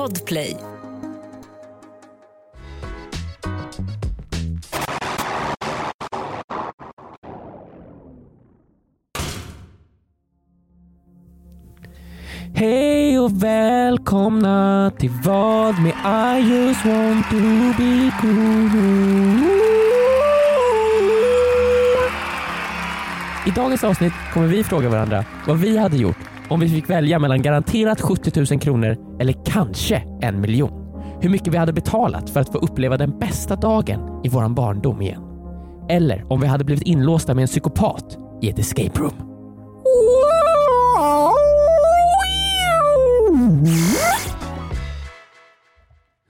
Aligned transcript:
Podplay. 0.00 0.56
Hej 12.54 13.18
och 13.18 13.42
välkomna 13.42 14.92
till 14.98 15.10
vad 15.24 15.74
med 15.82 15.92
I 15.92 16.48
just 16.48 16.84
want 16.84 17.26
to 17.30 17.36
be 17.78 18.12
cool. 18.20 18.70
I 23.46 23.50
dagens 23.50 23.84
avsnitt 23.84 24.12
kommer 24.32 24.46
vi 24.46 24.64
fråga 24.64 24.88
varandra 24.88 25.24
vad 25.46 25.58
vi 25.58 25.78
hade 25.78 25.96
gjort 25.96 26.29
om 26.50 26.60
vi 26.60 26.68
fick 26.68 26.90
välja 26.90 27.18
mellan 27.18 27.42
garanterat 27.42 28.00
70 28.00 28.52
000 28.54 28.60
kronor 28.60 28.96
eller 29.20 29.34
kanske 29.44 30.02
en 30.22 30.40
miljon. 30.40 30.80
Hur 31.22 31.30
mycket 31.30 31.54
vi 31.54 31.56
hade 31.58 31.72
betalat 31.72 32.30
för 32.30 32.40
att 32.40 32.52
få 32.52 32.58
uppleva 32.58 32.96
den 32.96 33.18
bästa 33.18 33.56
dagen 33.56 34.20
i 34.24 34.28
våran 34.28 34.54
barndom 34.54 35.02
igen. 35.02 35.22
Eller 35.88 36.32
om 36.32 36.40
vi 36.40 36.46
hade 36.46 36.64
blivit 36.64 36.86
inlåsta 36.86 37.34
med 37.34 37.42
en 37.42 37.48
psykopat 37.48 38.18
i 38.42 38.48
ett 38.50 38.58
escape 38.58 39.00
room. 39.00 39.26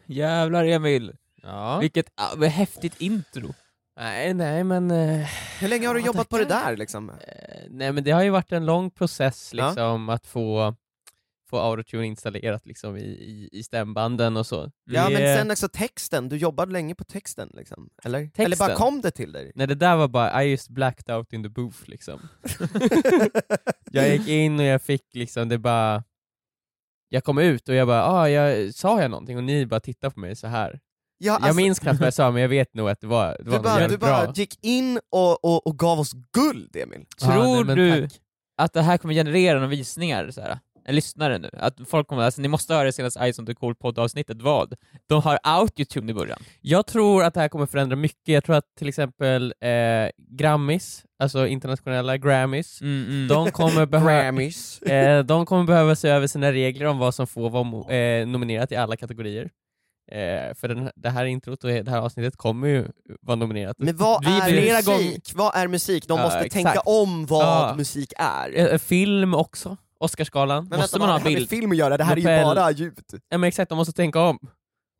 Jävlar 0.06 0.64
Emil, 0.64 1.12
Ja. 1.42 1.78
vilket 1.80 2.06
ah, 2.16 2.44
häftigt 2.46 3.00
intro. 3.00 3.48
Nej, 3.96 4.34
nej 4.34 4.64
men... 4.64 4.90
eh, 4.90 5.26
Hur 5.60 5.68
länge 5.68 5.86
har 5.86 5.94
du 5.94 6.00
Ja, 6.00 6.06
jobbat 6.06 6.28
på 6.28 6.38
det 6.38 6.44
där 6.44 6.76
liksom? 6.76 7.10
Eh, 7.10 7.16
Nej 7.70 7.92
men 7.92 8.04
det 8.04 8.10
har 8.10 8.22
ju 8.22 8.30
varit 8.30 8.52
en 8.52 8.66
lång 8.66 8.90
process 8.90 9.52
liksom 9.54 10.08
att 10.08 10.26
få, 10.26 10.74
få 11.50 11.58
autotune 11.58 12.06
installerat 12.06 12.66
liksom 12.66 12.96
i, 12.96 13.00
i, 13.02 13.48
i 13.52 13.62
stämbanden 13.62 14.36
och 14.36 14.46
så. 14.46 14.70
Ja 14.84 15.08
Det- 15.08 15.14
men 15.14 15.36
sen 15.38 15.50
också 15.50 15.68
texten, 15.68 16.28
du 16.28 16.36
jobbade 16.36 16.72
länge 16.72 16.94
på 16.94 17.04
texten 17.04 17.50
liksom, 17.54 17.90
eller? 18.04 18.18
Eller 18.18 18.56
bara 18.56 18.68
Texten? 18.68 18.76
kom 18.76 19.00
det 19.00 19.10
till 19.10 19.32
dig? 19.32 19.52
Nej 19.54 19.66
det 19.66 19.74
där 19.74 19.96
var 19.96 20.08
bara, 20.08 20.44
I 20.44 20.50
just 20.50 20.68
blacked 20.68 21.14
out 21.16 21.32
in 21.32 21.42
the 21.42 21.48
booth 21.48 21.78
liksom. 21.88 22.20
jag 23.90 24.08
gick 24.16 24.28
in 24.28 24.58
och 24.60 24.66
jag 24.66 24.82
fick 24.82 25.14
liksom, 25.14 25.48
det 25.48 25.58
bara... 25.58 26.04
Jag 27.12 27.24
kom 27.24 27.38
ut 27.38 27.68
och 27.68 27.74
jag 27.74 27.86
bara, 27.88 28.04
ah, 28.04 28.28
jag, 28.28 28.74
sa 28.74 29.00
jag 29.02 29.10
någonting? 29.10 29.36
Och 29.36 29.44
ni 29.44 29.66
bara 29.66 29.80
tittade 29.80 30.14
på 30.14 30.20
mig 30.20 30.36
så 30.36 30.46
här. 30.46 30.80
Ja, 31.22 31.32
jag 31.32 31.42
alltså, 31.42 31.56
minns 31.56 31.78
knappt 31.78 32.00
vad 32.00 32.06
jag 32.06 32.14
sa 32.14 32.30
men 32.30 32.42
jag 32.42 32.48
vet 32.48 32.74
nog 32.74 32.88
att 32.90 33.00
det 33.00 33.06
var, 33.06 33.36
det 33.40 33.50
var 33.50 33.58
du 33.58 33.62
bara, 33.62 33.88
du 33.88 33.96
bara 33.98 34.24
bra. 34.24 34.32
gick 34.36 34.64
in 34.64 35.00
och, 35.10 35.44
och, 35.44 35.66
och 35.66 35.78
gav 35.78 36.00
oss 36.00 36.12
guld 36.32 36.76
Emil. 36.76 37.04
Tror 37.20 37.54
nej, 37.54 37.64
men 37.64 37.76
du 37.76 38.02
tack. 38.08 38.20
att 38.56 38.72
det 38.72 38.82
här 38.82 38.98
kommer 38.98 39.14
generera 39.14 39.54
några 39.54 39.68
visningar? 39.68 40.30
Så 40.30 40.40
här? 40.40 40.58
En 40.84 40.94
lyssnare 40.94 41.38
nu? 41.38 41.50
Att 41.52 41.78
folk 41.88 42.06
kommer, 42.06 42.22
alltså, 42.22 42.40
ni 42.40 42.48
måste 42.48 42.74
höra 42.74 42.84
det 42.84 42.92
senaste 42.92 43.32
Ice 43.32 43.38
on 43.38 43.46
the 43.46 43.54
Cool 43.54 43.74
poddavsnittet, 43.74 44.42
vad? 44.42 44.74
De 45.08 45.22
har 45.22 45.38
autotune 45.42 46.10
i 46.10 46.14
början. 46.14 46.38
Jag 46.60 46.86
tror 46.86 47.24
att 47.24 47.34
det 47.34 47.40
här 47.40 47.48
kommer 47.48 47.66
förändra 47.66 47.96
mycket. 47.96 48.28
Jag 48.28 48.44
tror 48.44 48.56
att 48.56 48.64
till 48.78 48.88
exempel 48.88 49.54
eh, 49.60 49.70
Grammis, 50.38 51.04
alltså 51.18 51.46
internationella 51.46 52.16
Grammys, 52.16 52.80
Mm, 52.80 53.04
mm. 53.04 53.28
de 53.28 53.50
kommer 53.50 53.86
behöva 53.86 54.22
Grammys. 54.22 54.82
Eh, 54.82 55.24
de 55.24 55.46
kommer 55.46 55.64
behöva 55.64 55.96
se 55.96 56.08
över 56.08 56.26
sina 56.26 56.52
regler 56.52 56.86
om 56.86 56.98
vad 56.98 57.14
som 57.14 57.26
får 57.26 57.50
vara 57.50 57.94
eh, 57.94 58.26
nominerat 58.26 58.72
i 58.72 58.76
alla 58.76 58.96
kategorier. 58.96 59.50
Eh, 60.10 60.54
för 60.54 60.68
den, 60.68 60.90
det 60.96 61.10
här 61.10 61.24
introt 61.24 61.64
och 61.64 61.70
det 61.70 61.88
här 61.90 61.98
avsnittet 61.98 62.36
kommer 62.36 62.68
ju 62.68 62.86
vara 63.22 63.36
nominerat. 63.36 63.76
Men 63.78 63.96
vad 63.96 64.24
Vi 64.24 64.30
är 64.38 64.40
flera 64.48 64.76
musik? 64.76 64.86
gånger- 64.86 65.20
Vad 65.34 65.56
är 65.56 65.68
musik? 65.68 66.08
De 66.08 66.18
Ja, 66.18 66.24
måste 66.24 66.38
exakt. 66.38 66.52
tänka 66.64 66.80
om 66.80 67.26
vad 67.26 67.42
Ja. 67.44 67.74
musik 67.76 68.12
är. 68.16 68.72
Eh, 68.72 68.78
film 68.78 69.34
också, 69.34 69.76
Oscarsgalan. 70.00 70.66
Men 70.70 70.78
måste 70.78 70.94
vänta, 70.94 70.98
man 70.98 71.08
ha 71.08 71.12
har 71.14 71.18
det 71.18 71.24
med 71.24 71.34
bild? 71.34 71.48
film 71.50 71.70
att 71.70 71.76
göra? 71.76 71.96
Det 71.96 72.04
här 72.04 72.12
är 72.16 72.20
Nobel- 72.22 72.38
ju 72.38 72.54
bara 72.54 72.70
ljud. 72.70 72.98
Ja, 73.28 73.38
men 73.38 73.48
exakt, 73.48 73.68
de 73.68 73.78
måste 73.78 73.92
tänka 73.92 74.20
om. 74.20 74.38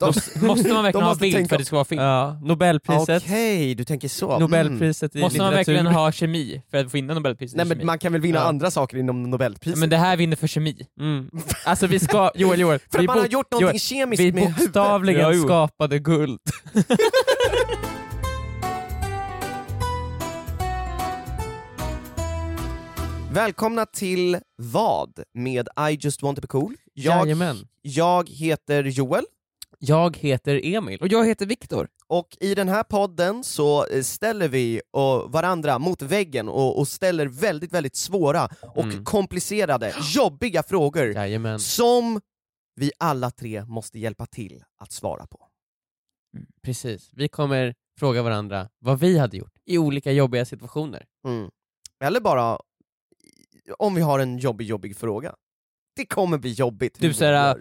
De, 0.01 0.07
Måste, 0.47 0.69
man 0.73 0.83
verkligen 0.85 1.07
ha 1.07 1.15
bild 1.15 1.35
tänka- 1.35 1.49
för 1.49 1.57
att 1.57 1.61
det 1.61 1.65
ska 1.65 1.77
vara 1.77 1.85
film? 1.85 2.03
Ja, 2.03 2.39
Nobelpriset. 2.43 3.23
Okej, 3.27 3.75
du 3.75 3.85
tänker 3.85 4.09
så. 4.09 4.29
Mm. 4.31 4.41
Nobelpriset 4.41 5.17
i 5.17 5.21
Måste 5.21 5.39
man 5.39 5.51
litteratur. 5.51 5.73
verkligen 5.73 5.95
ha 5.95 6.13
kemi 6.13 6.63
för 6.71 6.79
att 6.79 6.95
vinna 6.95 7.15
Nobelpriset 7.15 7.57
Nej 7.57 7.67
men 7.67 7.75
kemi? 7.77 7.85
man 7.85 7.99
kan 7.99 8.13
väl 8.13 8.21
vinna 8.21 8.39
Ja. 8.39 8.45
andra 8.45 8.71
saker 8.71 8.97
inom 8.97 9.23
Nobelpriset? 9.31 9.79
men 9.79 9.91
det 9.91 9.97
här 9.97 10.17
vinner 10.17 10.37
för 10.37 10.47
kemi. 10.47 10.87
Mm. 11.01 11.31
Alltså 11.67 11.87
vi 11.87 11.99
ska, 12.01 12.31
Joel, 12.35 12.61
Joel, 12.61 12.79
För 12.79 12.99
vi, 12.99 13.05
att 13.05 13.07
man 13.07 13.19
har 13.19 13.27
gjort 13.27 13.51
någonting 13.51 13.67
Joel, 13.69 13.81
kemiskt 13.81 14.21
vi 14.21 14.33
med 14.33 14.43
huvudet. 14.43 14.65
bokstavligen 14.73 15.21
Ja, 15.23 15.33
jo. 15.33 15.43
skapade 15.45 15.99
guld. 15.99 16.39
Välkomna 23.33 23.87
till 23.87 24.39
Vad 24.57 25.11
med 25.35 25.69
I 25.91 25.99
just 26.01 26.23
want 26.23 26.37
to 26.37 26.41
be 26.43 26.47
cool. 26.49 26.75
Jag, 26.95 27.25
Jajamän. 27.27 27.57
jag 27.83 28.29
heter 28.31 28.85
Joel 28.85 29.25
Jag 29.83 30.17
heter 30.17 30.61
Emil. 30.65 31.01
Och 31.01 31.09
jag 31.09 31.27
heter 31.27 31.47
Viktor. 31.47 31.89
och 32.07 32.37
i 32.41 32.55
den 32.55 32.69
här 32.69 32.83
podden 32.83 33.45
så 33.45 33.87
eh, 33.87 34.03
ställer 34.03 34.49
vi 34.49 34.81
och 34.91 35.33
varandra 35.33 35.79
mot 35.79 36.03
väggen 36.03 36.49
och, 36.49 36.89
ställer 36.89 37.27
väldigt, 37.27 37.73
väldigt 37.73 37.97
svåra 37.97 38.49
och 38.75 38.85
Mm. 38.85 39.05
komplicerade, 39.05 39.95
jobbiga 40.15 40.63
frågor 40.63 41.13
Jajamän. 41.13 41.61
som 41.61 42.21
vi 42.77 42.93
alla 42.99 43.31
tre 43.31 43.65
måste 43.65 43.99
hjälpa 43.99 44.27
till 44.27 44.65
att 44.79 44.93
svara 44.93 45.27
på. 45.27 45.47
Precis. 46.63 47.11
Vi 47.13 47.29
kommer 47.29 47.75
fråga 47.99 48.23
varandra 48.23 48.69
vad 48.79 49.01
vi 49.01 49.19
hade 49.19 49.37
gjort 49.37 49.55
i 49.67 49.79
olika 49.79 50.13
jobbiga 50.13 50.45
situationer. 50.45 51.07
Mm. 51.27 51.51
Eller 52.05 52.21
bara 52.21 52.59
om 53.79 53.95
vi 53.95 54.01
har 54.01 54.19
en 54.19 54.39
jobbig, 54.39 54.67
jobbig 54.67 54.97
fråga. 54.97 55.35
Det 56.01 56.07
kommer 56.07 56.39
bli 56.39 56.53
jobbigt. 56.53 56.97
Du 57.01 57.13
säger, 57.15 57.57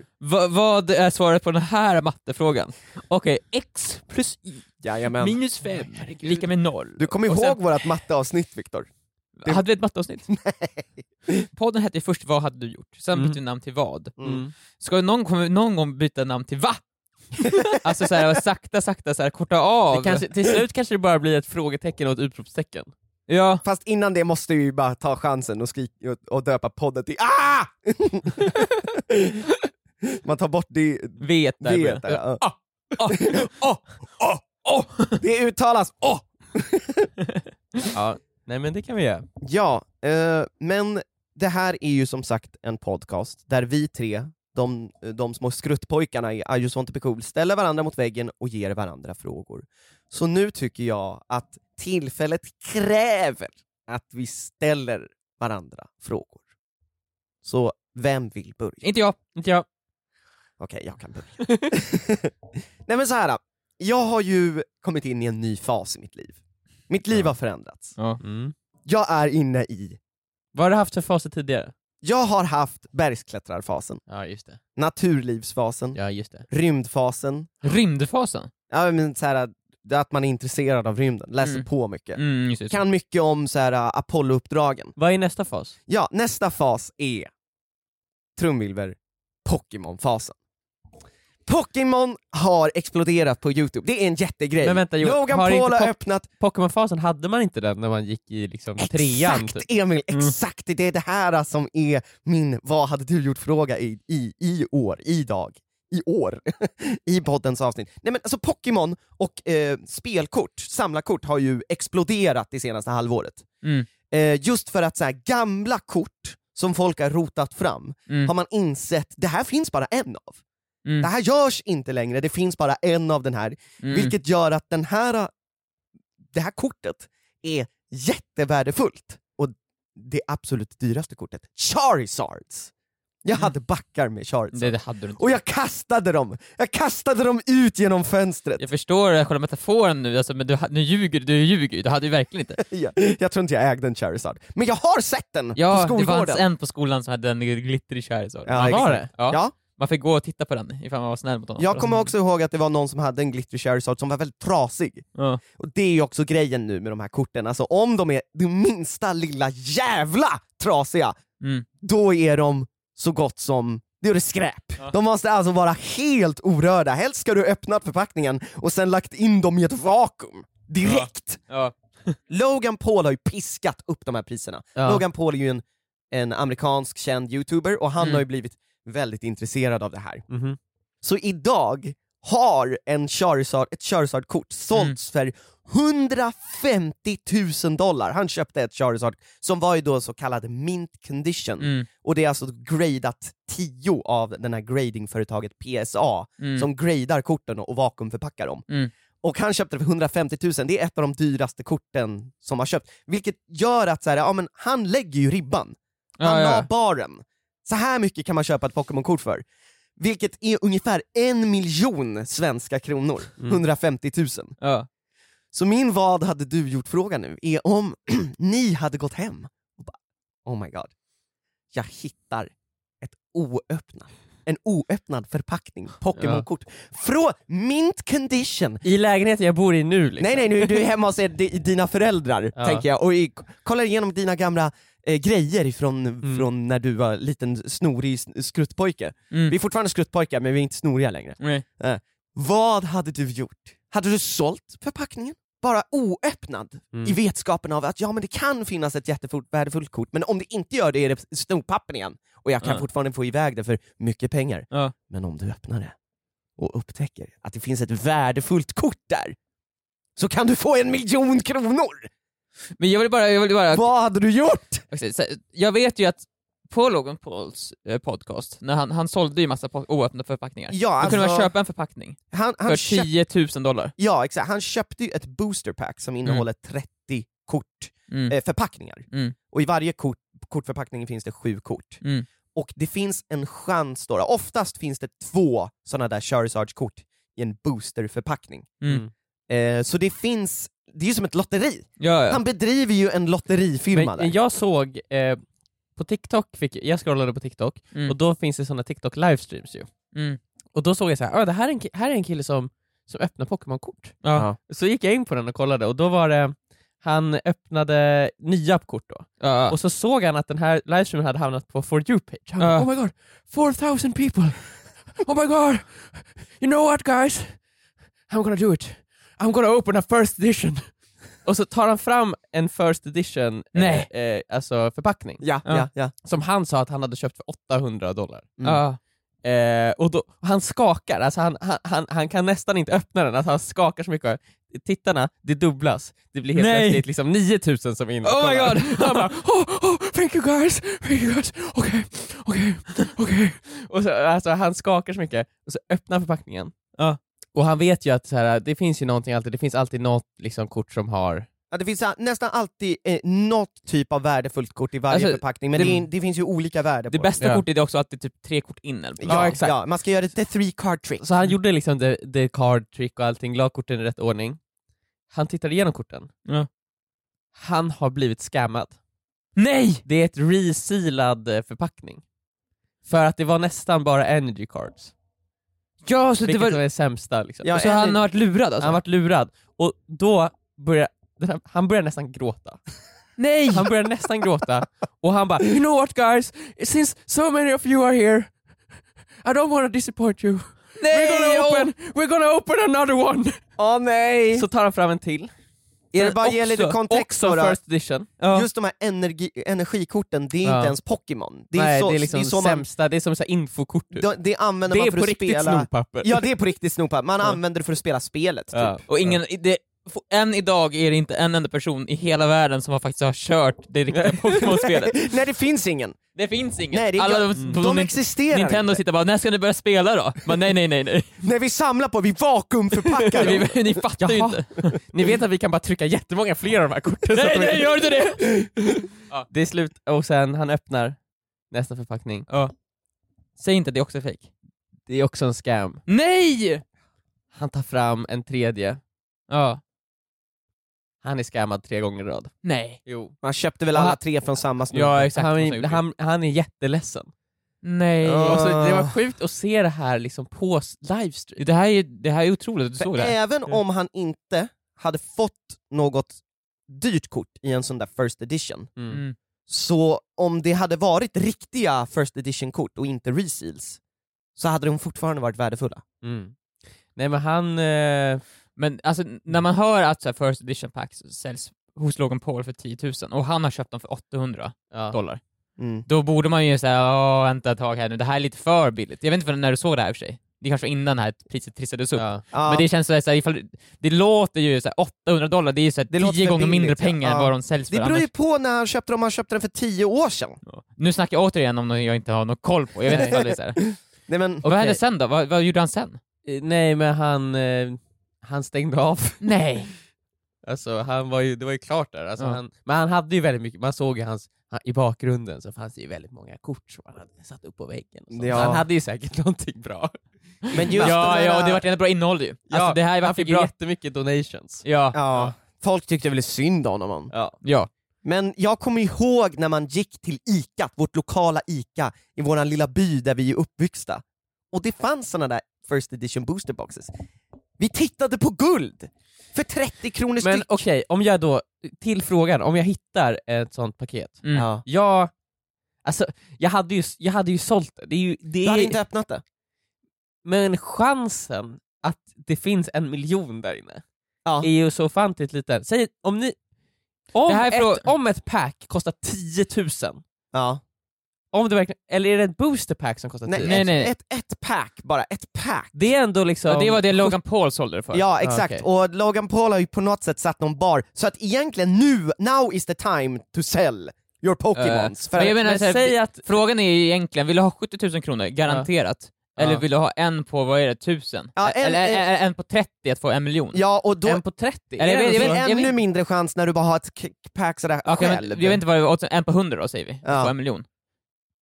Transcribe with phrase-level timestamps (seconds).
[0.49, 2.71] vad är svaret på den här mattefrågan?
[3.07, 5.25] Okej, x plus y Jajamän.
[5.25, 5.85] minus 5
[6.19, 6.95] lika med 0.
[6.99, 8.87] Du kommer ihåg sen- vårt matteavsnitt Viktor?
[9.45, 10.27] det- Hade vi ett matteavsnitt?
[11.57, 12.95] Podden hette först Vad hade du gjort?
[12.99, 13.27] Sen Mm.
[13.27, 14.11] bytte vi namn till Vad.
[14.17, 14.51] Mm.
[14.77, 16.75] Ska någon, kommer någon gång byta namn till Va?
[17.83, 19.97] alltså såhär, sakta sakta såhär, korta av.
[19.97, 22.85] Det kanske, till slut kanske det bara blir ett frågetecken och ett utropstecken.
[23.31, 26.69] Ja, Fast innan det måste vi ju bara ta chansen och, skrik, och, och döpa
[26.69, 27.65] podden till ah!
[30.23, 31.77] Man tar bort det, vet där.
[31.77, 32.09] det där.
[32.11, 32.37] ja.
[32.41, 32.51] Ah,
[32.97, 33.09] ah,
[33.59, 33.77] ah,
[34.19, 34.39] ah,
[34.69, 34.83] ah.
[35.21, 36.19] Det uttalas åh!
[37.95, 39.23] Ja, nej men det kan vi göra.
[39.41, 41.01] Ja, eh, men
[41.35, 44.25] det här är ju som sagt en podcast där vi tre,
[44.59, 48.31] de, de små skruttpojkarna i I just want to be cool, ställer varandra mot väggen
[48.37, 49.65] och ger varandra frågor.
[50.09, 53.49] Så nu tycker jag att tillfället kräver
[53.87, 55.07] att vi ställer
[55.39, 56.41] varandra frågor.
[57.41, 58.87] Så vem vill börja?
[58.87, 59.13] Inte jag.
[59.35, 59.65] Inte jag.
[60.57, 61.57] Okej, jag kan börja.
[62.87, 63.37] Nej men så här.
[63.77, 66.35] jag har ju kommit in i en ny fas i mitt liv.
[66.87, 67.93] Mitt liv har förändrats.
[67.97, 68.19] Ja.
[68.23, 68.53] Mm.
[68.83, 69.99] Jag är inne i,
[70.51, 71.73] Vad har du haft för faser tidigare?
[71.99, 74.59] Jag har haft bergsklättrarfasen, Ja, just det.
[74.77, 76.45] naturlivsfasen, Ja, just det.
[76.49, 78.49] rymdfasen, Rymdfasen?
[78.71, 79.49] ja, men så här,
[79.83, 81.65] det är att man är intresserad av rymden, läser Mm.
[81.65, 82.17] på mycket.
[82.17, 82.69] Mm, just det.
[82.69, 84.91] Kan mycket om så här, Apollo-uppdragen.
[84.95, 85.79] Vad är nästa fas?
[85.85, 87.27] Ja, nästa fas är
[88.39, 88.95] trumvilver,
[89.49, 90.35] Pokémon-fasen.
[91.49, 94.65] Pokémon har exploderat på youtube, det är en jättegrej.
[94.65, 97.89] Men vänta, Joel, Logan har Paul har Pok- öppnat Pokémon-fasen, hade man inte den när
[97.89, 99.43] man gick i liksom trean?
[99.45, 99.79] Exakt Typ?
[99.81, 100.27] Emil, Mm.
[100.27, 100.63] exakt!
[100.65, 105.01] Det är det här som är min vad hade du gjort-fråga i, i, i år,
[105.05, 105.57] idag,
[105.95, 106.39] i år,
[107.05, 107.89] i poddens avsnitt.
[108.01, 113.33] Nej men alltså Pokémon och eh, spelkort, samlarkort, har ju exploderat det senaste halvåret.
[113.65, 113.85] Mm.
[114.11, 118.27] Eh, just för att så här, gamla kort som folk har rotat fram, Mm.
[118.27, 120.35] har man insett, det här finns bara en av.
[120.89, 121.01] Mm.
[121.01, 123.95] Det här görs inte längre, det finns bara en av den här, Mm.
[123.95, 125.27] vilket gör att den här,
[126.33, 126.95] det här kortet
[127.41, 129.17] är jättevärdefullt.
[129.37, 129.47] Och
[129.95, 132.71] det absolut dyraste kortet, Charizards!
[133.23, 133.43] Jag Mm.
[133.43, 134.59] hade backar med Charizards.
[134.61, 135.23] Det, det hade du inte.
[135.23, 136.37] Och jag kastade dem!
[136.57, 138.61] Jag kastade dem ut genom fönstret!
[138.61, 141.83] Jag förstår själva metaforen nu, alltså, men du, nu ljuger du, ljuger ju.
[141.83, 142.63] Du hade ju verkligen inte.
[142.75, 145.75] jag, jag tror inte jag ägde en Charizard, men jag har sett den på Ja,
[145.81, 146.27] det skolgården!
[146.27, 148.43] fanns en på skolan som hade en glittrig Charizard.
[148.47, 149.09] Ja, var det?
[149.17, 149.31] Ja.
[149.33, 151.63] Ja, Man fick gå och titta på den ifall man var snäll mot honom.
[151.63, 154.17] jag kommer också ihåg att det var någon som hade en glittrig Charizard som var
[154.17, 155.03] väldigt trasig.
[155.17, 155.39] Ja.
[155.57, 158.21] Och det är ju också grejen nu med de här korten, alltså om de är
[158.33, 161.65] det minsta lilla jävla trasiga, Mm.
[161.81, 164.63] då är de så gott som det är det skräp.
[164.79, 164.89] Ja.
[164.93, 169.41] De måste alltså vara helt orörda, helst ska du öppna förpackningen och sen lagt in
[169.41, 170.43] dem i ett vakuum.
[170.67, 171.39] Direkt!
[171.49, 171.71] Ja.
[172.29, 174.61] Logan Paul har ju piskat upp de här priserna.
[174.75, 175.61] Logan Paul är ju en,
[176.11, 178.13] en amerikansk känd youtuber och han Mm.
[178.13, 178.53] har ju blivit
[178.85, 180.23] väldigt intresserad av det här.
[180.27, 180.57] Mhm.
[181.01, 185.31] Så idag har en Charizard, ett Charizard-kort sålts för
[185.73, 187.17] 150
[187.63, 188.11] 000 dollar.
[188.11, 191.85] Han köpte ett Charizard som var ju då så kallad mint condition, Mm.
[192.03, 196.59] och det är alltså gradat 10 av den här gradingföretaget PSA, Mm.
[196.59, 198.63] som gradar korten och vakuumförpackar dem.
[198.69, 198.89] Mm.
[199.21, 202.59] Och han köpte det för 150 000, det är ett av de dyraste korten som
[202.59, 202.89] har köpt.
[203.05, 205.75] Vilket gör att så här, ja, men han lägger ju ribban.
[206.19, 206.65] Han Ja, la ja.
[206.69, 207.11] baren.
[207.69, 209.43] Så här mycket kan man köpa ett Pokémon-kort för.
[209.95, 213.51] Vilket är ungefär en miljon svenska kronor, Mm.
[213.51, 214.27] 150 000.
[214.59, 214.87] Ja.
[215.51, 217.95] Så min vad hade du gjort-fråga nu är om
[218.37, 219.97] ni hade gått hem och bara,
[220.45, 220.89] oh my god,
[221.73, 222.49] jag hittar
[223.05, 224.09] ett oöppnat,
[224.45, 228.79] en oöppnad förpackning Pokémon-kort från mint condition.
[228.83, 230.23] I lägenheten jag bor i nu liksom.
[230.23, 232.65] Nej nej, nu är du hemma hos er, di- dina föräldrar, Ja.
[232.65, 233.31] tänker jag, och i,
[233.63, 234.71] kollar igenom dina gamla
[235.09, 236.37] eh, grejer ifrån, Mm.
[236.37, 239.13] från när du var liten snorig skruttpojke.
[239.31, 239.49] Mm.
[239.49, 241.35] Vi är fortfarande skruttpojkar men vi är inte snoriga längre.
[241.39, 241.63] Nej.
[242.33, 243.75] Vad hade du gjort?
[243.89, 245.35] Hade du sålt förpackningen?
[245.61, 246.79] Bara oöppnad?
[246.93, 247.09] Mm.
[247.09, 250.53] I vetskapen av att ja men det kan finnas ett jättevärdefullt kort, men om det
[250.53, 252.79] inte gör det är det snopappen igen, och jag kan Ja.
[252.79, 254.65] fortfarande få iväg det för mycket pengar.
[254.69, 254.93] Ja.
[255.09, 255.93] Men om du öppnar det
[256.57, 259.35] och upptäcker att det finns ett värdefullt kort där,
[260.19, 262.07] så kan du få en miljon kronor!
[262.79, 264.81] Men jag vill bara, jag vill bara Vad hade du gjort?
[265.51, 266.23] Jag vet ju att
[266.69, 271.09] på Logan Pauls eh, podcast, när han, han sålde ju massa oöppnade förpackningar, Ja, då
[271.09, 273.91] kunde man alltså, köpa en förpackning han, han för köp, 10 000 dollar.
[273.95, 274.47] ja, exakt.
[274.47, 276.87] han köpte ju ett booster pack som innehåller 30
[277.45, 277.65] kort,
[278.11, 278.31] Mm.
[278.31, 279.05] eh, förpackningar.
[279.11, 279.33] Mm.
[279.51, 280.17] Och i varje kort,
[280.47, 281.97] kortförpackning finns det sju kort.
[282.01, 282.25] Mm.
[282.55, 286.93] Och det finns en chans då, oftast finns det två sådana där Charizard-kort
[287.37, 288.65] i en boosterförpackning.
[288.83, 289.11] Mm.
[289.49, 291.81] Eh, så det finns, det är ju som ett lotteri.
[291.99, 292.31] Ja, ja.
[292.31, 294.35] Han bedriver ju en lotterifirma Men där.
[294.35, 295.37] jag såg, eh,
[295.97, 298.09] på TikTok, fick, jag scrollade på TikTok, Mm.
[298.09, 299.83] och då finns det såna TikTok livestreams ju.
[300.15, 300.37] Mm.
[300.73, 302.43] Och då såg jag så här, "Ah, det här är en, här är en kille
[302.43, 302.69] som,
[303.11, 304.13] som öppnar Pokémon-kort.
[304.23, 304.55] Ja.
[304.73, 306.53] Så gick jag in på den och kollade, och då var det,
[307.03, 309.25] han öppnade nya kort då.
[309.41, 309.71] Ja.
[309.71, 312.51] Och så såg han att den här livestreamen hade hamnat på For You-page.
[312.51, 313.09] Han bara, oh my god,
[313.53, 314.43] 4000 people!
[315.27, 315.77] Oh my god!
[316.59, 317.41] You know what guys?
[318.31, 318.89] I'm gonna do it.
[319.39, 320.79] I'm gonna open a first edition.
[321.45, 324.07] Och så tar han fram en first edition Nej.
[324.11, 325.77] Eh, eh, alltså förpackning, Ja, Ja.
[325.77, 326.11] ja, ja.
[326.23, 328.41] som han sa att han hade köpt för 800 dollar.
[328.59, 328.73] Mm.
[328.73, 328.97] Ja.
[329.49, 333.35] Eh, och då, han skakar, alltså han, han, han, han kan nästan inte öppna den,
[333.35, 334.41] alltså han skakar så mycket.
[334.85, 336.13] Tittarna, det dubblas.
[336.33, 336.81] Det blir helt Nej.
[336.81, 338.75] plötsligt liksom 9000 som är inne och Oh my kollar.
[338.75, 338.83] God.
[339.07, 342.05] Han bara oh, oh, thank you guys, thank you guys, okej,
[342.45, 342.75] okej,
[343.17, 343.53] okej.
[343.89, 346.71] Och så, alltså han skakar så mycket, och så öppnar han förpackningen.
[346.97, 347.17] Ja.
[347.53, 350.01] Och han vet ju att så här, det finns ju någonting alltid, det finns alltid
[350.01, 354.73] något liksom, kort som har Ja, det finns nästan alltid eh, något typ av värdefullt
[354.73, 357.21] kort i varje Alltså, förpackning, men det- det, det finns ju olika värde Det på
[357.21, 357.55] bästa Ja.
[357.55, 359.27] kortet är också att det är typ tre kort in eller ja.
[359.29, 359.69] Ja, exakt.
[359.69, 361.25] Ja, man ska göra the three card trick.
[361.25, 364.57] Så han gjorde liksom the, the card trick och allting, la korten i rätt ordning.
[365.31, 366.29] Han tittade igenom korten.
[366.43, 366.67] Ja.
[367.51, 368.87] Han har blivit scammad.
[369.55, 370.01] Nej!
[370.03, 372.21] Det är ett resealad eh, förpackning.
[373.05, 375.13] För att det var nästan bara energy cards.
[376.09, 376.71] Ja, så det Vilket var...
[376.71, 377.67] var det sämsta liksom.
[377.67, 378.85] Ja, så han har varit lurad alltså?
[378.85, 380.49] Han varit lurad, och då
[381.47, 382.77] här, han började nästan gråta.
[383.35, 383.71] Nej!
[383.73, 384.85] Han började nästan gråta,
[385.21, 388.43] och han bara 'You know what guys, since so many of you are here,
[389.45, 390.59] I don't want to disappoint you.
[391.01, 391.27] Nej!
[391.29, 394.59] We're gonna open, we're gonna open another one!' Åh nej!
[394.59, 395.51] Så tar han fram en till,
[396.13, 397.63] är det bara också- ge lite kontext också då?
[397.69, 398.25] first edition.
[398.41, 398.61] Ja.
[398.61, 400.77] Just de här energi, energikorten, det är Ja.
[400.77, 401.53] inte ens Pokémon.
[401.69, 403.35] Det är, Nej, så, det är liksom det är så man, sämsta, det är som
[403.35, 404.03] så infokort.
[404.09, 405.71] det, det använder det man är för på att riktigt spela...
[405.79, 406.21] snoppapper.
[406.25, 407.21] Ja, det är på riktigt snopa.
[407.21, 407.45] Man Ja.
[407.45, 408.75] använder det för att spela spelet, typ.
[408.75, 408.99] Ja.
[409.05, 409.77] Och ingen, det,
[410.33, 413.33] än idag är det inte en enda person i hela världen som har faktiskt har
[413.33, 415.11] kört det riktiga Pokémon-spelet.
[415.31, 416.13] Nej, det finns ingen.
[416.39, 416.99] Det finns inget.
[417.01, 418.95] Nej, det är- Alla de, de existerar Nintendo inte.
[418.97, 420.33] sitter bara, när ska ni börja spela då?
[420.45, 421.23] Men nej, nej, nej, nej.
[421.41, 423.67] När vi samlar på, vi vakuumförpackar dem.
[423.73, 424.65] Vi- ni fattar ju inte.
[425.13, 427.35] Ni vet att vi kan bara trycka jättemånga fler av de här korten?
[427.35, 428.33] Nej, de- nej, gör inte det!
[429.49, 431.15] Det är slut, och sen han öppnar
[431.71, 432.45] nästa förpackning.
[432.49, 432.69] Ja.
[433.59, 434.47] Säg inte att det också är fake.
[435.07, 435.99] Det är också en scam.
[436.05, 436.83] Nej!
[437.53, 438.97] Han tar fram en tredje.
[439.51, 439.81] Ja.
[441.21, 442.49] Han är scammad tre gånger i rad.
[442.63, 443.01] Nej.
[443.05, 443.35] Jo.
[443.41, 445.05] Man köpte väl alla tre från samma snubbe.
[445.05, 445.45] Ja, exakt.
[445.45, 447.31] Han, är, han, han är jätteledsen.
[447.81, 448.23] Nej.
[448.23, 448.53] Ja.
[448.53, 451.65] Och så, det var sjukt att se det här liksom på livestream.
[451.65, 453.31] Det här är, det här är otroligt att du För såg det här.
[453.43, 454.67] även om han inte
[454.99, 455.51] hade fått
[455.91, 456.33] något
[457.01, 459.11] dyrt kort i en sån där first edition, Mm.
[459.17, 459.35] Mm.
[459.69, 463.99] så om det hade varit riktiga first edition-kort och inte reseals,
[464.59, 466.01] så hade de fortfarande varit värdefulla.
[466.23, 466.55] Mm.
[467.13, 467.79] Nej men han...
[467.79, 468.39] Eh,
[468.79, 472.63] Men alltså, när man hör att så här, first edition packs säljs hos Logan Paul
[472.63, 475.11] för 10 000 och han har köpt dem för 800 ja.
[475.11, 475.39] dollar,
[475.79, 476.03] Mm.
[476.07, 478.57] då borde man ju säga åh vänta ett tag här nu, det här är lite
[478.57, 479.23] för billigt.
[479.23, 480.39] Jag vet inte när du såg det här i och för sig.
[480.61, 482.19] Det kanske var innan det här priset trissades upp.
[482.21, 482.41] Ja.
[482.51, 483.61] Men det känns så här, så här, ifall,
[483.99, 486.45] det låter ju så här, 800 dollar, det är ju så här, Det låter 10
[486.47, 487.05] för gånger mindre billigt, ja.
[487.05, 488.31] pengar än vad de säljs det för beror ju annars.
[488.31, 490.49] på när han köpte dem, om han köpte den för tio år sedan.
[490.95, 493.33] Nu snackar jag återigen om något jag inte har någon koll på, jag vet inte
[493.37, 493.73] vad det är så här.
[494.25, 495.27] Nej men, Och vad hände sen då?
[495.27, 496.19] Vad, vad gjorde han sen?
[496.47, 497.89] Eh, Nej men han, eh,
[498.49, 499.19] han stängde av.
[499.39, 499.87] Nej.
[500.67, 502.25] Alltså han var ju, det var ju klart där.
[502.25, 502.51] Alltså, Ja.
[502.51, 505.71] han, men han hade ju väldigt mycket, man såg ju hans, han, i bakgrunden så
[505.71, 508.23] fanns det ju väldigt många kort som han hade satt upp på väggen.
[508.39, 508.45] Och.
[508.45, 508.63] Ja.
[508.63, 510.09] Han hade ju säkert någonting bra.
[510.75, 512.55] men just ja, den ja, där- och det vart ett bra innehåll ju.
[512.71, 513.61] Alltså, det här han fick bra.
[513.61, 514.81] jättemycket donations.
[514.85, 515.11] Ja.
[515.13, 515.53] Ja,
[515.83, 517.29] folk tyckte väl synd om honom.
[517.33, 517.57] Ja.
[517.61, 517.89] ja.
[518.23, 522.87] Men jag kommer ihåg när man gick till ICA, vårt lokala ICA i våran lilla
[522.87, 524.21] by där vi är uppväxta,
[524.71, 527.07] och det fanns såna där first edition booster boxes.
[527.79, 529.09] Vi tittade på guld!
[529.55, 530.65] För 30 kronor Men styck!
[530.71, 531.61] okej, om jag då,
[531.99, 534.43] till frågan, om jag hittar ett sånt paket.
[534.43, 534.55] Mm.
[534.55, 534.81] Ja.
[534.85, 535.29] Jag,
[536.03, 536.25] alltså,
[536.57, 538.05] jag hade ju, jag hade ju sålt det.
[538.05, 539.41] det, är ju, det Du är, hade inte öppnat det?
[540.43, 544.01] Men chansen att det finns en miljon där inne
[544.43, 544.63] Ja.
[544.65, 545.85] är ju så ofantligt liten.
[545.85, 546.53] Säg om ni...
[547.31, 549.65] Om, Det här är ett, om ett pack kostar 10
[550.11, 550.79] 000, Ja.
[551.51, 553.69] Om det verkligen, eller är det ett booster pack som kostar 10 Nej, 000?
[553.69, 554.11] Nej, ett, nej.
[554.11, 555.89] Ett, ett pack, bara ett pack.
[555.93, 556.71] Det är ändå liksom...
[556.71, 558.15] Ja, det var det Logan Paul sålde det för.
[558.17, 558.81] Ja exakt, okej.
[558.83, 562.31] och Logan Paul har ju på något sätt satt någon bar, så att egentligen nu,
[562.39, 564.11] now is the time to sell
[564.43, 565.29] your Pokémons.
[565.29, 566.39] För men jag menar, Men så här, säg att...
[566.45, 569.17] Frågan är ju egentligen, vill du ha 70 000 kronor, garanterat?
[569.59, 569.79] Eller Ja.
[569.79, 571.51] vill du ha en på, vad är det, 1000?
[571.55, 573.71] Ja, en- Eller en- en, på 30 att få en miljon?
[573.75, 574.79] ja, och då, En på 30?
[574.99, 577.09] Eller jag Är vet- det jag vet- ännu mindre chans när du bara har ett
[577.53, 578.49] pack sådär Okej, själv.
[578.49, 580.43] men, jag vet inte vad det var, en på 100 då säger vi, Ja.
[580.43, 580.83] få en miljon.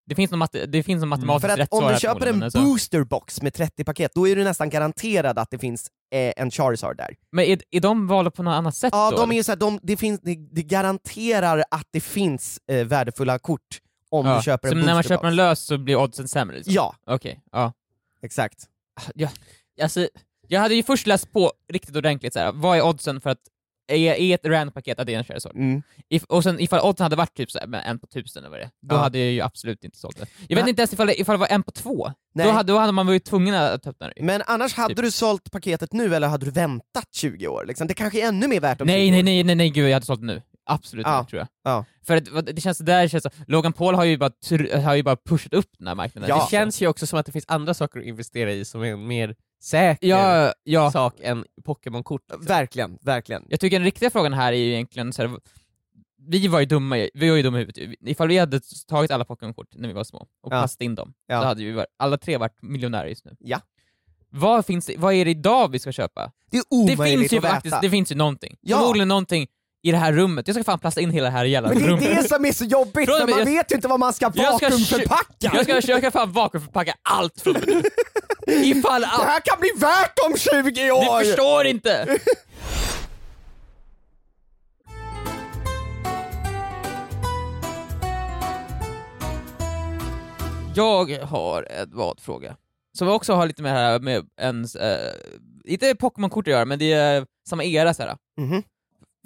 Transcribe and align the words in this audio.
Det 0.10 0.16
finns 0.16 0.32
någon, 0.32 0.40
matte, 0.40 0.66
det 0.66 0.84
finns 0.84 1.00
någon 1.00 1.10
matematisk 1.10 1.48
För 1.56 1.60
att 1.62 1.74
om 1.74 1.94
du 1.94 2.00
köper 2.00 2.28
en 2.28 2.44
alltså- 2.44 2.60
boosterbox 2.62 3.42
med 3.42 3.54
30 3.54 3.84
paket, 3.84 4.12
då 4.16 4.28
är 4.28 4.36
du 4.36 4.44
nästan 4.44 4.70
garanterad 4.70 5.40
att 5.40 5.52
det 5.52 5.60
finns 5.60 5.88
eh, 6.12 6.34
en 6.38 6.52
Charizard 6.52 6.98
där. 6.98 7.16
Men 7.32 7.46
är, 7.46 7.62
är 7.72 7.80
de 7.80 8.08
valda 8.08 8.32
på 8.32 8.44
något 8.44 8.52
annat 8.52 8.76
sätt 8.76 8.90
Ja, 8.94 9.12
då? 9.12 9.18
de 9.18 9.32
är 9.32 9.44
såhär, 9.44 9.58
de, 9.58 9.80
det, 9.84 9.98
finns, 9.98 10.20
det, 10.24 10.36
det 10.52 10.64
garanterar 10.64 11.64
att 11.72 11.88
det 11.92 12.00
finns 12.02 12.60
eh, 12.72 12.86
värdefulla 12.86 13.40
kort 13.40 13.62
om 14.10 14.26
ja. 14.26 14.36
du 14.38 14.44
köper 14.44 14.68
Så 14.68 14.74
en 14.76 14.80
när 14.80 14.86
man 14.88 14.96
boosterbox. 14.96 15.18
köper 15.20 15.28
en 15.28 15.36
lös 15.36 15.60
så 15.66 15.78
blir 15.78 15.96
oddsen 15.96 16.28
sämre? 16.28 16.56
Liksom. 16.56 16.74
Ja, 16.74 16.96
Okej, 17.08 17.42
ja. 17.52 17.74
exakt. 18.22 18.64
ja. 19.16 19.30
Alltså, 19.82 20.08
jag 20.48 20.62
hade 20.62 20.76
ju 20.76 20.84
först 20.84 21.08
läst 21.08 21.32
på 21.34 21.52
riktigt 21.74 21.96
ordentligt, 21.96 22.34
så 22.34 22.40
här, 22.40 22.52
vad 22.52 22.78
är 22.78 22.82
oddsen 22.86 23.22
för 23.22 23.30
att 23.30 23.40
är, 23.88 24.13
är 24.13 24.36
ett 24.36 24.46
random-paket 24.46 25.00
att 25.00 25.08
det 25.08 25.13
är 25.13 25.17
en 25.17 25.24
Charizard? 25.24 25.56
Mm. 25.56 25.82
If, 26.10 26.24
och 26.24 26.44
sen 26.44 26.60
ifall 26.60 26.79
oddsen 26.89 27.03
hade 27.06 27.15
varit 27.15 27.34
typ 27.38 27.51
så 27.51 27.60
här, 27.60 27.82
en 27.86 28.00
på 28.00 28.08
tusen 28.08 28.44
eller 28.44 28.50
vad 28.50 28.60
det 28.60 28.63
är, 28.63 28.70
då 28.82 28.96
Ja. 28.96 29.00
hade 29.00 29.17
jag 29.20 29.32
ju 29.32 29.41
absolut 29.41 29.84
inte 29.84 29.98
sålt 29.98 30.17
det. 30.20 30.25
Jag 30.48 30.56
vet 30.58 30.67
inte 30.67 30.82
ens 30.82 30.94
ifall 30.94 31.08
det, 31.08 31.22
ifall 31.22 31.34
det 31.34 31.39
var 31.39 31.48
en 31.48 31.63
på 31.63 31.72
två, 31.72 32.12
Nej. 32.34 32.46
då 32.46 32.51
hade, 32.51 32.74
då 32.74 32.79
hade 32.79 32.91
man 32.91 33.08
varit 33.08 33.25
tvungen 33.25 33.56
att 33.56 33.88
öppna 33.88 34.08
det. 34.08 34.13
Men 34.24 34.41
annars 34.46 34.74
hade 34.74 34.96
Typ. 34.96 35.03
du 35.06 35.12
sålt 35.12 35.51
paketet 35.51 35.94
nu 35.94 36.15
eller 36.15 36.27
hade 36.27 36.46
du 36.46 36.51
väntat 36.51 37.08
20 37.12 37.48
år? 37.48 37.65
Liksom? 37.67 37.88
Det 37.88 37.94
kanske 37.94 38.22
är 38.24 38.27
ännu 38.27 38.48
mer 38.48 38.60
värt 38.60 38.82
om 38.82 38.88
20 38.88 38.94
Nej, 38.94 39.08
år. 39.08 39.12
nej, 39.12 39.24
nej, 39.24 39.44
nej, 39.44 39.56
nej, 39.56 39.70
gud 39.70 39.88
jag 39.89 39.94
hade 39.94 40.06
sålt 40.06 40.20
det 40.22 40.27
nu. 40.27 40.41
Absolut 40.70 41.06
Ja. 41.08 41.20
inte, 41.20 41.29
tror 41.29 41.39
jag. 41.39 41.48
Ja. 41.63 41.86
För 42.08 42.17
att, 42.17 42.27
vad- 42.29 42.46
det 42.56 42.62
känns 42.62 42.77
där, 42.77 43.08
känns 43.08 43.24
så, 43.24 43.29
Logan 43.48 43.74
Paul 43.74 43.96
har 43.96 44.03
ju 44.06 44.17
bara, 44.17 44.29
tr- 44.29 44.82
har 44.82 44.96
ju 44.96 45.03
bara 45.03 45.15
pushat 45.15 45.53
upp 45.53 45.70
den 45.77 45.88
här 45.88 45.96
marknaden. 45.96 46.29
Ja. 46.29 46.36
Det 46.46 46.51
känns 46.58 46.82
ju 46.82 46.88
också 46.88 47.08
som 47.08 47.20
att 47.20 47.25
det 47.25 47.32
finns 47.32 47.46
andra 47.48 47.74
saker 47.74 48.00
att 48.00 48.06
investera 48.06 48.51
i 48.51 48.65
som 48.65 48.84
är 48.84 48.96
mer 48.96 49.36
säker 49.68 50.08
ja, 50.08 50.54
ja. 50.64 50.92
sak 50.92 51.14
än 51.22 51.46
Pokémon-kort. 51.64 52.22
liksom. 52.32 52.46
Verkligen, 52.48 52.98
verkligen. 53.02 53.46
Jag 53.50 53.60
tycker 53.60 53.80
den 53.80 53.86
riktiga 53.86 54.10
frågan 54.10 54.34
här 54.34 54.54
är 54.54 54.58
ju 54.58 54.72
egentligen 54.74 55.14
så 55.14 55.22
här, 55.22 55.38
vi 56.30 56.48
var 56.48 56.60
ju 56.60 56.66
dumma, 56.66 56.96
vi 57.14 57.30
var 57.30 57.36
ju 57.38 57.44
dumma 57.44 57.58
i 57.58 57.60
huvudet. 57.60 57.98
Ifall 58.02 58.28
vi 58.28 58.38
hade 58.38 58.62
tagit 58.88 59.12
alla 59.12 59.26
Pokémon-kort 59.26 59.68
när 59.76 59.88
vi 59.88 59.94
var 59.94 60.04
små 60.04 60.20
och 60.20 60.54
Ja. 60.54 60.62
kastat 60.62 60.82
in 60.82 60.96
dem, 60.96 61.14
Ja. 61.28 61.42
så 61.42 61.48
hade 61.48 61.64
vi 61.64 61.72
varit, 61.72 61.88
alla 61.98 62.18
tre 62.18 62.38
varit 62.38 62.62
miljonärer 62.62 63.08
just 63.08 63.26
nu. 63.26 63.36
Ja. 63.40 63.60
Vad, 64.30 64.66
finns 64.66 64.86
det, 64.86 64.98
vad 64.98 65.14
är 65.14 65.26
det 65.26 65.32
idag 65.32 65.72
vi 65.72 65.80
ska 65.80 65.92
köpa? 65.92 66.32
Det 66.52 66.58
är 66.58 66.64
Det 66.70 66.94
omöjligt 66.96 67.20
finns 67.20 67.34
ju 67.34 67.38
att 67.38 67.44
veta. 67.44 67.54
faktiskt, 67.54 67.82
det 67.82 67.90
finns 67.90 68.12
ju 68.12 68.16
någonting. 68.16 68.58
Ja. 68.62 68.78
Förmodligen 68.78 69.08
någonting 69.08 69.48
i 69.84 69.92
det 69.92 69.98
här 69.98 70.14
rummet. 70.14 70.48
Jag 70.48 70.56
ska 70.56 70.64
fan 70.64 70.80
plasta 70.80 71.02
in 71.02 71.12
hela 71.12 71.26
det 71.26 71.32
här 71.32 71.46
jävla 71.46 71.70
Men 71.70 71.78
det 71.78 71.84
är 71.84 71.88
rummet. 71.88 72.04
det 72.24 72.28
som 72.30 72.46
är 72.46 72.52
så 72.52 72.64
jobbigt, 72.66 73.10
för 73.10 73.28
man 73.28 73.40
jag- 73.40 73.46
vet 73.46 73.72
ju 73.72 73.76
inte 73.76 73.88
vad 73.88 74.00
man 74.00 74.14
ska 74.14 74.32
Jag 74.36 74.56
ska 74.58 74.66
vakuumförpacka! 74.70 75.26
Jag 75.40 75.64
ska 75.64 75.74
försöka 75.76 76.12
fan 76.12 76.32
vakuumförpacka 76.32 76.94
allt 77.02 77.42
från 77.42 77.54
nu. 77.68 77.82
Ifall 78.48 79.02
Det 79.02 79.08
allt... 79.08 79.24
här 79.24 79.40
kan 79.40 79.60
bli 79.60 79.70
värt 79.78 80.14
om 80.30 80.38
20 80.38 80.92
år! 80.92 81.20
Du 81.20 81.26
förstår 81.26 81.66
inte! 81.66 82.18
Jag 90.76 91.12
har 91.24 91.64
en 91.72 91.90
vadfråga, 91.98 92.56
som 92.98 93.08
också 93.08 93.34
har 93.34 93.48
lite 93.48 93.62
med, 93.64 93.74
det 93.76 93.80
här 93.80 94.00
med 94.00 94.26
ens, 94.42 94.76
eh, 94.76 95.14
inte 95.66 95.96
Pokémon-kort 95.96 96.48
att 96.48 96.52
göra, 96.52 96.66
men 96.66 96.80
det 96.80 96.92
är 96.94 97.26
samma 97.50 97.64
era 97.64 97.94
så 97.94 98.04
här. 98.04 98.18
Mhm. 98.38 98.64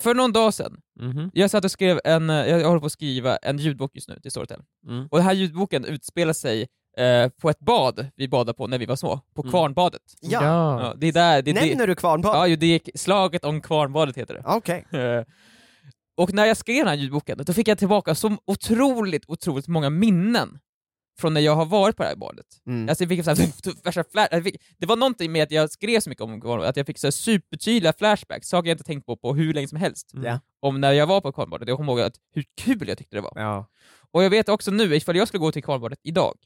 För 0.02 0.14
någon 0.16 0.32
dag 0.34 0.54
sedan, 0.54 0.78
Mhm. 1.00 1.32
jag 1.34 1.50
satt 1.52 1.66
och 1.66 1.72
skrev 1.72 2.00
en, 2.04 2.30
eh, 2.30 2.36
jag 2.48 2.68
håller 2.68 2.80
på 2.80 2.86
att 2.86 2.92
skriva 2.92 3.38
en 3.38 3.58
ljudbok 3.58 3.92
just 3.96 4.10
nu 4.10 4.20
till 4.22 4.32
Storytel, 4.32 4.62
Mm. 4.88 5.08
och 5.12 5.18
den 5.18 5.26
här 5.26 5.34
ljudboken 5.34 5.86
utspelar 5.86 6.34
sig 6.34 6.68
eh, 6.98 7.30
på 7.42 7.50
ett 7.50 7.60
bad 7.60 8.08
vi 8.16 8.28
badade 8.28 8.54
på 8.58 8.68
när 8.68 8.78
vi 8.78 8.86
var 8.86 8.96
små, 8.96 9.20
på 9.36 9.42
Mm. 9.42 9.52
Kvarnbadet. 9.52 10.02
Ja. 10.22 10.44
Ja, 10.46 10.94
det 10.98 11.08
är 11.08 11.12
där, 11.14 11.42
det, 11.42 11.54
det, 11.54 11.66
Nämner 11.66 11.88
du 11.88 11.96
Kvarnbad? 11.96 12.36
ja, 12.36 12.48
ju, 12.48 12.56
det 12.56 12.66
gick, 12.66 12.90
slaget 12.96 13.46
om 13.46 13.62
Kvarnbadet 13.62 14.18
heter 14.18 14.34
det. 14.34 14.44
Okej. 14.46 14.86
Eh, 14.92 15.24
Och 16.18 16.34
när 16.34 16.46
jag 16.46 16.58
skrev 16.58 16.78
den 16.78 16.88
här 16.88 16.96
ljudboken, 16.96 17.38
då 17.46 17.54
fick 17.54 17.68
jag 17.68 17.78
tillbaka 17.78 18.16
så 18.16 18.38
otroligt, 18.46 19.24
otroligt 19.28 19.68
många 19.68 19.90
minnen 19.90 20.60
från 21.20 21.34
när 21.34 21.42
jag 21.42 21.56
har 21.56 21.66
varit 21.66 21.98
på 21.98 22.04
det 22.04 22.10
här 22.10 22.16
badet. 22.16 22.46
Mm. 22.68 22.90
Alltså 22.90 23.04
jag 23.04 23.10
fick 23.10 23.24
så 23.24 23.30
här, 23.30 23.84
värsta 23.84 24.04
flash, 24.12 24.42
fick, 24.44 24.62
det 24.78 24.86
var 24.86 24.96
någonting 24.96 25.32
med 25.32 25.44
att 25.44 25.52
jag 25.52 25.72
skrev 25.72 26.00
så 26.00 26.10
mycket 26.10 26.24
om 26.24 26.62
att 26.62 26.78
jag 26.78 26.86
fick 26.86 26.98
så 26.98 27.08
här 27.08 27.12
supertydliga 27.12 27.94
flashbacks, 27.94 28.48
saker 28.48 28.70
jag 28.70 28.74
inte 28.76 28.84
tänkt 28.84 29.06
på 29.06 29.18
på 29.18 29.34
hur 29.34 29.54
länge 29.54 29.68
som 29.68 29.78
helst, 29.78 30.14
Mm. 30.14 30.40
Om 30.60 30.82
när 30.82 30.92
jag 30.92 31.08
var 31.08 31.22
på 31.22 31.32
Kvarnbadet. 31.32 31.68
Jag 31.68 31.78
kommer 31.78 31.92
ihåg 31.92 32.02
att 32.02 32.16
hur 32.34 32.46
kul 32.58 32.88
jag 32.88 32.98
tyckte 32.98 33.16
det 33.16 33.22
var. 33.22 33.34
Ja. 33.36 33.68
Och 34.12 34.24
jag 34.24 34.30
vet 34.30 34.50
också 34.50 34.72
nu, 34.72 34.96
ifall 34.96 35.16
jag 35.16 35.28
skulle 35.28 35.40
gå 35.40 35.52
till 35.52 35.64
kvarnbadet 35.64 36.00
idag, 36.04 36.38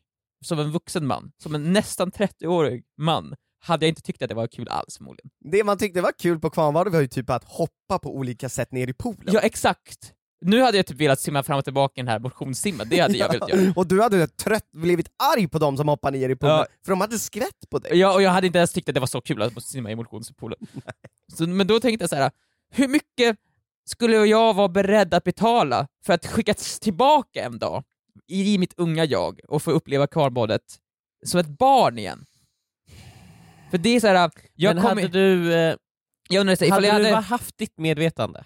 som 0.45 0.59
en 0.59 0.71
vuxen 0.71 1.07
man, 1.07 1.31
som 1.37 1.55
en 1.55 1.73
nästan 1.73 2.11
30-årig 2.11 2.83
man, 2.97 3.35
hade 3.59 3.85
jag 3.85 3.89
inte 3.89 4.01
tyckt 4.01 4.21
att 4.21 4.29
det 4.29 4.35
var 4.35 4.47
kul 4.47 4.67
alls 4.67 4.97
förmodligen. 4.97 5.31
Det 5.51 5.63
man 5.63 5.77
tyckte 5.77 6.01
var 6.01 6.11
kul 6.19 6.39
på 6.39 6.49
kvarnbadet 6.49 6.93
var 6.93 7.01
ju 7.01 7.07
typ 7.07 7.29
att 7.29 7.43
hoppa 7.43 7.99
på 7.99 8.15
olika 8.15 8.49
sätt 8.49 8.71
ner 8.71 8.89
i 8.89 8.93
poolen. 8.93 9.33
Ja 9.33 9.39
exakt! 9.39 10.13
Nu 10.41 10.61
hade 10.61 10.77
jag 10.77 10.85
typ 10.85 10.97
velat 11.01 11.19
simma 11.19 11.43
fram 11.43 11.57
och 11.57 11.63
tillbaka 11.63 11.93
i 11.95 12.01
den 12.03 12.07
här 12.07 12.19
motionssimma, 12.19 12.83
det 12.83 12.99
hade 12.99 13.17
jag 13.17 13.31
velat 13.31 13.49
göra. 13.49 13.73
Och 13.75 13.87
du 13.87 14.01
hade 14.01 14.27
trött, 14.27 14.71
blivit 14.71 15.07
arg 15.35 15.47
på 15.47 15.59
dem 15.59 15.77
som 15.77 15.87
hoppar 15.87 16.11
ner 16.11 16.29
i 16.29 16.35
poolen, 16.35 16.57
Ja. 16.57 16.65
för 16.85 16.91
de 16.91 17.01
hade 17.01 17.19
skvätt 17.19 17.69
på 17.69 17.79
dig. 17.79 17.97
Ja, 17.97 18.13
och 18.13 18.21
jag 18.21 18.31
hade 18.31 18.47
inte 18.47 18.59
ens 18.59 18.73
tyckt 18.73 18.89
att 18.89 18.93
det 18.95 18.99
var 18.99 19.07
så 19.07 19.21
kul 19.21 19.41
att 19.41 19.63
simma 19.63 19.91
i 19.91 19.95
motionspoolen. 19.95 20.59
Så, 21.33 21.47
men 21.47 21.67
då 21.67 21.79
tänkte 21.79 22.03
jag 22.03 22.09
så 22.09 22.15
här: 22.15 22.31
hur 22.71 22.87
mycket 22.87 23.37
skulle 23.89 24.17
jag 24.17 24.53
vara 24.53 24.67
beredd 24.67 25.13
att 25.13 25.23
betala 25.23 25.87
för 26.05 26.13
att 26.13 26.27
skickas 26.27 26.79
tillbaka 26.79 27.43
en 27.43 27.59
dag 27.59 27.83
i, 28.27 28.53
i 28.53 28.57
mitt 28.57 28.73
unga 28.77 29.05
jag 29.05 29.39
och 29.47 29.61
få 29.63 29.71
uppleva 29.71 30.07
kvarnbadet 30.07 30.61
som 31.25 31.39
ett 31.39 31.47
barn 31.47 31.97
igen? 31.99 32.25
För 33.71 33.77
det 33.77 33.89
är 33.95 33.99
så 33.99 34.07
här, 34.07 34.31
jag 34.55 34.75
Men 34.75 34.83
kommer- 34.83 35.01
hade 35.01 35.07
du, 35.19 35.53
eh, 35.53 35.75
jag 36.29 36.41
undrar, 36.41 36.55
så 36.55 36.59
här, 36.65 36.67
ifall 36.67 36.75
hade 36.75 36.87
jag, 36.87 36.95
du 36.99 37.03
hade, 37.03 37.15
bara 37.15 37.21
haft 37.21 37.57
ditt 37.57 37.77
medvetande? 37.77 38.43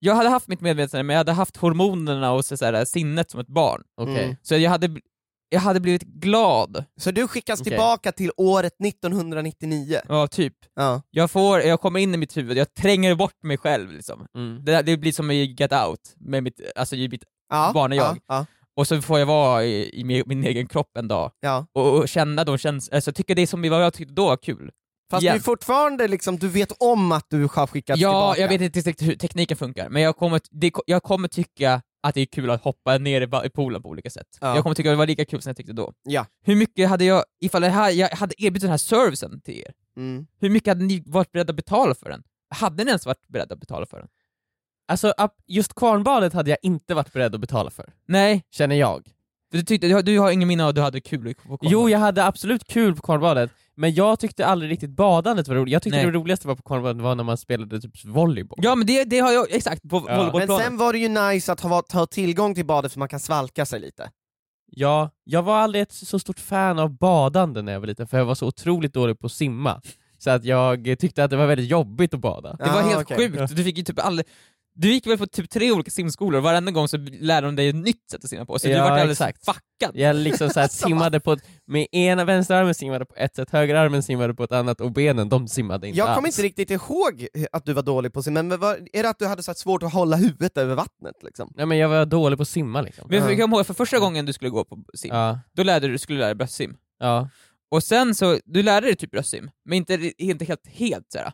Jag 0.00 0.14
hade 0.14 0.28
haft 0.28 0.48
mitt 0.48 0.60
medvetande, 0.60 1.02
men 1.02 1.14
jag 1.14 1.18
hade 1.18 1.32
haft 1.32 1.56
hormonerna 1.56 2.32
och 2.32 2.44
så, 2.44 2.56
så 2.56 2.64
här, 2.64 2.84
sinnet 2.84 3.30
som 3.30 3.40
ett 3.40 3.48
barn. 3.48 3.82
Mm. 4.00 4.36
Så 4.42 4.56
jag 4.56 4.70
hade, 4.70 5.00
jag 5.48 5.60
hade 5.60 5.80
blivit 5.80 6.02
glad. 6.02 6.84
Så 6.96 7.10
du 7.10 7.28
skickas 7.28 7.60
Okej. 7.60 7.70
tillbaka 7.70 8.12
till 8.12 8.30
året 8.36 8.72
1999. 8.84 10.00
Ja, 10.08 10.26
typ. 10.26 10.54
Ja. 10.74 11.02
Jag, 11.10 11.30
får, 11.30 11.60
jag 11.60 11.80
kommer 11.80 12.00
in 12.00 12.14
i 12.14 12.16
mitt 12.16 12.36
huvud, 12.36 12.56
jag 12.56 12.74
tränger 12.74 13.14
bort 13.14 13.42
mig 13.42 13.58
själv 13.58 13.92
liksom. 13.92 14.26
Mm. 14.36 14.64
Det, 14.64 14.82
det 14.82 14.96
blir 14.96 15.12
som 15.12 15.30
i 15.30 15.44
Get 15.58 15.72
Out, 15.72 16.14
med 16.16 16.42
mitt, 16.42 16.60
alltså 16.76 16.96
i 16.96 17.08
mitt, 17.08 17.24
Ja, 17.48 17.70
Barn 17.74 17.92
är 17.92 17.96
jag. 17.96 18.16
Ja, 18.16 18.20
ja, 18.28 18.46
och 18.76 18.86
så 18.86 19.02
får 19.02 19.18
jag 19.18 19.26
vara 19.26 19.64
i, 19.64 20.00
i 20.00 20.04
min, 20.04 20.22
min 20.26 20.44
egen 20.44 20.66
kropp 20.66 20.96
en 20.98 21.08
dag, 21.08 21.30
ja. 21.40 21.66
och, 21.72 21.98
och 21.98 22.08
känna 22.08 22.44
de 22.44 22.58
känns, 22.58 22.88
alltså 22.88 23.12
tycka 23.12 23.34
det 23.34 23.42
är 23.42 23.46
som 23.46 23.70
vad 23.70 23.84
jag 23.84 23.94
tyckte 23.94 24.14
då 24.14 24.26
var 24.26 24.36
kul. 24.36 24.70
Fast 25.10 25.22
Igen. 25.22 25.34
du 25.34 25.38
är 25.38 25.42
fortfarande 25.42 26.08
liksom, 26.08 26.36
du 26.38 26.48
vet 26.48 26.72
om 26.80 27.12
att 27.12 27.26
du 27.30 27.48
har 27.54 27.66
skickats 27.66 28.00
Ja, 28.00 28.08
tillbaka. 28.10 28.40
jag 28.40 28.48
vet 28.48 28.60
inte 28.60 28.78
riktigt 28.80 29.08
hur 29.08 29.14
tekniken 29.16 29.56
funkar, 29.56 29.88
men 29.88 30.02
jag 30.02 30.16
kommer, 30.16 30.40
det, 30.50 30.72
jag 30.86 31.02
kommer 31.02 31.28
tycka 31.28 31.82
att 32.02 32.14
det 32.14 32.20
är 32.20 32.26
kul 32.26 32.50
att 32.50 32.62
hoppa 32.64 32.98
ner 32.98 33.44
i, 33.46 33.50
poolen 33.50 33.82
på 33.82 33.88
olika 33.88 34.10
sätt. 34.10 34.26
Ja. 34.40 34.54
Jag 34.54 34.62
kommer 34.62 34.74
tycka 34.74 34.90
att 34.90 34.92
det 34.92 34.98
var 34.98 35.06
lika 35.06 35.24
kul 35.24 35.42
som 35.42 35.50
jag 35.50 35.56
tyckte 35.56 35.72
då. 35.72 35.92
Ja. 36.02 36.26
Hur 36.44 36.56
mycket 36.56 36.88
hade 36.88 37.04
jag, 37.04 37.24
ifall 37.40 37.62
det 37.62 37.68
här, 37.68 37.90
jag 37.90 38.08
hade 38.08 38.34
erbjudit 38.38 38.60
den 38.62 38.70
här 38.70 38.78
servicen 38.78 39.40
till 39.40 39.54
er, 39.58 39.72
Mm. 39.96 40.26
hur 40.40 40.50
mycket 40.50 40.68
hade 40.70 40.84
ni 40.84 41.02
varit 41.06 41.32
beredda 41.32 41.50
att 41.50 41.56
betala 41.56 41.94
för 41.94 42.10
den? 42.10 42.22
Hade 42.54 42.84
ni 42.84 42.88
ens 42.90 43.06
varit 43.06 43.28
beredda 43.28 43.54
att 43.54 43.60
betala 43.60 43.86
för 43.86 43.98
den? 43.98 44.08
Alltså 44.88 45.12
just 45.46 45.74
kvarnbadet 45.74 46.32
hade 46.32 46.50
jag 46.50 46.58
inte 46.62 46.94
varit 46.94 47.12
beredd 47.12 47.34
att 47.34 47.40
betala 47.40 47.70
för, 47.70 47.92
Nej, 48.08 48.42
känner 48.50 48.76
jag. 48.76 49.08
du, 49.52 49.62
tyckte, 49.62 49.88
du, 49.88 49.94
har- 49.94 50.02
du 50.02 50.18
har 50.18 50.30
ingen 50.30 50.48
minne 50.48 50.62
av 50.62 50.68
att 50.68 50.74
du 50.74 50.80
hade 50.80 51.00
kul 51.00 51.34
på 51.34 51.58
Jo, 51.62 51.88
jag 51.88 51.98
hade 51.98 52.24
absolut 52.24 52.64
kul 52.68 52.96
på 52.96 53.02
kvarnbadet, 53.02 53.50
men 53.80 53.94
jag 53.94 54.18
tyckte 54.20 54.46
aldrig 54.46 54.70
riktigt 54.70 54.90
badandet 54.90 55.48
var 55.48 55.54
roligt. 55.56 55.72
Jag 55.72 55.82
tyckte 55.82 55.96
Nej. 55.96 56.06
det 56.06 56.12
roligaste 56.12 56.48
var 56.48 56.54
på 56.54 56.62
kvarnbadet 56.62 57.02
var 57.02 57.14
när 57.14 57.24
man 57.24 57.36
spelade 57.36 57.80
typ 57.80 58.04
volleyboll. 58.04 58.58
Ja 58.62 58.74
men 58.74 58.86
det, 58.86 59.04
det 59.04 59.18
har 59.18 59.32
jag, 59.32 59.46
exakt, 59.50 59.82
på 59.90 59.96
Ja. 59.96 60.02
Men 60.06 60.16
volleybollplanen. 60.16 60.64
sen 60.64 60.76
var 60.76 60.92
det 60.92 60.98
ju 60.98 61.08
nice 61.08 61.52
att 61.52 61.60
ha, 61.60 61.82
ha 61.92 62.06
tillgång 62.06 62.54
till 62.54 62.66
badet 62.66 62.92
för 62.92 62.98
man 62.98 63.08
kan 63.08 63.20
svalka 63.20 63.66
sig 63.66 63.80
lite. 63.80 64.10
Ja, 64.72 65.10
jag 65.24 65.42
var 65.42 65.56
aldrig 65.56 65.82
ett 65.82 65.92
så 65.92 66.18
stort 66.18 66.38
fan 66.38 66.78
av 66.78 66.90
badande 66.98 67.62
när 67.62 67.72
jag 67.72 67.80
var 67.80 67.86
liten, 67.86 68.06
för 68.06 68.18
jag 68.18 68.24
var 68.24 68.34
så 68.34 68.46
otroligt 68.46 68.94
dålig 68.94 69.18
på 69.18 69.26
att 69.26 69.32
simma. 69.32 69.80
Så 70.18 70.30
att 70.30 70.44
jag 70.44 70.96
tyckte 70.98 71.24
att 71.24 71.30
det 71.30 71.36
var 71.36 71.46
väldigt 71.46 71.68
jobbigt 71.70 72.14
att 72.14 72.20
bada. 72.20 72.56
Det 72.58 72.64
var 72.70 72.78
Ah, 72.82 72.88
helt 72.88 73.00
okej. 73.02 73.16
sjukt, 73.32 73.56
du 73.56 73.64
fick 73.64 73.78
ju 73.78 73.84
typ 73.84 73.98
aldrig... 74.04 74.26
Du 74.80 74.92
gick 74.92 75.06
väl 75.06 75.18
på 75.18 75.26
typ 75.26 75.50
tre 75.50 75.72
olika 75.72 75.90
simskolor 75.90 76.38
och 76.38 76.42
varenda 76.44 76.72
gång 76.72 76.88
så 76.88 76.96
lärde 77.20 77.46
de 77.46 77.56
dig 77.56 77.68
ett 77.68 77.74
nytt 77.74 78.10
sätt 78.10 78.24
att 78.24 78.30
simma 78.30 78.44
på, 78.46 78.58
så 78.58 78.66
du 78.66 78.72
Ja, 78.72 78.84
var 78.84 78.90
alldeles 78.90 79.20
exakt. 79.20 79.44
fuckad. 79.44 79.96
Jag 79.96 80.16
liksom 80.16 80.50
så 80.50 80.60
här 80.60 80.68
simmade 80.70 81.20
på 81.20 81.32
ett, 81.32 81.40
med 81.66 81.86
ena 81.92 82.24
vänsterarmen 82.24 82.74
simmade 82.74 83.04
på 83.06 83.14
ett 83.16 83.34
sätt, 83.36 83.50
högerarmen 83.50 84.02
simmade 84.02 84.34
på 84.34 84.44
ett 84.44 84.52
annat 84.52 84.80
och 84.80 84.92
benen 84.92 85.28
de 85.28 85.48
simmade 85.48 85.88
inte 85.88 85.98
Jag 85.98 86.08
alls. 86.08 86.16
kommer 86.16 86.28
inte 86.28 86.42
riktigt 86.42 86.70
ihåg 86.70 87.26
att 87.52 87.64
du 87.64 87.72
var 87.72 87.82
dålig 87.82 88.12
på 88.12 88.18
att 88.18 88.24
simma, 88.24 88.42
men 88.42 88.60
var, 88.60 88.78
är 88.92 89.02
det 89.02 89.08
att 89.08 89.18
du 89.18 89.26
hade 89.26 89.42
så 89.42 89.54
svårt 89.54 89.82
att 89.82 89.92
hålla 89.92 90.16
huvudet 90.16 90.56
över 90.58 90.74
vattnet 90.74 91.14
liksom? 91.22 91.52
Nej 91.56 91.66
men 91.66 91.78
jag 91.78 91.88
var 91.88 92.06
dålig 92.06 92.38
på 92.38 92.42
att 92.42 92.48
simma 92.48 92.80
liksom. 92.80 93.06
Men 93.08 93.18
jag 93.18 93.32
Ja. 93.32 93.40
kommer 93.42 93.56
ihåg, 93.56 93.66
för 93.66 93.74
första 93.74 93.98
gången 93.98 94.26
du 94.26 94.32
skulle 94.32 94.50
gå 94.50 94.64
på 94.64 94.78
sim, 94.94 95.10
Ja, 95.14 95.38
då 95.52 95.62
lärde 95.62 95.88
du, 95.88 95.98
skulle 95.98 96.16
du 96.16 96.20
lära 96.20 96.28
dig 96.28 96.34
bröstsim. 96.36 96.76
ja. 96.98 97.28
Och 97.72 97.82
sen 97.82 98.14
så, 98.14 98.38
du 98.44 98.62
lärde 98.62 98.86
dig 98.86 98.96
typ 98.96 99.10
bröstsim, 99.10 99.50
men 99.64 99.76
inte, 99.76 100.12
inte 100.18 100.44
helt, 100.44 100.66
helt 100.66 101.06
såhär. 101.12 101.32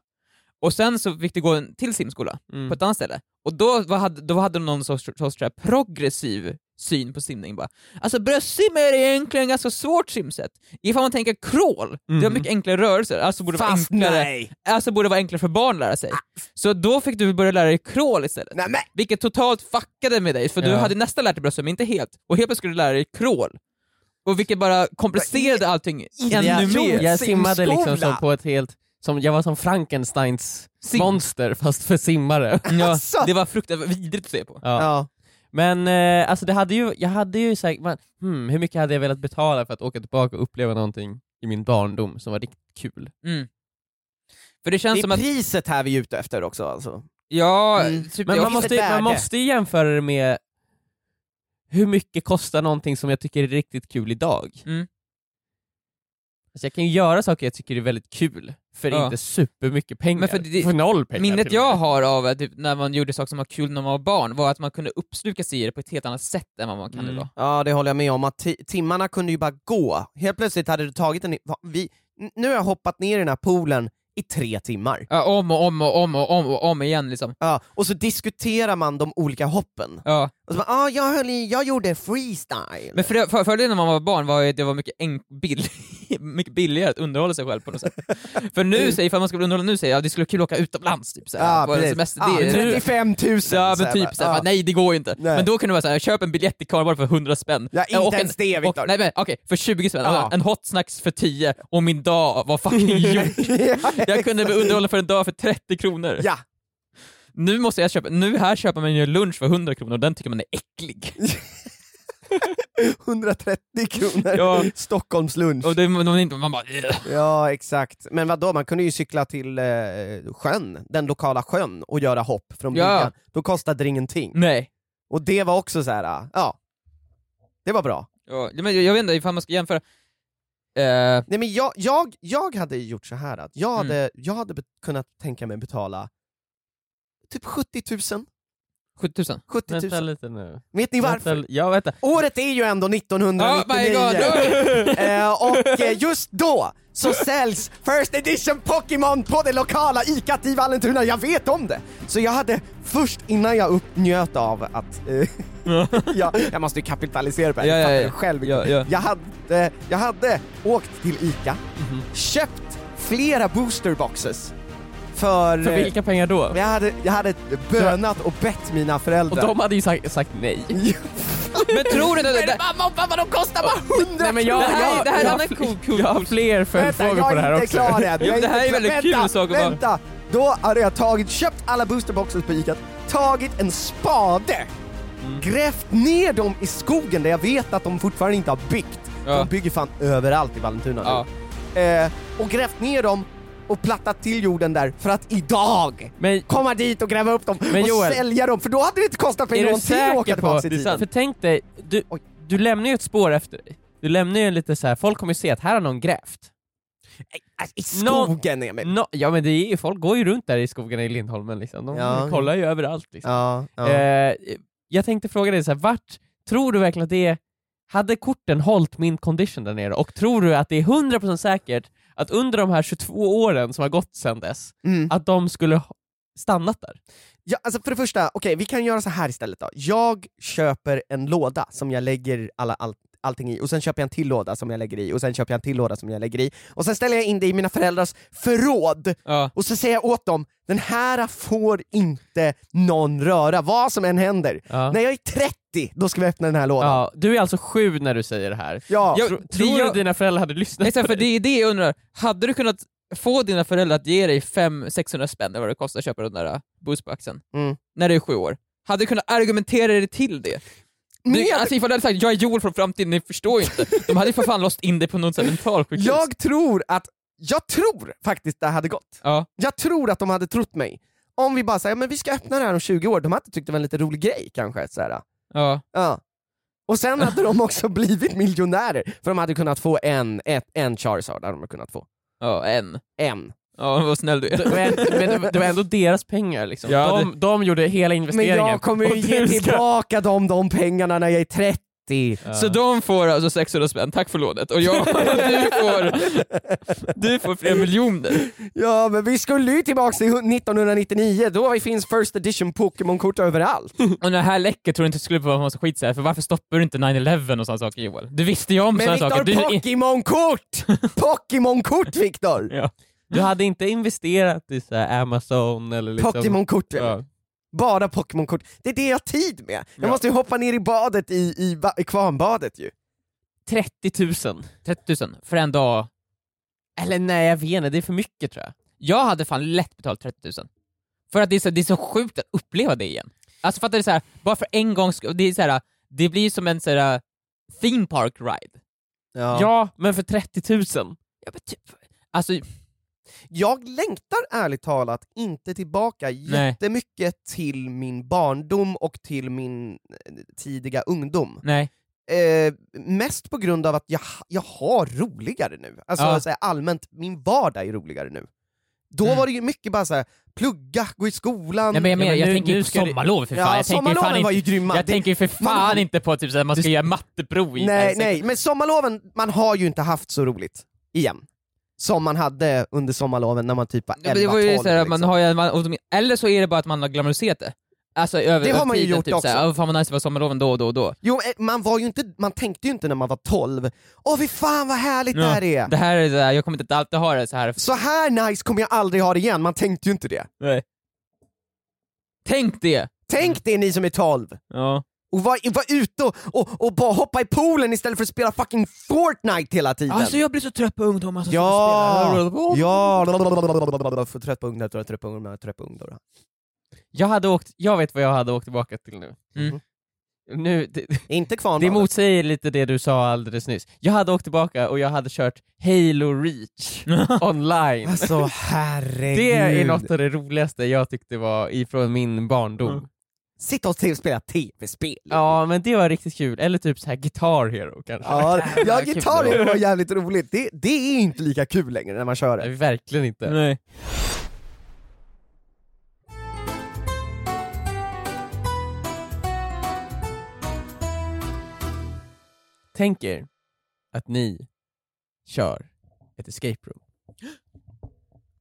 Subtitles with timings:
[0.66, 2.68] Och sen så fick du gå en till simskola, Mm.
[2.68, 3.20] på ett annat ställe.
[3.44, 7.56] Och då, vad hade, då hade de någon sorts, sorts såhär progressiv syn på simning
[7.56, 7.68] bara.
[8.00, 10.50] Alltså bröstsim är egentligen ganska svårt simsätt.
[10.82, 12.32] Ifall man tänker crawl, det har Mm.
[12.32, 14.52] mycket enklare rörelser, alltså borde det vara Fast enklare, nej!
[14.68, 16.10] alltså borde det vara enklare för barn att lära sig.
[16.54, 18.52] Så då fick du börja lära dig crawl istället.
[18.56, 18.80] Nej, men.
[18.94, 20.76] Vilket totalt fuckade med dig, för du Ja.
[20.76, 22.10] hade nästan lärt dig bröstsim, men inte helt.
[22.28, 23.50] Och helt plötsligt skulle du lära dig crawl.
[24.26, 27.02] Och vilket bara komplicerade allting ännu mer.
[27.02, 28.70] jag simmade liksom som på ett helt,
[29.06, 30.98] som, jag var som Frankensteins Sim.
[30.98, 32.60] monster fast för simmare.
[32.70, 33.22] Ja, Alltså.
[33.26, 34.60] det var fruktansvärt vidrigt att se på.
[34.62, 34.82] Ja.
[34.82, 35.08] Ja.
[35.50, 38.94] Men eh, alltså det hade ju, jag hade ju sagt, man, hmm, hur mycket hade
[38.94, 42.40] jag velat betala för att åka tillbaka och uppleva någonting i min barndom som var
[42.40, 43.10] riktigt kul?
[43.24, 43.48] Mm.
[44.64, 47.02] För det Det känns är som att, priset här vi är ute efter också alltså.
[47.28, 48.08] ja, Mm.
[48.10, 50.38] typ, Men man måste, man måste ju jämföra det med
[51.68, 54.62] hur mycket kostar någonting som jag tycker är riktigt kul idag?
[54.66, 54.86] Mm.
[56.56, 59.04] Alltså jag kan ju göra saker jag tycker är väldigt kul, för Ja.
[59.04, 60.20] inte supermycket pengar.
[60.20, 63.12] Men för det- för noll pengar Minnet jag har av att typ, när man gjorde
[63.12, 65.64] saker som var kul när man var barn var att man kunde uppsluka sig i
[65.66, 67.14] det på ett helt annat sätt än vad man kan Mm.
[67.14, 67.28] idag.
[67.36, 70.06] Ja det håller jag med om, att ti- timmarna kunde ju bara gå.
[70.14, 71.36] Helt plötsligt hade du tagit en...
[71.62, 71.88] Vi,
[72.36, 75.06] nu har jag hoppat ner i den här poolen i tre timmar.
[75.10, 77.34] Ja, om och om och om och om och om igen liksom.
[77.38, 80.00] Ja, och så diskuterar man de olika hoppen.
[80.04, 80.30] Ja.
[80.46, 82.92] Och så bara, ah, jag, höll i, jag gjorde freestyle.
[82.94, 85.22] Men för, för, fördelen när man var barn var ju att det var mycket, enk,
[85.42, 85.64] bill,
[86.20, 87.94] mycket billigare att underhålla sig själv på något sätt.
[88.54, 90.44] för nu, säger, ifall man skulle underhålla nu, säger jag det skulle vara kul att
[90.52, 92.20] åka utomlands typ, såhär, Ja, på en semester.
[92.26, 93.40] Ja, det, 35 000!
[93.52, 94.34] Ja men typ såhär, ja.
[94.36, 95.14] bara, nej det går ju inte.
[95.18, 95.36] Nej.
[95.36, 97.68] Men då kunde det vara såhär, köp en biljett till Karlborg för 100 spänn.
[97.72, 98.86] Ja, Ja, och inte en- ens det Viktor!
[98.86, 100.04] nej men okej, för 20 spänn.
[100.04, 100.30] Ja.
[100.32, 104.08] En hot snacks för 10 och min dag var fucking gjord.
[104.08, 106.20] Jag kunde bli underhållen för en dag för 30 kronor.
[106.22, 106.38] Ja,
[107.32, 110.14] Nu måste jag köpa, nu här köper man ju lunch för 100 kronor och den
[110.14, 111.12] tycker man är äcklig.
[113.06, 114.64] 130 kronor, Ja.
[114.74, 115.66] Stockholms lunch.
[115.66, 116.62] Och det, man, bara.
[117.10, 118.52] Ja exakt, men vad då?
[118.52, 119.64] man kunde ju cykla till eh,
[120.34, 122.84] sjön, den lokala sjön och göra hopp från Ja.
[122.96, 123.12] bryggan.
[123.32, 124.32] Då kostade det ingenting.
[124.34, 124.70] Nej.
[125.10, 126.58] Och det var också så här, ah, ja,
[127.64, 128.06] det var bra.
[128.26, 129.80] Ja, men jag, vet inte ifall man ska jämföra.
[130.78, 133.86] Eh, Nej men jag, jag, jag hade gjort så här att jag Mm.
[133.86, 136.08] hade, jag hade kunnat tänka mig betala
[137.30, 137.82] typ 70
[138.14, 138.24] 000.
[139.00, 139.40] 70 000.
[139.48, 139.80] 70 000.
[139.80, 140.60] Vänta lite nu.
[140.72, 141.34] Vet ni varför?
[141.34, 141.92] Vänta, ja, vänta.
[142.00, 144.84] Året är ju ändå Oh my 1999.
[144.86, 144.98] god!
[144.98, 150.54] eh, och eh, just då så säljs First Edition Pokémon på det lokala ICAt i
[150.54, 151.80] Vallentuna, jag vet om det!
[152.06, 155.28] Så jag hade först, innan jag uppnjöt av att, eh,
[156.14, 158.10] ja, jag måste ju kapitalisera på det, Ja, jag ja, ja.
[158.10, 158.84] själv Ja, ja.
[158.88, 161.56] Jag, hade, jag hade åkt till ICA,
[162.12, 164.54] köpt flera boosterboxes
[165.16, 165.62] för...
[165.64, 166.52] För eh, vilka pengar då?
[166.56, 167.34] jag hade, jag hade
[167.70, 170.58] bönat och bett mina Och föräldrar de hade ju sagt, sagt nej.
[171.74, 174.60] Men tror du det, det, Mamma och pappa, de kostar bara 100 Nej men jag,
[174.60, 177.50] Det här- jag, det här jag, cool- cool- jag har fler följdfrågor på det här
[177.52, 177.76] jag är också.
[177.76, 178.02] inte klar än.
[178.02, 179.98] Jag det inte här är väldigt kul vänta, sak att vara- Vänta!
[180.32, 182.74] Då hade jag tagit, köpt alla boosterboxes på Ica,
[183.08, 184.64] tagit en spade,
[185.26, 185.40] Mm.
[185.40, 189.00] grävt ner dem i skogen där jag vet att de fortfarande inte har byggt.
[189.26, 189.32] Ja.
[189.38, 191.26] De bygger fan överallt i Vallentuna Ja.
[191.74, 191.80] nu.
[191.80, 193.24] Eh, och grävt ner dem
[193.66, 197.56] och plattat till jorden där för att idag Men komma dit och gräva upp dem
[197.60, 200.60] och Joel- sälja dem, för då hade det inte kostat mig någonting att åka tillbaka
[200.60, 200.66] på...
[200.66, 200.98] i tiden.
[200.98, 202.02] För tänk dig, du,
[202.48, 203.78] du lämnar ju ett spår efter dig.
[204.00, 204.96] Du lämnar ju en lite så här.
[204.96, 206.52] folk kommer ju se att här har någon grävt.
[207.74, 208.88] I skogen Emil!
[208.88, 211.86] Nå, ja men det är folk går ju runt där i skogen i Lindholmen liksom.
[211.86, 212.28] De Ja.
[212.30, 213.32] kollar ju överallt liksom.
[213.32, 213.88] Ja, ja.
[213.88, 214.34] Eh,
[214.88, 217.38] jag tänkte fråga dig så här, vart tror du verkligen att det är,
[217.92, 219.94] hade korten hållit min condition där nere?
[219.94, 223.82] Och tror du att det är 100% säkert att under de här 22 åren som
[223.82, 225.08] har gått sedan dess, Mm.
[225.10, 225.94] att de skulle ha
[226.38, 226.92] stannat där?
[227.44, 229.68] Ja, alltså för det första, okej vi kan göra så här istället då.
[229.72, 234.06] Jag köper en låda som jag lägger alla, all, allting i, och sen köper jag
[234.06, 236.08] en till låda som jag lägger i, och sen köper jag en till låda som
[236.08, 239.50] jag lägger i, och sen ställer jag in det i mina föräldrars förråd, Ja.
[239.54, 244.18] och så säger jag åt dem, den här får inte någon röra, vad som än
[244.18, 244.60] händer.
[244.68, 244.92] Ja.
[244.92, 245.54] När jag är 30,
[245.94, 246.88] då ska vi öppna den här lådan.
[246.90, 248.82] Ja, du är alltså sju när du säger det här.
[248.88, 249.14] Ja.
[249.18, 251.40] Jag- Tro, tror du jag- att dina föräldrar hade lyssnat Exakt, på för det är
[251.40, 251.94] det jag undrar.
[252.12, 252.76] Hade du kunnat
[253.16, 256.32] få dina föräldrar att ge dig 500-600 spänn, eller vad det kostar att köpa den
[256.32, 257.76] där äh, boostboxen, Mm.
[257.96, 258.56] när du är sju år?
[258.88, 260.62] Hade du kunnat argumentera dig till det?
[261.24, 263.86] Du, alltså ifall du hade sagt jag är Joel från framtiden, ni förstår ju inte.
[264.06, 266.06] De hade ju för fan låst in dig på något mentalsjukhus.
[266.06, 269.20] Jag tror att, jag tror faktiskt det hade gått.
[269.22, 269.46] Ja.
[269.56, 271.00] Jag tror att de hade trott mig.
[271.34, 273.50] Om vi bara säger men vi ska öppna det här om 20 år, de hade
[273.50, 274.88] tyckt det var en lite rolig grej kanske.
[274.88, 275.20] Så här.
[275.60, 275.80] Ja.
[275.92, 276.18] Ja.
[276.88, 280.96] Och sen hade de också blivit miljonärer, för de hade kunnat få en, ett, en
[280.96, 282.06] Charizard, hade de kunnat få.
[282.40, 282.98] ja, en.
[283.22, 283.52] En.
[283.78, 284.70] Ja, vad snäll du Det är.
[284.70, 286.90] var, en- men det var- det var ändå deras pengar liksom.
[286.90, 288.66] Ja, de, de gjorde hela Men investeringen.
[288.66, 291.80] jag kommer ju ge du ska- tillbaka dem de pengarna när jag är 30.
[292.10, 292.54] Ja.
[292.54, 296.12] Så de får alltså 600 spänn, tack för lånet, och jag, du får,
[297.20, 298.32] du får flera miljoner.
[298.74, 303.94] Ja men vi skulle ju tillbaka till 1999, då finns first edition Pokémon-kort överallt.
[304.00, 306.06] Och när det här läcker tror du inte det skulle vara en massa skit så
[306.06, 308.28] här, för varför stoppar du inte 9-11 och sådana saker Joel?
[308.30, 309.44] Du visste ju om Men sådana saker.
[309.44, 310.86] Viktor, Du, Pokémon-kort!
[311.14, 312.70] Pokémon-kort Viktor!
[312.72, 312.90] ja.
[313.28, 316.32] Du hade inte investerat i så här Amazon eller liksom...
[316.32, 317.24] Pokémon-kort, Ja.
[317.72, 318.62] Bara Pokémon-kort.
[318.82, 319.84] Det är det jag har tid med.
[319.96, 320.08] Jag Ja.
[320.08, 322.90] måste ju hoppa ner i badet i, i, i kvarnbadet ju.
[323.68, 324.62] 30 000.
[324.84, 326.06] 30 000 för en dag.
[327.00, 328.72] Eller nej jag vet inte, det är för mycket tror jag.
[328.98, 330.68] Jag hade fan lätt betalt 30 000.
[331.32, 333.30] För att det är så, det är så sjukt att uppleva det igen.
[333.60, 336.50] Alltså fattar du, så här, bara för en gång det är så här, det blir
[336.50, 337.20] som en så här,
[337.80, 338.80] theme park ride.
[339.32, 339.88] Ja.
[339.96, 340.84] men för 30 000.
[341.40, 341.80] Ja, men typ,
[342.30, 342.52] alltså,
[343.48, 346.36] Jag längtar ärligt talat inte tillbaka Nej.
[346.68, 351.60] jättemycket till min barndom och till min eh, tidiga ungdom.
[351.62, 351.90] nej.
[352.30, 352.74] Eh,
[353.06, 356.00] mest på grund av att jag, jag har roligare nu.
[356.06, 356.40] Alltså Ja.
[356.46, 358.46] här, allmänt, min vardag är roligare nu.
[359.10, 359.36] Då Mm.
[359.36, 360.24] var det ju mycket bara så här,
[360.56, 361.92] plugga, gå i skolan.
[361.92, 363.64] nej men jag, menar, men jag nu- tänker ju nu på sommarlov för fan.
[363.64, 364.96] ja, jag tänker sommarloven var inte, ju grymma.
[364.96, 366.88] jag Det- tänker ju för man fan har- inte på typ, så här, man ska
[366.88, 371.46] göra matteprov i nej, nej, men sommarloven, man har ju inte haft så roligt, igen.
[371.96, 374.34] Som man hade under sommarloven när man typ var Ja, 11-12.
[374.34, 375.30] men det var ju så här, man liksom.
[375.30, 377.72] har ju, man, eller så är det bara att man har glamoriserat det.
[378.14, 379.48] Alltså över, Det har man ju tiden, gjort typ, också.
[379.48, 381.14] Så här, "Åh, fan vad nice det var sommarloven då och då och då.
[381.20, 383.90] Jo, eh, man, var ju inte, man tänkte ju inte när man var 12,
[384.24, 385.88] åh fy fan vad härligt det här är!
[385.88, 387.72] Det här är så här, jag kommer inte alltid ha det så här.
[387.76, 390.46] Så här nice kommer jag aldrig ha det igen, man tänkte ju inte det.
[390.60, 390.82] Nej.
[392.48, 393.08] Tänk det!
[393.32, 394.48] Tänk det ni som är 12!
[394.74, 395.02] Ja.
[395.32, 398.52] Och var, var ute och, och, och bara hoppa i poolen istället för att spela
[398.52, 400.16] fucking Fortnite hela tiden!
[400.16, 402.26] Alltså jag blir så trött på ungdomar som ja!
[402.28, 402.78] spelar.
[402.78, 404.26] Ja!
[404.26, 406.18] För trött på ungdomar, trött på ungdomar, trött på ungdomar.
[407.10, 409.34] Jag, hade åkt, jag vet vad jag hade åkt tillbaka till nu.
[409.56, 409.80] Mm.
[410.54, 411.92] nu det, Inte det kvarnbadet.
[411.92, 413.86] motsäger lite det du sa alldeles nyss.
[414.00, 417.06] Jag hade åkt tillbaka och jag hade kört Halo Reach
[417.40, 418.08] online.
[418.08, 419.36] Alltså herregud.
[419.36, 422.92] Det är något av det roligaste jag tyckte var ifrån min barndom.
[422.92, 423.08] Mm.
[423.58, 425.16] Sitta och te- spela tv-spel.
[425.24, 428.30] Ja men det var riktigt kul, eller typ så här Guitar Hero kanske.
[428.32, 429.74] Ja, ja gitarr det var.
[429.74, 430.50] jävligt roligt.
[430.50, 432.74] Det, det är inte lika kul längre när man kör Nej, det.
[432.74, 433.50] verkligen inte.
[433.50, 433.78] Nej.
[442.94, 443.46] Tänk er
[444.12, 444.68] att ni
[445.46, 445.88] kör
[446.36, 447.00] ett escape room.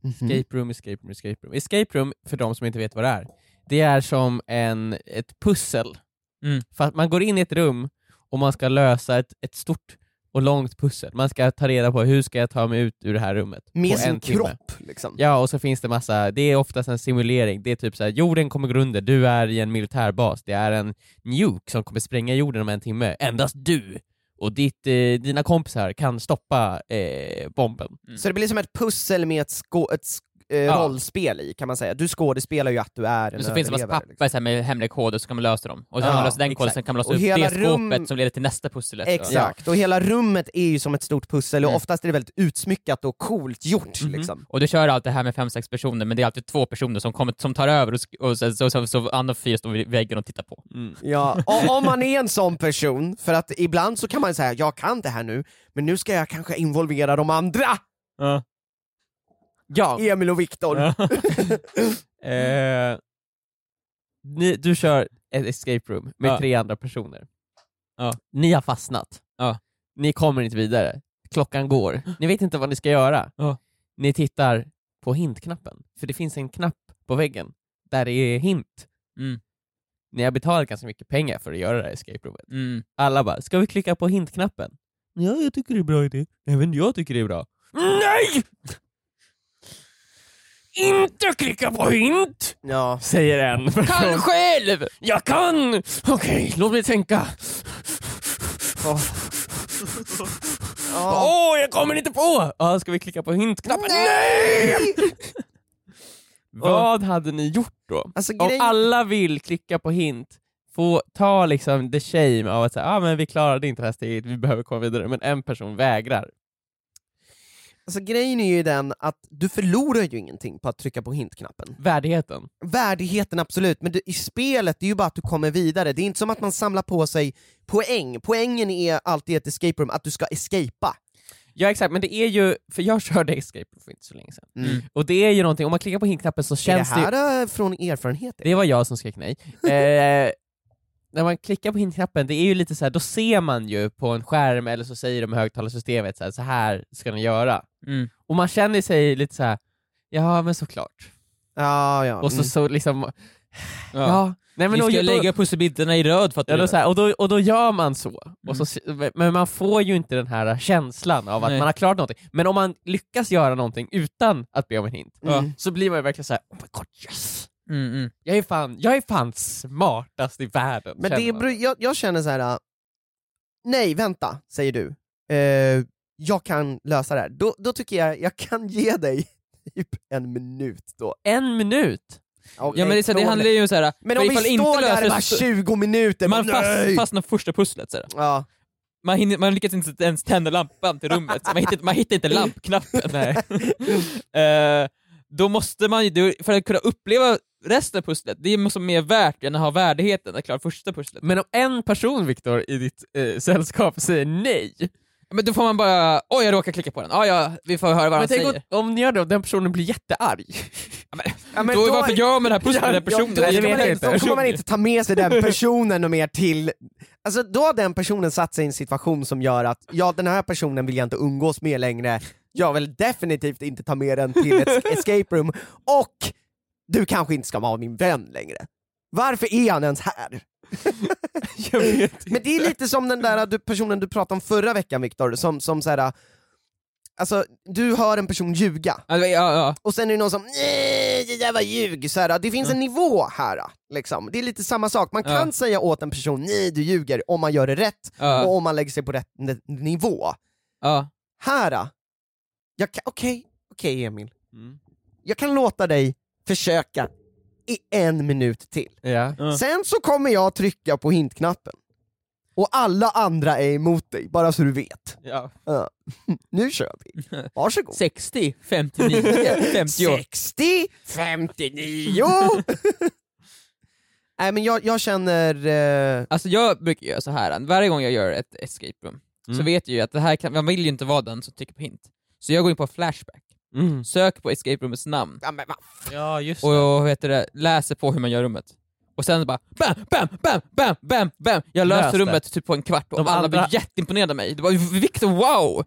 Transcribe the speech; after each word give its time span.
Mhm. 0.01 0.31
Escape 0.31 0.57
room, 0.57 0.69
escape 0.69 0.97
room, 1.01 1.11
escape 1.11 1.35
room. 1.47 1.53
Escape 1.53 1.99
room, 1.99 2.13
för 2.25 2.37
de 2.37 2.55
som 2.55 2.67
inte 2.67 2.79
vet 2.79 2.95
vad 2.95 3.03
det 3.03 3.07
är, 3.07 3.27
det 3.69 3.81
är 3.81 4.01
som 4.01 4.41
en, 4.47 4.93
ett 5.05 5.39
pussel. 5.39 5.97
Mm. 6.43 6.61
För 6.77 6.83
att 6.83 6.95
man 6.95 7.09
går 7.09 7.23
in 7.23 7.37
i 7.37 7.41
ett 7.41 7.51
rum 7.51 7.89
och 8.29 8.39
man 8.39 8.53
ska 8.53 8.67
lösa 8.67 9.19
ett, 9.19 9.33
ett 9.41 9.55
stort 9.55 9.95
och 10.33 10.41
långt 10.41 10.77
pussel. 10.77 11.09
Man 11.13 11.29
ska 11.29 11.51
ta 11.51 11.67
reda 11.67 11.91
på 11.91 12.01
hur 12.03 12.21
ska 12.21 12.37
jag 12.39 12.49
ta 12.49 12.67
mig 12.67 12.79
ut 12.81 12.95
ur 13.03 13.13
det 13.13 13.19
här 13.19 13.35
rummet 13.35 13.63
Med 13.73 13.91
på 13.91 13.97
sin 13.97 14.09
en 14.09 14.19
timme. 14.19 14.37
kropp 14.37 14.71
liksom. 14.79 15.15
Ja, 15.17 15.37
och 15.37 15.49
så 15.49 15.59
finns 15.59 15.81
det 15.81 15.87
massa, 15.87 16.31
det 16.31 16.41
är 16.41 16.55
oftast 16.55 16.89
en 16.89 16.99
simulering, 16.99 17.63
det 17.63 17.71
är 17.71 17.75
typ 17.75 17.95
så 17.95 18.03
här: 18.03 18.11
jorden 18.11 18.49
kommer 18.49 18.67
gå 18.67 18.79
under, 18.79 19.01
du 19.01 19.27
är 19.27 19.47
i 19.47 19.59
en 19.59 19.71
militärbas, 19.71 20.43
det 20.43 20.53
är 20.53 20.71
en 20.71 20.93
nuke 21.23 21.71
som 21.71 21.83
kommer 21.83 21.99
spränga 21.99 22.35
jorden 22.35 22.61
om 22.61 22.69
en 22.69 22.79
timme, 22.81 23.15
endast 23.19 23.55
du 23.57 23.97
och 24.37 24.53
ditt, 24.53 24.87
eh, 24.87 24.91
dina 25.21 25.43
kompisar 25.43 25.93
kan 25.93 26.19
stoppa 26.19 26.81
eh, 26.89 27.49
bomben. 27.49 27.97
Så 28.17 28.27
det 28.27 28.33
blir 28.33 28.47
som 28.47 28.57
ett 28.57 28.73
pussel 28.73 29.25
med 29.25 29.41
ett, 29.41 29.49
skå- 29.49 29.93
ett 29.93 30.05
eh, 30.53 30.57
Ja. 30.59 30.75
rollspel 30.75 31.39
i 31.41 31.53
kan 31.53 31.67
man 31.67 31.77
säga. 31.77 31.93
Du 31.93 32.07
skådespelar 32.07 32.71
ju 32.71 32.77
att 32.77 32.91
du 32.95 33.07
är 33.07 33.27
en 33.27 33.33
Men 33.33 33.43
så 33.43 33.53
finns 33.53 33.67
det 33.67 33.71
massa 33.71 33.83
överlevare, 33.83 33.99
papper 33.99 34.09
liksom. 34.25 34.29
så 34.29 34.39
med 34.43 34.63
hemliga 34.65 34.89
koder, 34.89 35.17
så 35.17 35.27
kan 35.27 35.35
man 35.37 35.43
lösa 35.43 35.69
dem. 35.69 35.85
Och 35.89 35.99
sen 36.01 36.07
Ja, 36.07 36.07
kan 36.07 36.15
man 36.15 36.25
lösa 36.25 36.37
den 36.37 36.55
koden, 36.55 36.73
sen 36.73 36.83
kan 36.83 36.95
man 36.95 36.99
lösa 36.99 37.09
Och 37.09 37.15
upp 37.15 37.21
hela 37.21 37.37
det 37.49 37.49
skåpet 37.49 37.67
rum- 37.99 38.07
som 38.07 38.17
leder 38.17 38.29
till 38.29 38.41
nästa 38.41 38.69
pussel. 38.69 39.03
Exakt, 39.07 39.67
och 39.67 39.75
hela 39.75 39.99
rummet 39.99 40.49
är 40.53 40.65
ju 40.67 40.79
som 40.79 40.93
ett 40.95 41.03
stort 41.03 41.29
pussel 41.29 41.65
och 41.65 41.69
Mm. 41.71 41.75
oftast 41.77 42.03
är 42.03 42.07
det 42.07 42.13
väldigt 42.13 42.33
utsmyckat 42.35 43.05
och 43.05 43.17
coolt 43.17 43.65
gjort 43.65 44.01
Mhm. 44.01 44.11
liksom. 44.11 44.45
Och 44.49 44.59
du 44.59 44.67
kör 44.67 44.87
allt 44.87 45.03
det 45.03 45.11
här 45.11 45.23
med 45.23 45.35
fem, 45.35 45.49
sex 45.49 45.69
personer, 45.69 46.05
men 46.05 46.17
det 46.17 46.23
är 46.23 46.25
alltid 46.25 46.45
två 46.45 46.65
personer 46.65 46.99
som, 46.99 47.13
kommer, 47.13 47.33
som 47.37 47.53
tar 47.53 47.67
över 47.67 47.93
och, 47.93 48.29
och 48.29 48.37
så, 48.37 48.51
så, 48.51 48.69
så, 48.69 48.87
så 48.87 49.09
andra 49.09 49.33
fyra 49.33 49.57
står 49.57 49.69
vid 49.69 49.87
väggen 49.87 50.17
och 50.17 50.25
tittar 50.25 50.43
på. 50.43 50.63
Ja, 51.01 51.37
och 51.45 51.77
om 51.77 51.85
man 51.85 52.03
är 52.03 52.19
en 52.19 52.29
sån 52.29 52.57
person, 52.57 53.17
för 53.17 53.33
att 53.33 53.51
ibland 53.57 53.99
så 53.99 54.07
kan 54.07 54.21
man 54.21 54.35
säga 54.35 54.53
jag 54.53 54.77
kan 54.77 55.01
det 55.01 55.09
här 55.09 55.23
nu, 55.23 55.43
men 55.75 55.85
nu 55.85 55.97
ska 55.97 56.13
jag 56.13 56.29
kanske 56.29 56.55
involvera 56.55 57.15
de 57.15 57.29
andra! 57.29 57.67
Ja! 59.67 59.99
Emil 59.99 60.29
och 60.29 60.39
Viktor. 60.39 60.77
eh, 62.23 62.97
ni, 64.23 64.55
du 64.55 64.75
kör 64.75 65.07
ett 65.31 65.45
escape 65.45 65.93
room 65.93 66.11
med 66.17 66.31
Ja. 66.31 66.37
tre 66.37 66.55
andra 66.55 66.75
personer. 66.75 67.27
Ja. 67.97 68.13
Ni 68.31 68.51
har 68.53 68.61
fastnat. 68.61 69.21
Ja. 69.37 69.59
Ni 69.95 70.13
kommer 70.13 70.41
inte 70.41 70.57
vidare. 70.57 71.01
Klockan 71.31 71.69
går. 71.69 72.01
Ni 72.19 72.27
vet 72.27 72.41
inte 72.41 72.57
vad 72.57 72.69
ni 72.69 72.75
ska 72.75 72.89
göra. 72.89 73.31
Ni 73.97 74.13
tittar 74.13 74.67
på 75.03 75.13
hintknappen, 75.13 75.83
för 75.99 76.07
det 76.07 76.13
finns 76.13 76.37
en 76.37 76.49
knapp 76.49 76.77
på 77.05 77.15
väggen 77.15 77.53
där 77.91 78.05
det 78.05 78.11
är 78.11 78.39
hint. 78.39 78.87
Mm. 79.19 79.39
Ni 80.11 80.23
har 80.23 80.31
betalat 80.31 80.69
ganska 80.69 80.87
mycket 80.87 81.07
pengar 81.07 81.39
för 81.39 81.51
att 81.51 81.57
göra 81.57 81.77
det 81.77 81.83
här 81.83 81.91
escape 81.91 82.19
roomet. 82.23 82.49
Mm. 82.51 82.83
Alla 82.95 83.23
bara, 83.23 83.41
ska 83.41 83.59
vi 83.59 83.67
klicka 83.67 83.95
på 83.95 84.07
hintknappen? 84.07 84.77
Ja, 85.13 85.35
jag 85.35 85.53
tycker 85.53 85.73
det 85.73 85.79
är 85.79 85.83
bra 85.83 86.05
idé. 86.05 86.25
Även 86.45 86.73
jag 86.73 86.95
tycker 86.95 87.13
det 87.13 87.19
är 87.19 87.25
bra. 87.25 87.45
Nej! 87.73 88.43
Inte 90.75 91.33
klicka 91.37 91.71
på 91.71 91.89
hint! 91.89 92.55
Ja. 92.61 92.99
Säger 93.01 93.39
en. 93.39 93.71
Kan 93.71 94.17
själv! 94.19 94.85
Jag 94.99 95.23
kan! 95.23 95.81
Okej, 96.07 96.53
låt 96.57 96.71
mig 96.71 96.83
tänka. 96.83 97.27
Åh, 98.85 98.99
Ja. 100.93 101.57
jag 101.57 101.71
kommer 101.71 101.95
inte 101.95 102.11
på! 102.11 102.51
Ja, 102.59 102.79
ska 102.79 102.91
vi 102.91 102.99
klicka 102.99 103.23
på 103.23 103.33
hintknappen? 103.33 103.85
Nej! 103.89 104.75
Vad 106.51 107.03
hade 107.03 107.31
ni 107.31 107.47
gjort 107.47 107.73
då? 107.89 108.11
Alltså, 108.15 108.33
Om 108.39 108.57
alla 108.61 109.03
vill 109.03 109.39
klicka 109.41 109.79
på 109.79 109.91
hint, 109.91 110.27
få 110.75 111.01
ta 111.13 111.45
liksom 111.45 111.91
the 111.91 111.99
shame 111.99 112.49
av 112.49 112.63
att 112.63 112.73
säga 112.73 112.85
ah, 112.85 112.99
men 112.99 113.17
vi 113.17 113.25
klarade 113.25 113.67
inte 113.67 113.81
det 113.81 113.85
här 113.85 113.91
steget, 113.93 114.25
vi 114.25 114.37
behöver 114.37 114.63
komma 114.63 114.79
vidare, 114.79 115.07
men 115.07 115.21
en 115.21 115.43
person 115.43 115.75
vägrar. 115.75 116.29
Alltså 117.87 117.99
grejen 117.99 118.39
är 118.39 118.47
ju 118.55 118.63
den 118.63 118.93
att 118.99 119.15
du 119.29 119.49
förlorar 119.49 120.01
ju 120.01 120.17
ingenting 120.17 120.59
på 120.59 120.69
att 120.69 120.77
trycka 120.77 121.01
på 121.01 121.13
hintknappen. 121.13 121.75
Värdigheten. 121.79 122.43
Värdigheten 122.65 123.39
absolut, 123.39 123.81
men 123.81 123.91
du, 123.91 124.01
i 124.05 124.13
spelet 124.13 124.77
det 124.79 124.85
är 124.85 124.87
ju 124.87 124.95
bara 124.95 125.07
att 125.07 125.15
du 125.15 125.21
kommer 125.21 125.51
vidare, 125.51 125.93
det 125.93 126.01
är 126.01 126.05
inte 126.05 126.19
som 126.19 126.29
att 126.29 126.41
man 126.41 126.51
samlar 126.51 126.81
på 126.81 127.07
sig 127.07 127.33
poäng. 127.65 128.19
Poängen 128.23 128.69
är 128.69 128.99
alltid 129.03 129.37
ett 129.37 129.47
escape 129.47 129.81
room, 129.81 129.89
att 129.89 130.03
du 130.03 130.11
ska 130.11 130.25
escapa. 130.25 130.97
Ja 131.53 131.69
exakt, 131.71 131.91
men 131.91 132.01
det 132.01 132.13
är 132.13 132.27
ju, 132.27 132.55
för 132.71 132.81
jag 132.81 133.01
körde 133.01 133.33
escape 133.33 133.65
room 133.73 133.81
för 133.83 133.91
inte 133.91 134.05
så 134.05 134.13
länge 134.13 134.31
sedan, 134.31 134.65
Mm. 134.65 134.81
och 134.93 135.05
det 135.05 135.13
är 135.25 135.31
ju 135.31 135.41
någonting, 135.41 135.65
om 135.65 135.69
man 135.69 135.79
klickar 135.79 135.99
på 135.99 136.05
hintknappen 136.05 136.43
så 136.43 136.53
Är 136.53 136.55
det 136.55 136.61
känns 136.61 136.89
det, 136.89 136.95
här 136.95 137.41
eh, 137.41 137.47
från 137.47 137.73
erfarenhet? 137.73 138.35
det 138.37 138.55
var 138.55 138.63
jag 138.63 138.87
som 138.87 138.97
skrek 138.97 139.15
nej. 139.15 139.35
Eh, 139.63 140.31
när 141.15 141.23
man 141.23 141.37
klickar 141.37 141.71
på 141.71 141.77
hintknappen, 141.77 142.27
det 142.27 142.33
är 142.33 142.43
ju 142.43 142.55
lite 142.55 142.75
så 142.75 142.85
här, 142.85 142.89
då 142.89 142.99
ser 142.99 143.41
man 143.41 143.69
ju 143.69 143.89
på 143.89 144.07
en 144.07 144.23
skärm, 144.23 144.67
eller 144.67 144.83
så 144.83 144.95
säger 144.95 145.21
de 145.21 145.33
i 145.33 145.37
högtalarsystemet 145.37 146.17
så 146.17 146.23
här, 146.23 146.31
så 146.31 146.41
här 146.41 146.85
ska 146.91 147.11
ni 147.11 147.21
göra. 147.21 147.61
Mm. 147.87 148.09
Och 148.27 148.35
man 148.35 148.47
känner 148.47 148.81
sig 148.81 149.15
lite 149.15 149.35
så 149.35 149.43
här, 149.43 149.57
ja 150.09 150.41
men 150.41 150.55
såklart. 150.55 151.11
Ja, 151.55 152.05
ja. 152.05 152.21
Och 152.21 152.31
så, 152.31 152.37
mm. 152.37 152.45
så 152.45 152.67
liksom, 152.67 153.11
ja. 153.93 153.99
Ja. 153.99 154.33
Nej, 154.57 154.67
men 154.67 154.71
vi 154.85 154.91
ska 154.91 155.01
då, 155.01 155.01
lägga 155.01 155.33
pusselbitarna 155.33 155.97
i 155.97 156.03
röd 156.03 156.33
för 156.33 156.41
att 156.41 156.49
ja, 156.49 156.57
då, 156.57 156.67
så 156.67 156.77
här, 156.77 156.87
och, 156.87 156.95
då, 156.95 157.13
och 157.17 157.29
då 157.29 157.39
gör 157.39 157.71
man 157.71 157.95
så. 157.95 158.21
Och 158.47 158.57
så, 158.57 158.79
men 159.13 159.33
man 159.33 159.47
får 159.47 159.81
ju 159.81 159.95
inte 159.95 160.15
den 160.15 160.27
här 160.27 160.57
känslan 160.57 161.27
av 161.27 161.43
att 161.43 161.49
Nej. 161.49 161.59
man 161.59 161.67
har 161.67 161.73
klarat 161.73 161.97
någonting. 161.97 162.27
Men 162.31 162.47
om 162.47 162.55
man 162.55 162.75
lyckas 162.85 163.31
göra 163.31 163.55
någonting 163.55 163.87
utan 163.91 164.45
att 164.51 164.67
be 164.67 164.77
om 164.77 164.85
en 164.85 164.91
hint, 164.91 165.13
Mm. 165.23 165.53
så 165.57 165.71
blir 165.71 165.89
man 165.89 165.99
ju 165.99 166.03
verkligen 166.03 166.25
såhär, 166.25 166.41
oh 166.49 166.57
my 166.61 166.67
god 166.71 166.87
yes! 167.05 167.47
Mm, 167.69 167.93
mm. 167.93 168.11
Jag 168.23 168.37
är 168.37 168.43
fan, 168.43 168.75
jag 168.79 168.95
är 168.97 169.01
fan 169.07 169.33
smartast 169.33 170.41
i 170.41 170.45
världen. 170.45 170.97
Men 170.99 171.11
det 171.11 171.29
är, 171.29 171.61
jag, 171.61 171.75
jag 171.79 171.95
känner 171.95 172.21
så 172.21 172.29
här. 172.29 172.39
äh, 172.39 172.57
nej 173.67 173.93
vänta, 173.95 174.37
säger 174.51 174.71
du. 174.71 174.95
Eh, 175.35 175.83
jag 176.17 176.43
kan 176.43 176.79
lösa 176.83 177.15
det 177.15 177.21
här. 177.21 177.29
Då, 177.29 177.55
då 177.57 177.73
tycker 177.73 177.95
jag 177.95 178.19
jag 178.19 178.35
kan 178.35 178.67
ge 178.67 178.91
dig 178.97 179.27
typ 179.75 179.89
en 180.09 180.33
minut 180.33 180.83
då. 180.99 181.15
En 181.23 181.57
minut! 181.57 182.21
Okej, 182.57 182.81
Ja 182.81 182.85
men 182.87 182.97
det, 182.97 183.03
så, 183.03 183.13
det 183.13 183.23
handlar 183.23 183.45
ju 183.45 183.61
om 183.61 183.67
såhär, 183.67 183.93
Men 183.99 184.17
om 184.17 184.27
vi 184.29 184.35
står 184.35 184.81
där 184.81 185.05
i 185.05 185.09
bara 185.09 185.21
så- 185.21 185.37
20 185.37 185.75
minuter, 185.75 186.27
man 186.27 186.45
fast, 186.45 186.95
fastnar 186.97 187.21
första 187.21 187.53
pusslet 187.53 187.91
såhär. 187.91 188.05
Ja. 188.15 188.45
Man, 189.03 189.17
hinner, 189.17 189.37
man 189.37 189.53
lyckas 189.53 189.73
inte 189.73 190.03
ens 190.03 190.23
tända 190.23 190.51
lampan 190.51 190.99
till 190.99 191.09
rummet, 191.09 191.41
så 191.45 191.53
man, 191.53 191.57
hittar, 191.57 191.77
man 191.83 191.95
hittar 191.95 192.15
inte 192.15 192.29
lampknappen. 192.39 193.01
Nej. 193.13 193.37
Eh, 194.83 194.89
då 195.29 195.49
måste 195.49 195.87
man 195.87 196.05
ju, 196.05 196.33
för 196.43 196.53
att 196.53 196.65
kunna 196.65 196.79
uppleva 196.79 197.37
resten 197.65 197.97
av 197.97 198.01
pusslet, 198.01 198.37
det 198.41 198.49
är 198.49 198.57
måste 198.57 198.79
mer 198.79 199.01
värt 199.01 199.43
än 199.43 199.55
att 199.55 199.61
ha 199.61 199.71
värdigheten 199.71 200.35
att 200.35 200.45
klara 200.45 200.59
första 200.59 200.93
pusslet. 200.93 201.23
Men 201.23 201.39
om 201.39 201.45
en 201.51 201.83
person, 201.83 202.25
Viktor, 202.25 202.65
i 202.67 202.77
ditt 202.77 203.03
eh, 203.17 203.39
sällskap 203.39 204.01
säger 204.01 204.25
nej, 204.25 204.73
Men 205.33 205.45
då 205.45 205.53
får 205.53 205.63
man 205.63 205.77
bara, 205.77 206.21
oj 206.29 206.45
jag 206.45 206.53
råkar 206.53 206.71
klicka 206.71 206.91
på 206.91 207.01
den, 207.01 207.09
ja, 207.13 207.25
ja 207.25 207.51
vi 207.63 207.77
får 207.77 207.87
höra 207.87 208.09
vad 208.09 208.11
men 208.11 208.19
han 208.19 208.27
säger. 208.27 208.63
om, 208.69 208.79
om 208.79 208.95
ni 208.95 209.01
gör 209.01 209.11
det 209.11 209.21
och 209.21 209.27
den 209.27 209.41
personen 209.41 209.71
blir 209.71 209.83
jättearg. 209.83 210.55
Ja, 211.55 211.63
men 211.63 211.75
då, 211.75 211.91
varför 211.91 212.13
gör 212.13 212.39
man 212.39 212.43
det 212.43 212.49
här 212.49 212.59
pusslet 212.59 212.83
med 212.83 212.93
den 212.93 213.03
personen? 213.03 213.35
då, 213.35 213.41
jag 213.41 213.53
inte, 213.53 213.91
inte. 213.91 214.11
då 214.11 214.19
kommer 214.19 214.35
man 214.35 214.45
inte 214.45 214.63
ta 214.63 214.77
med 214.77 215.05
sig 215.05 215.15
den 215.15 215.41
personen 215.41 216.03
och 216.03 216.11
mer 216.11 216.27
till... 216.27 216.71
Alltså 217.23 217.43
då 217.43 217.59
har 217.59 217.73
den 217.73 217.93
personen 217.93 218.31
satt 218.31 218.53
sig 218.53 218.63
i 218.63 218.67
en 218.67 218.73
situation 218.73 219.25
som 219.25 219.41
gör 219.41 219.65
att, 219.65 219.79
ja 219.91 220.13
den 220.17 220.27
här 220.27 220.41
personen 220.41 220.85
vill 220.85 220.97
jag 220.97 221.05
inte 221.05 221.15
umgås 221.15 221.61
med 221.61 221.79
längre, 221.79 222.19
jag 222.55 222.73
vill 222.73 222.95
definitivt 222.95 223.61
inte 223.61 223.83
ta 223.83 223.95
med 223.95 224.17
den 224.17 224.33
till 224.33 224.53
ett 224.61 224.85
escape 224.91 225.35
room, 225.35 225.51
och 225.85 226.33
du 226.87 227.05
kanske 227.05 227.33
inte 227.33 227.47
ska 227.47 227.59
vara 227.59 227.77
min 227.77 227.95
vän 227.95 228.29
längre. 228.33 228.65
Varför 229.09 229.53
är 229.53 229.71
han 229.71 229.83
ens 229.83 229.99
här? 229.99 230.41
jag 231.71 231.79
vet 231.79 232.27
Men 232.31 232.41
det 232.43 232.55
är 232.55 232.59
lite 232.59 232.87
som 232.87 233.07
den 233.07 233.21
där 233.21 233.57
personen 233.57 233.99
du 233.99 234.07
pratade 234.07 234.35
om 234.35 234.41
förra 234.41 234.73
veckan 234.73 235.01
Viktor, 235.01 235.35
som, 235.35 235.59
som 235.61 235.81
så 235.81 235.89
här. 235.89 236.13
Alltså, 237.17 237.45
du 237.65 237.95
hör 237.95 238.17
en 238.17 238.27
person 238.27 238.53
ljuga, 238.53 239.01
Ja, 239.07 239.17
ja, 239.17 239.53
ja. 239.53 239.75
och 239.81 239.93
sen 239.93 240.09
är 240.09 240.13
det 240.13 240.17
någon 240.17 240.31
som 240.31 240.41
nej, 240.41 241.25
det 241.25 241.37
där 241.37 241.53
var 241.53 241.61
ljug, 241.61 242.11
så 242.11 242.19
här, 242.19 242.39
det 242.39 242.51
finns 242.51 242.69
en 242.69 242.79
nivå 242.79 243.27
här. 243.27 243.59
Liksom. 243.93 244.29
Det 244.33 244.39
är 244.39 244.43
lite 244.43 244.63
samma 244.63 244.89
sak, 244.89 245.11
man 245.11 245.23
kan 245.23 245.33
Ja. 245.45 245.51
säga 245.51 245.79
åt 245.79 246.01
en 246.01 246.09
person 246.09 246.41
nej 246.41 246.71
du 246.71 246.81
ljuger 246.81 247.31
om 247.31 247.41
man 247.41 247.53
gör 247.53 247.67
det 247.67 247.75
rätt 247.75 248.11
och 248.45 248.55
om 248.57 248.63
man 248.63 248.75
lägger 248.75 248.91
sig 248.91 249.03
på 249.03 249.11
rätt 249.11 249.27
nivå. 249.67 250.25
Här, 251.39 251.87
okej, 253.05 253.43
okej 253.71 254.05
Emil, 254.05 254.31
Mm. 254.53 254.79
jag 255.23 255.37
kan 255.37 255.53
låta 255.55 255.87
dig 255.87 256.15
försöka 256.47 257.09
i 257.67 257.77
en 257.91 258.27
minut 258.27 258.69
till. 258.69 258.89
Ja. 259.01 259.35
Ja. 259.37 259.57
Sen 259.57 259.81
så 259.85 259.95
kommer 259.99 260.29
jag 260.29 260.53
trycka 260.55 260.97
på 260.97 261.11
hintknappen. 261.11 261.73
Och 262.55 262.67
alla 262.71 263.09
andra 263.09 263.57
är 263.59 263.73
emot 263.73 264.11
dig, 264.11 264.29
bara 264.29 264.51
så 264.51 264.61
du 264.63 264.71
vet. 264.71 265.17
Ja. 265.23 265.51
Ja. 265.65 265.89
Nu 266.49 266.71
kör 266.71 266.95
vi. 267.05 267.23
Varsågod. 267.53 267.95
60, 267.95 268.55
59, 268.61 269.21
50. 269.73 269.87
60, 269.87 270.87
59! 271.05 272.23
Nej 274.39 274.51
men 274.51 274.63
jag, 274.63 274.85
jag 274.85 274.99
känner... 274.99 275.65
Eh, 276.19 276.25
Alltså 276.29 276.49
jag 276.49 276.83
brukar 276.83 277.07
göra 277.07 277.21
så 277.21 277.31
här. 277.31 277.59
varje 277.59 277.89
gång 277.89 278.01
jag 278.01 278.11
gör 278.11 278.31
ett 278.31 278.55
escape 278.55 278.93
room, 279.03 279.19
så 279.45 279.51
Mm. 279.51 279.65
vet 279.65 279.87
jag 279.87 279.95
ju 279.95 280.01
att 280.01 280.11
det 280.11 280.19
här 280.19 280.35
kan, 280.35 280.53
man 280.53 280.65
vill 280.65 280.79
ju 280.81 280.87
inte 280.89 281.05
vara 281.05 281.21
den 281.21 281.41
som 281.41 281.53
trycker 281.53 281.73
på 281.73 281.81
hint. 281.81 282.01
Så 282.45 282.53
jag 282.53 282.63
går 282.63 282.69
in 282.71 282.77
på 282.77 282.87
Flashback, 282.87 283.41
Mm. 283.75 284.03
söker 284.03 284.41
på 284.41 284.51
escape 284.51 284.85
roomets 284.85 285.05
namn, 285.05 285.39
ja, 285.41 285.51
men, 285.51 285.65
ja, 286.11 286.41
just 286.41 286.63
och 286.63 286.69
vad 286.71 287.09
heter 287.09 287.29
det, 287.29 287.45
läser 287.53 287.95
på 287.95 288.11
hur 288.11 288.19
man 288.19 288.31
gör 288.31 288.43
rummet. 288.43 288.65
Och 289.15 289.25
sen 289.25 289.45
bara 289.47 289.59
bam, 289.79 289.93
bam, 290.11 290.27
bam, 290.41 290.61
bam, 290.71 290.95
bam, 291.01 291.29
bam! 291.37 291.61
Jag 291.71 291.87
löste 291.87 292.03
Löste. 292.03 292.17
rummet 292.17 292.51
typ 292.53 292.65
på 292.65 292.73
en 292.73 292.81
kvart 292.81 293.13
och 293.13 293.17
De 293.17 293.27
alla 293.27 293.35
andra- 293.35 293.49
blev 293.49 293.63
jätteimponerade 293.73 294.31
av 294.31 294.35
mig. 294.35 294.55
Det 294.55 294.63
var 294.63 294.71
Victor, 294.99 295.27
wow! 295.29 295.85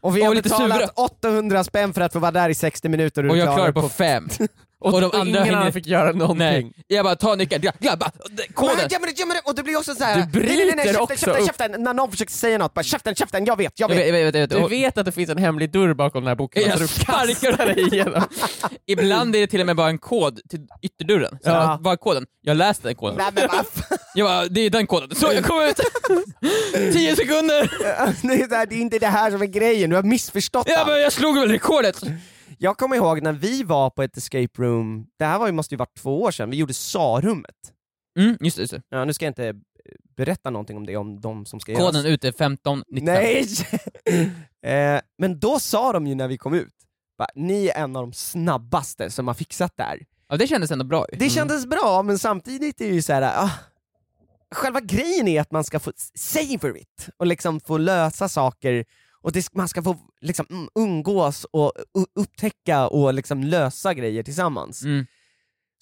Och 0.00 0.16
vi 0.16 0.20
Och 0.22 0.26
har 0.26 0.34
lite 0.34 0.48
betalat 0.48 0.78
sura. 0.80 0.88
800 0.96 1.64
spänn 1.64 1.92
för 1.94 2.00
att 2.00 2.12
få 2.12 2.18
vara 2.18 2.30
där 2.32 2.48
i 2.48 2.54
60 2.54 2.88
minuter 2.88 3.24
och, 3.24 3.30
Och 3.30 3.36
jag 3.36 3.44
klarar 3.46 3.56
klarade 3.72 3.80
på 3.80 3.88
fem. 3.88 4.28
Och 4.82 5.00
de 5.00 5.10
andra 5.20 5.40
ingen 5.42 5.54
annan 5.54 5.72
fick 5.72 5.86
göra 5.86 6.12
någonting. 6.12 6.38
Nej, 6.38 6.72
jag 6.86 7.04
bara 7.04 7.16
ta 7.16 7.34
nyckeln, 7.34 7.62
gra- 7.62 7.72
grabbar, 7.80 8.10
koden! 8.54 8.76
Men, 8.76 8.86
ja, 8.90 8.98
men, 9.00 9.10
ja, 9.16 9.26
men, 9.26 9.36
och 9.44 9.54
det 9.54 9.62
blir 9.62 9.76
också 9.76 9.94
så 9.94 10.04
här. 10.04 10.26
Du 10.32 10.40
nej, 10.40 10.48
nej, 10.48 10.66
nej, 10.66 10.74
bryter 10.74 10.84
käften, 10.84 11.02
också 11.02 11.16
käften, 11.16 11.42
upp. 11.42 11.46
käften, 11.46 11.82
när 11.82 11.94
någon 11.94 12.10
försöker 12.10 12.32
säga 12.32 12.58
något, 12.58 12.74
bara 12.74 12.82
käften, 12.82 13.14
käften, 13.14 13.44
jag 13.44 13.56
vet, 13.56 13.72
jag 13.80 13.90
Jag 13.90 13.94
vet. 13.96 14.06
vet, 14.14 14.14
jag 14.18 14.24
vet, 14.24 14.34
jag 14.34 14.40
vet. 14.40 14.50
Du 14.50 14.56
Och 14.56 14.72
vet 14.72 14.98
att 14.98 15.04
det 15.06 15.12
finns 15.12 15.30
en 15.30 15.38
hemlig 15.38 15.72
dörr 15.72 15.94
bakom 15.94 16.22
den 16.22 16.28
här 16.28 16.34
boken, 16.34 16.62
Jag 16.62 16.72
så 16.72 16.78
du 16.78 16.88
sparkar 16.88 17.66
dig 17.66 17.80
igenom. 17.94 18.22
Ibland 18.86 19.36
är 19.36 19.40
det 19.40 19.46
till 19.46 19.60
och 19.60 19.66
med 19.66 19.76
bara 19.76 19.88
en 19.88 19.98
kod 19.98 20.40
till 20.50 20.60
ytterdörren. 20.82 21.30
Så 21.30 21.48
Ja. 21.50 21.52
ja. 21.52 21.78
Vad 21.80 21.92
är 21.92 21.96
koden? 21.96 22.26
Jag 22.42 22.56
läste 22.56 22.88
den 22.88 22.94
koden. 22.94 23.16
Nej, 23.18 23.30
men. 23.34 23.64
Jag 24.14 24.26
bara, 24.28 24.46
det 24.46 24.60
är 24.60 24.70
den 24.70 24.86
koden. 24.86 25.14
Så 25.14 25.32
jag 25.32 25.44
kom 25.44 25.60
ut! 25.62 25.80
Tio 26.92 27.16
sekunder! 27.16 27.70
det, 28.28 28.34
är 28.34 28.56
här, 28.56 28.66
det 28.66 28.74
är 28.74 28.80
inte 28.80 28.98
det 28.98 29.06
här 29.06 29.30
som 29.30 29.42
är 29.42 29.46
grejen, 29.46 29.90
du 29.90 29.96
har 29.96 30.02
missförstått 30.02 30.68
Jag, 30.68 30.78
allt. 30.78 30.86
bara, 30.86 30.98
jag 30.98 31.12
slog 31.12 31.38
väl 31.38 31.48
rekordet! 31.48 32.00
Jag 32.62 32.78
kommer 32.78 32.96
ihåg 32.96 33.22
när 33.22 33.32
vi 33.32 33.62
var 33.62 33.90
på 33.90 34.02
ett 34.02 34.16
escape 34.16 34.62
room, 34.62 35.06
det 35.18 35.24
här 35.24 35.38
var 35.38 35.46
ju, 35.46 35.52
måste 35.52 35.74
ju 35.74 35.78
varit 35.78 35.96
två 35.98 36.22
år 36.22 36.30
sedan, 36.30 36.50
vi 36.50 36.56
gjorde 36.56 36.74
SA-rummet. 36.74 37.56
Mm, 38.18 38.36
just 38.40 38.56
det, 38.56 38.62
just 38.62 38.72
det. 38.72 38.82
Ja, 38.88 39.04
nu 39.04 39.12
ska 39.12 39.24
jag 39.24 39.30
inte 39.30 39.48
eh, 39.48 39.54
berätta 40.16 40.50
någonting 40.50 40.76
om 40.76 40.86
det, 40.86 40.96
om 40.96 41.20
de 41.20 41.46
som 41.46 41.60
ska 41.60 41.72
göra 41.72 41.82
Koden 41.82 42.06
ute 42.06 42.28
är 42.28 42.32
15, 42.32 42.84
95. 42.88 43.14
Nej! 43.14 43.46
eh, 44.94 45.00
men 45.18 45.40
då 45.40 45.60
sa 45.60 45.92
de 45.92 46.06
ju 46.06 46.14
när 46.14 46.28
vi 46.28 46.38
kom 46.38 46.54
ut, 46.54 46.74
bara, 47.18 47.28
ni 47.34 47.68
är 47.68 47.82
en 47.82 47.96
av 47.96 48.02
de 48.02 48.12
snabbaste 48.12 49.10
som 49.10 49.26
har 49.26 49.34
fixat 49.34 49.72
det 49.76 49.82
här. 49.82 50.06
Ja, 50.28 50.36
det 50.36 50.46
kändes 50.46 50.70
ändå 50.70 50.84
bra 50.84 51.06
ju. 51.12 51.18
Det 51.18 51.30
kändes 51.30 51.66
bra, 51.66 52.02
men 52.02 52.18
samtidigt 52.18 52.80
är 52.80 52.88
det 52.88 52.94
ju 52.94 53.02
så 53.02 53.12
här. 53.12 53.44
Ah, 53.44 53.50
själva 54.54 54.80
grejen 54.80 55.28
är 55.28 55.40
att 55.40 55.50
man 55.50 55.64
ska 55.64 55.80
få 55.80 55.92
savor 56.14 56.78
it, 56.78 57.08
och 57.16 57.26
liksom 57.26 57.60
få 57.60 57.78
lösa 57.78 58.28
saker, 58.28 58.84
och 59.22 59.32
det, 59.32 59.54
man 59.54 59.68
ska 59.68 59.82
få 59.82 59.96
liksom, 60.20 60.68
umgås 60.74 61.44
och 61.44 61.72
upptäcka 62.14 62.88
och 62.88 63.14
liksom 63.14 63.42
lösa 63.44 63.94
grejer 63.94 64.22
tillsammans. 64.22 64.82
Mm. 64.82 65.06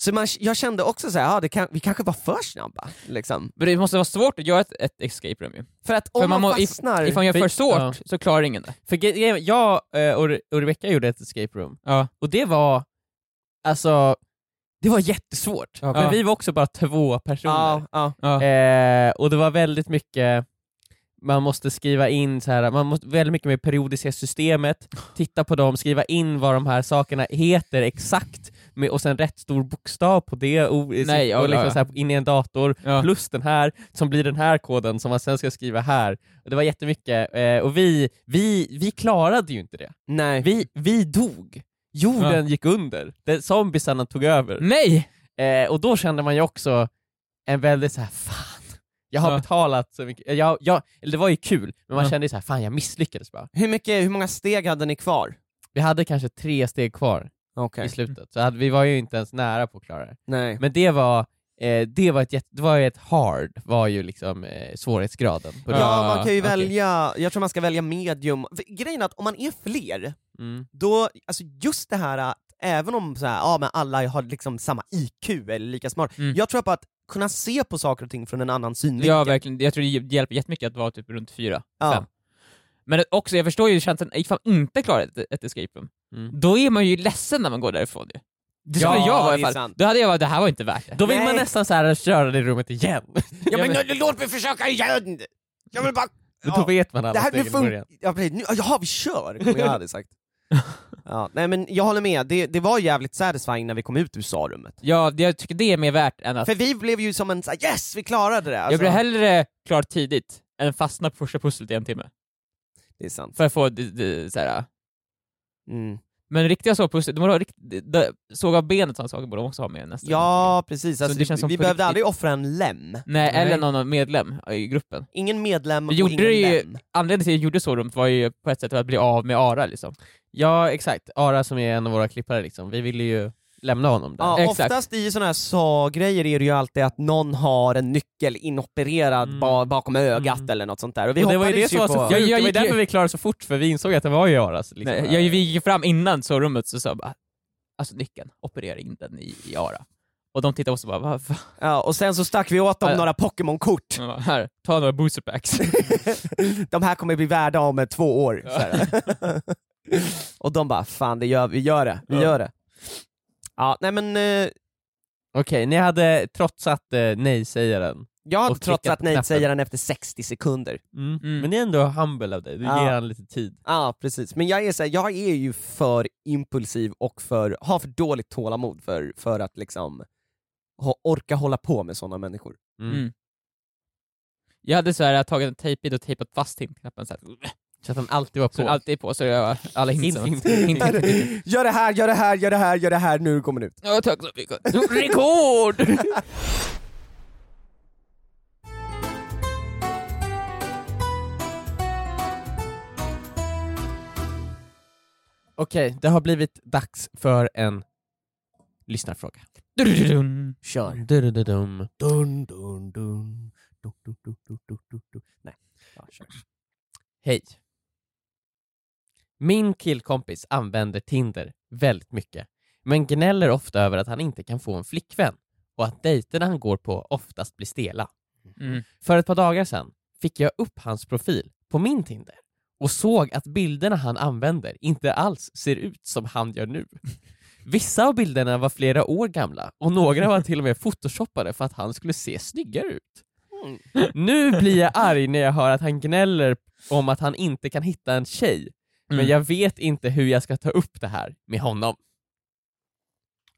Så 0.00 0.14
man, 0.14 0.26
jag 0.40 0.56
kände 0.56 0.82
också 0.82 1.10
så 1.10 1.18
här, 1.18 1.36
ah, 1.36 1.40
det 1.40 1.48
kan, 1.48 1.68
vi 1.70 1.80
kanske 1.80 2.02
var 2.02 2.12
för 2.12 2.42
snabba. 2.42 2.88
Liksom. 3.06 3.52
Men 3.56 3.68
det 3.68 3.76
måste 3.76 3.96
vara 3.96 4.04
svårt 4.04 4.38
att 4.38 4.46
göra 4.46 4.60
ett, 4.60 4.72
ett 4.80 5.00
escape 5.02 5.44
room 5.44 5.54
ju. 5.54 5.64
För 5.86 5.94
att 5.94 6.08
om 6.12 6.20
För 6.20 6.28
man, 6.28 6.40
man 6.40 6.52
if- 6.52 6.66
fastnar... 6.66 7.02
Ifall 7.02 7.14
man 7.14 7.26
gör 7.26 7.32
För- 7.32 7.40
för 7.40 7.48
svårt 7.48 7.78
ja. 7.78 7.92
så 8.06 8.18
klarar 8.18 8.42
ingen 8.42 8.62
det. 8.62 8.74
För 8.88 9.06
jag 9.38 9.80
eh, 9.94 10.14
och, 10.14 10.24
och 10.24 10.60
Rebecca 10.60 10.88
gjorde 10.88 11.08
ett 11.08 11.20
escape 11.20 11.58
room, 11.58 11.78
Ja. 11.84 12.08
och 12.20 12.30
det 12.30 12.44
var, 12.44 12.84
alltså, 13.68 14.16
det 14.82 14.88
var 14.88 14.98
jättesvårt. 14.98 15.78
Ja. 15.82 15.92
Men 15.92 16.10
vi 16.10 16.22
var 16.22 16.32
också 16.32 16.52
bara 16.52 16.66
två 16.66 17.18
personer. 17.18 17.54
ja, 17.54 17.86
ja. 17.92 18.12
Ja. 18.18 18.42
Eh, 18.42 19.10
och 19.10 19.30
det 19.30 19.36
var 19.36 19.50
väldigt 19.50 19.88
mycket, 19.88 20.46
man 21.22 21.42
måste 21.42 21.70
skriva 21.70 22.08
in 22.08 22.40
så 22.40 22.52
här, 22.52 22.70
man 22.70 22.86
måste 22.86 23.06
väldigt 23.08 23.32
mycket 23.32 23.46
med 23.46 23.62
periodiska 23.62 24.12
systemet, 24.12 24.88
titta 25.16 25.44
på 25.44 25.56
dem, 25.56 25.76
skriva 25.76 26.04
in 26.04 26.38
vad 26.38 26.54
de 26.54 26.66
här 26.66 26.82
sakerna 26.82 27.26
heter 27.30 27.82
exakt, 27.82 28.52
med, 28.74 28.90
och 28.90 29.00
sen 29.00 29.18
rätt 29.18 29.38
stor 29.38 29.62
bokstav 29.62 30.20
på 30.20 30.36
det, 30.36 30.66
och, 30.66 30.88
Nej, 31.06 31.28
ja, 31.28 31.38
och 31.40 31.48
liksom. 31.48 31.70
Så 31.70 31.78
här, 31.78 31.86
in 31.94 32.10
i 32.10 32.14
en 32.14 32.24
dator, 32.24 32.74
Ja. 32.84 33.02
plus 33.02 33.28
den 33.28 33.42
här 33.42 33.72
som 33.92 34.10
blir 34.10 34.24
den 34.24 34.36
här 34.36 34.58
koden 34.58 35.00
som 35.00 35.10
man 35.10 35.20
sen 35.20 35.38
ska 35.38 35.50
skriva 35.50 35.80
här. 35.80 36.12
Och 36.44 36.50
det 36.50 36.56
var 36.56 36.62
jättemycket, 36.62 37.28
eh, 37.34 37.58
och 37.58 37.76
vi, 37.76 38.08
vi, 38.26 38.78
vi 38.80 38.90
klarade 38.90 39.52
ju 39.52 39.60
inte 39.60 39.76
det. 39.76 39.92
Nej. 40.06 40.42
Vi, 40.42 40.68
vi 40.74 41.04
dog. 41.04 41.62
Jorden 41.92 42.44
Ja. 42.44 42.50
gick 42.50 42.64
under, 42.64 43.12
Det- 43.24 43.42
zombiesarna 43.42 44.06
tog 44.06 44.24
över. 44.24 44.58
Nej! 44.60 45.08
Eh, 45.40 45.70
och 45.70 45.80
då 45.80 45.96
kände 45.96 46.22
man 46.22 46.34
ju 46.34 46.40
också 46.40 46.88
en 47.46 47.60
väldigt 47.60 47.92
så 47.92 48.00
här, 48.00 48.08
fan, 48.12 48.57
jag 49.10 49.20
har 49.20 49.30
Ja. 49.30 49.36
betalat 49.38 49.94
så 49.94 50.04
mycket, 50.04 50.36
jag, 50.36 50.58
jag, 50.60 50.82
eller 51.02 51.12
det 51.12 51.18
var 51.18 51.28
ju 51.28 51.36
kul, 51.36 51.72
men 51.88 51.94
man 51.96 52.04
Ja. 52.04 52.10
kände 52.10 52.24
ju 52.24 52.28
så 52.28 52.36
här, 52.36 52.40
fan 52.42 52.62
jag 52.62 52.72
misslyckades 52.72 53.32
bara. 53.32 53.48
Hur, 53.52 53.68
mycket, 53.68 54.04
hur 54.04 54.08
många 54.10 54.28
steg 54.28 54.66
hade 54.66 54.84
ni 54.86 54.96
kvar? 54.96 55.34
Vi 55.72 55.80
hade 55.80 56.04
kanske 56.04 56.28
tre 56.28 56.68
steg 56.68 56.92
kvar 56.94 57.30
Okej. 57.56 57.86
i 57.86 57.88
slutet, 57.88 58.32
så 58.32 58.40
hade, 58.40 58.58
vi 58.58 58.70
var 58.70 58.84
ju 58.84 58.98
inte 58.98 59.16
ens 59.16 59.32
nära 59.32 59.66
på 59.66 59.78
att 59.78 59.84
klara 59.84 60.06
det. 60.06 60.16
Nej. 60.26 60.58
Men 60.60 60.72
det 60.72 60.90
var, 60.90 61.26
eh, 61.60 61.86
det 61.88 62.10
var 62.10 62.22
ett, 62.22 62.46
det 62.50 62.62
var 62.62 62.78
ett 62.80 62.96
hard, 62.96 63.50
var 63.64 63.86
ju 63.86 64.02
liksom 64.02 64.44
eh, 64.44 64.74
svårighetsgraden. 64.74 65.52
På 65.64 65.70
det. 65.70 65.78
Ja, 65.78 66.02
man 66.14 66.24
kan 66.24 66.34
ju 66.34 66.40
okej. 66.40 66.50
välja, 66.50 67.12
jag 67.16 67.32
tror 67.32 67.40
man 67.40 67.48
ska 67.48 67.60
välja 67.60 67.82
medium. 67.82 68.46
Grejen 68.66 69.00
är 69.02 69.06
att 69.06 69.14
om 69.14 69.24
man 69.24 69.34
är 69.36 69.52
fler, 69.62 70.14
Mm. 70.38 70.66
då, 70.72 71.08
alltså 71.26 71.42
just 71.62 71.90
det 71.90 71.96
här 71.96 72.18
att 72.18 72.36
även 72.62 72.94
om 72.94 73.16
så 73.16 73.26
här, 73.26 73.36
ja, 73.38 73.56
men 73.60 73.70
alla 73.72 74.08
har 74.08 74.22
liksom 74.22 74.58
samma 74.58 74.82
IQ 74.90 75.28
eller 75.30 75.58
lika 75.66 75.90
smart, 75.90 76.18
Mm. 76.18 76.34
jag 76.36 76.48
tror 76.48 76.62
på 76.62 76.70
att 76.70 76.84
kunna 77.08 77.28
se 77.28 77.64
på 77.64 77.78
saker 77.78 78.04
och 78.04 78.10
ting 78.10 78.26
från 78.26 78.40
en 78.40 78.50
annan 78.50 78.74
synvinkel. 78.74 79.08
Ja 79.08 79.24
verkligen, 79.24 79.58
jag 79.58 79.74
tror 79.74 79.82
det 79.82 80.14
hjälper 80.14 80.34
jättemycket 80.34 80.66
att 80.66 80.76
vara 80.76 80.90
typ 80.90 81.10
runt 81.10 81.30
fyra, 81.30 81.62
Ja. 81.80 81.92
fem. 81.92 82.04
Men 82.86 83.04
också, 83.10 83.36
jag 83.36 83.44
förstår 83.44 83.70
ju 83.70 83.80
känslan, 83.80 84.10
ifall 84.14 84.38
man 84.44 84.54
inte 84.54 84.82
klarar 84.82 85.02
ett, 85.02 85.18
ett 85.30 85.44
escape 85.44 85.68
room, 85.78 85.88
Mm. 86.14 86.40
då 86.40 86.58
är 86.58 86.70
man 86.70 86.86
ju 86.86 86.96
ledsen 86.96 87.42
när 87.42 87.50
man 87.50 87.60
går 87.60 87.72
därifrån 87.72 88.06
ju. 88.14 88.20
Det 88.64 88.78
skulle 88.78 88.94
Ja, 88.96 89.06
jag 89.06 89.22
vara 89.24 89.32
det 89.36 89.40
i 89.40 89.44
alla 89.44 89.52
fall. 89.52 89.72
Då 89.76 89.84
hade 89.84 89.98
jag 89.98 90.08
varit, 90.08 90.20
det 90.20 90.26
här 90.26 90.40
var 90.40 90.48
inte 90.48 90.64
värt 90.64 90.86
det. 90.88 90.94
Då 90.98 91.06
vill 91.06 91.16
Nej. 91.16 91.26
man 91.26 91.36
nästan 91.36 91.64
så 91.64 91.74
här 91.74 91.94
köra 91.94 92.30
det 92.30 92.42
rummet 92.42 92.70
igen. 92.70 93.02
Ja 93.44 93.58
men 93.58 93.70
nu- 93.70 93.94
låt 93.94 94.18
mig 94.18 94.28
försöka 94.28 94.68
igen! 94.68 95.20
Jag 95.70 95.82
vill 95.82 95.94
bara... 95.94 96.06
Då 96.44 96.52
Ja. 96.56 96.64
vet 96.64 96.92
man 96.92 97.04
alla 97.04 97.12
Det 97.12 97.18
här 97.18 97.32
nu 97.32 97.40
stegen 97.40 97.60
i 97.60 97.64
början. 97.66 97.84
Ja, 98.00 98.12
precis. 98.12 98.32
Nu- 98.32 98.44
Jaha, 98.56 98.78
vi 98.80 98.86
kör! 98.86 99.38
Kommer 99.44 99.58
jag 99.58 99.66
hade 99.66 99.88
sagt. 99.88 100.08
Ja, 101.08 101.30
nej 101.32 101.48
men 101.48 101.66
jag 101.68 101.84
håller 101.84 102.00
med, 102.00 102.26
det, 102.26 102.46
det 102.46 102.60
var 102.60 102.78
jävligt 102.78 103.14
satisfying 103.14 103.66
när 103.66 103.74
vi 103.74 103.82
kom 103.82 103.96
ut 103.96 104.16
ur 104.16 104.22
SA-rummet. 104.22 104.74
Ja, 104.80 105.12
jag 105.16 105.36
tycker 105.38 105.54
det 105.54 105.72
är 105.72 105.76
mer 105.76 105.92
värt 105.92 106.20
än 106.20 106.36
att... 106.36 106.48
För 106.48 106.54
vi 106.54 106.74
blev 106.74 107.00
ju 107.00 107.12
som 107.12 107.30
en 107.30 107.42
såhär, 107.42 107.64
yes, 107.64 107.96
vi 107.96 108.02
klarade 108.02 108.50
det! 108.50 108.60
Alltså, 108.60 108.72
jag 108.72 108.80
blir 108.80 108.90
hellre 108.90 109.46
klar 109.66 109.82
tidigt 109.82 110.40
än 110.60 110.72
fastna 110.74 111.10
på 111.10 111.16
första 111.16 111.38
pusslet 111.38 111.70
i 111.70 111.74
en 111.74 111.84
timme. 111.84 112.08
Det 112.98 113.04
är 113.04 113.10
sant. 113.10 113.36
För 113.36 113.44
att 113.44 113.52
få 113.52 113.68
det, 113.68 113.90
det, 113.90 114.32
så 114.32 114.38
här. 114.38 114.64
Mm. 115.70 115.98
Men 116.30 116.48
riktiga 116.48 116.74
sovpussel, 116.74 117.14
de 117.14 117.20
har 117.20 117.38
rikt, 117.38 117.54
de, 117.56 118.62
benet 118.62 118.98
och 118.98 119.10
saker 119.10 119.26
borde 119.26 119.42
de 119.42 119.46
också 119.48 119.62
ha 119.62 119.68
med 119.68 119.88
nästan. 119.88 120.10
Ja, 120.10 120.64
precis. 120.68 120.98
Så 120.98 121.04
Alltså, 121.04 121.46
vi 121.46 121.56
på 121.56 121.60
behövde 121.62 121.84
aldrig 121.84 122.06
offra 122.06 122.30
en 122.30 122.56
lem. 122.58 122.96
Nej, 123.06 123.30
eller 123.34 123.56
någon 123.56 123.88
medlem 123.88 124.34
i 124.50 124.66
gruppen. 124.66 125.06
Ingen 125.12 125.42
medlem 125.42 125.86
Vi 125.88 125.94
och 125.94 125.98
gjorde 125.98 126.12
ingen 126.12 126.24
det 126.24 126.32
ju- 126.32 126.62
lem. 126.62 126.78
Anledningen 126.92 127.24
till 127.24 127.32
att 127.32 127.34
jag 127.38 127.42
gjorde 127.44 127.60
så 127.60 127.76
rummet 127.76 127.96
var 127.96 128.06
ju 128.06 128.30
på 128.44 128.50
ett 128.50 128.60
sätt 128.60 128.72
att 128.72 128.86
bli 128.86 128.96
av 128.96 129.26
med 129.26 129.36
Ara 129.38 129.66
liksom. 129.66 129.94
Ja 130.30 130.70
exakt, 130.70 131.10
Ara 131.14 131.44
som 131.44 131.58
är 131.58 131.76
en 131.76 131.86
av 131.86 131.92
våra 131.92 132.08
klippare 132.08 132.42
liksom, 132.42 132.70
vi 132.70 132.80
ville 132.80 133.04
ju 133.04 133.30
lämna 133.62 133.88
honom 133.88 134.16
där. 134.16 134.24
Ja, 134.24 134.40
Exakt. 134.40 134.60
oftast 134.60 134.92
i 134.92 135.10
såna 135.12 135.26
här 135.26 135.32
SA-grejer 135.32 136.26
är 136.26 136.38
det 136.38 136.44
ju 136.44 136.50
alltid 136.50 136.82
att 136.84 136.98
någon 136.98 137.34
har 137.34 137.74
en 137.74 137.92
nyckel 137.92 138.36
inopererad 138.36 139.28
Mm. 139.28 139.40
ba 139.40 139.64
bakom 139.64 139.96
ögat 139.96 140.38
Mm. 140.38 140.50
eller 140.50 140.66
något 140.66 140.80
sånt 140.80 140.94
där. 140.94 141.08
Och 141.08 141.16
vi 141.16 141.24
och 141.24 141.30
det 141.30 141.38
var 141.38 141.46
ju 141.46 141.52
det 141.52 141.68
som 141.68 141.78
var 141.78 141.88
så 141.88 141.98
sjukt, 141.98 142.10
Jag- 142.12 142.20
jag 142.20 142.28
det 142.28 142.32
var 142.42 142.46
ju 142.46 142.52
därför 142.52 142.76
vi 142.76 142.86
klarade 142.86 143.08
så 143.08 143.18
fort, 143.18 143.42
för 143.44 143.56
vi 143.56 143.68
insåg 143.68 143.94
att 143.94 144.02
det 144.02 144.08
var 144.08 144.26
ju 144.26 144.36
Aras. 144.42 144.72
Liksom. 144.76 144.96
Nej, 144.96 145.14
jag, 145.24 145.30
vi 145.30 145.38
gick 145.38 145.54
ju 145.54 145.60
fram 145.60 145.84
innan 145.84 146.22
så 146.22 146.40
rummet 146.40 146.68
så 146.68 146.80
sa 146.80 146.94
bara, 146.94 147.14
alltså 147.78 147.96
nyckeln, 147.96 148.30
operera 148.42 148.78
in 148.78 148.96
den 149.00 149.18
i, 149.18 149.34
i 149.46 149.56
Ara. 149.56 149.84
Och 150.34 150.42
de 150.42 150.54
tittade 150.54 150.70
på 150.72 150.74
oss 150.74 150.84
och 150.84 150.88
bara, 150.88 150.98
vad 150.98 151.22
fan? 151.22 151.36
Ja, 151.60 151.80
och 151.80 151.96
sen 151.96 152.14
så 152.14 152.24
stack 152.24 152.52
vi 152.52 152.60
åt 152.60 152.80
dem 152.80 152.90
Ja. 152.90 152.96
några 152.96 153.12
Pokémon-kort. 153.14 153.98
Bara, 153.98 154.18
Här, 154.18 154.48
ta 154.66 154.78
några 154.78 154.92
booster 154.92 155.22
packs. 155.22 155.50
de 156.70 156.82
här 156.82 156.94
kommer 156.94 157.16
bli 157.16 157.26
värda 157.26 157.60
om 157.60 157.86
två 157.90 158.24
år. 158.24 158.42
Här. 158.46 158.88
och 160.38 160.52
de 160.52 160.68
bara, 160.68 160.84
fan 160.84 161.18
det 161.18 161.26
gör, 161.26 161.48
vi 161.48 161.58
gör 161.60 161.84
det, 161.84 162.00
vi 162.08 162.16
Ja. 162.16 162.22
gör 162.22 162.38
det. 162.38 162.50
Ja, 163.58 163.76
nej 163.80 163.92
men 163.92 164.16
eh, 164.16 164.50
Okej, 165.34 165.66
ni 165.66 165.76
hade 165.76 166.26
trotsat 166.34 166.92
eh, 166.92 167.16
nej-sägaren. 167.16 168.06
jag 168.22 168.40
hade 168.40 168.52
Och 168.52 168.60
trotsat 168.60 168.98
på 168.98 169.04
nej 169.04 169.12
knappen. 169.14 169.24
säger 169.24 169.48
den 169.48 169.60
efter 169.60 169.78
60 169.78 170.22
sekunder. 170.22 170.80
Mm. 170.96 171.16
Mm. 171.22 171.40
Men 171.40 171.50
det 171.50 171.56
är 171.58 171.62
ändå 171.62 171.84
humble 171.84 172.36
av 172.36 172.42
dig, 172.42 172.58
du 172.58 172.64
Ja. 172.64 172.84
ger 172.84 172.92
han 172.92 173.08
lite 173.08 173.26
tid. 173.26 173.58
Ja, 173.64 173.94
precis. 174.00 174.36
Men 174.36 174.46
jag 174.46 174.66
är, 174.66 174.72
så 174.72 174.82
här, 174.82 174.90
jag 174.94 175.10
är 175.16 175.34
ju 175.34 175.52
för 175.52 176.08
impulsiv 176.24 176.92
och 176.98 177.22
för, 177.22 177.56
har 177.60 177.78
för 177.78 177.88
dåligt 177.88 178.28
tålamod 178.28 178.82
för, 178.82 179.12
för 179.16 179.40
att 179.40 179.56
liksom 179.56 180.04
ha, 180.82 180.94
orka 181.04 181.34
hålla 181.36 181.56
på 181.56 181.82
med 181.82 181.96
sådana 181.96 182.18
människor. 182.18 182.56
Mm. 182.80 182.94
Mm. 182.98 183.12
Jag 184.60 184.76
hade 184.76 184.94
så 184.94 185.04
här, 185.04 185.24
tagit 185.24 185.48
en 185.48 185.54
tejpbit 185.54 185.92
och 185.92 186.00
tejpat 186.02 186.28
fast 186.34 186.60
hint-knappen 186.60 187.06
så, 187.06 187.14
här, 187.14 187.20
Så 187.80 187.92
att 187.92 187.96
han 187.96 188.06
alltid 188.10 188.42
var 188.42 188.48
så 188.48 188.56
den 188.56 188.66
på. 188.66 188.72
alltid 188.72 188.92
är 188.92 188.96
på, 188.96 189.14
så 189.14 189.24
jag 189.24 189.56
alla 189.72 189.92
hint. 189.92 190.18
Hint, 190.18 190.46
hint, 190.46 190.84
hint. 190.84 191.46
Gör 191.46 191.64
det 191.64 191.70
här, 191.70 191.92
gör 191.92 192.06
det 192.06 192.14
här, 192.14 192.36
gör 192.36 192.50
det 192.50 192.56
här, 192.56 192.76
gör 192.76 192.90
det 192.90 192.96
här, 192.96 193.18
nu 193.18 193.40
kommer 193.40 193.60
det 193.60 193.66
ut. 193.66 193.80
Ja, 193.82 194.00
tack 194.02 194.22
så 194.22 194.30
mycket. 194.36 194.58
Rekord! 194.90 195.74
Okej, 205.60 205.96
det 206.02 206.08
har 206.08 206.20
blivit 206.20 206.60
dags 206.64 207.10
för 207.14 207.50
en 207.54 207.84
lyssnarfråga. 208.86 209.40
Du-du-du-dun. 209.76 210.54
Kör. 210.62 210.94
Dun-dun-dun. 210.94 211.88
Dun, 211.96 212.44
dun, 212.44 212.90
dun. 212.92 213.52
Du, 213.82 213.92
du, 214.04 214.14
du, 214.24 214.34
du, 214.46 214.58
du, 214.66 214.78
du, 214.90 215.00
du. 215.12 215.20
Nej. 215.42 215.54
Ja, 215.96 216.06
kör. 216.10 216.26
Hej. 217.24 217.40
Min 219.38 219.74
killkompis 219.74 220.46
använder 220.50 221.00
Tinder 221.00 221.52
väldigt 221.70 222.12
mycket, 222.12 222.46
men 222.84 223.06
gnäller 223.06 223.50
ofta 223.50 223.80
över 223.80 223.98
att 223.98 224.06
han 224.06 224.20
inte 224.20 224.42
kan 224.42 224.60
få 224.60 224.74
en 224.74 224.84
flickvän 224.84 225.34
och 225.76 225.84
att 225.84 226.02
dejterna 226.02 226.46
han 226.46 226.60
går 226.60 226.76
på 226.76 227.06
oftast 227.10 227.56
blir 227.56 227.66
stela. 227.66 228.08
Mm. 228.60 228.82
För 229.02 229.18
ett 229.18 229.26
par 229.26 229.34
dagar 229.34 229.64
sedan 229.64 229.90
fick 230.20 230.40
jag 230.40 230.50
upp 230.58 230.78
hans 230.78 231.06
profil 231.06 231.50
på 231.70 231.78
min 231.78 232.04
Tinder 232.04 232.34
och 232.80 232.90
såg 232.90 233.34
att 233.34 233.44
bilderna 233.44 233.96
han 233.96 234.16
använder 234.16 234.76
inte 234.80 235.12
alls 235.12 235.50
ser 235.54 235.76
ut 235.76 236.06
som 236.06 236.24
han 236.24 236.52
gör 236.52 236.66
nu. 236.66 236.86
Vissa 237.66 238.06
av 238.06 238.14
bilderna 238.14 238.58
var 238.58 238.68
flera 238.68 239.04
år 239.04 239.28
gamla 239.28 239.70
och 239.78 239.92
några 239.92 240.28
var 240.28 240.40
till 240.40 240.58
och 240.58 240.64
med 240.64 240.80
photoshoppade 240.80 241.52
för 241.52 241.64
att 241.64 241.72
han 241.72 241.94
skulle 241.94 242.12
se 242.12 242.38
snyggare 242.38 242.86
ut. 242.86 243.24
Mm. 243.64 244.10
Nu 244.14 244.50
blir 244.50 244.76
jag 244.76 244.90
arg 244.94 245.26
när 245.26 245.38
jag 245.38 245.52
hör 245.52 245.70
att 245.70 245.80
han 245.80 246.00
gnäller 246.00 246.56
om 246.90 247.08
att 247.08 247.20
han 247.20 247.34
inte 247.34 247.70
kan 247.70 247.82
hitta 247.82 248.14
en 248.14 248.24
tjej, 248.24 248.68
men 249.08 249.18
Mm. 249.18 249.30
jag 249.30 249.40
vet 249.40 249.78
inte 249.78 250.08
hur 250.08 250.26
jag 250.26 250.42
ska 250.42 250.56
ta 250.56 250.70
upp 250.70 251.00
det 251.00 251.08
här 251.08 251.34
med 251.46 251.60
honom. 251.60 251.94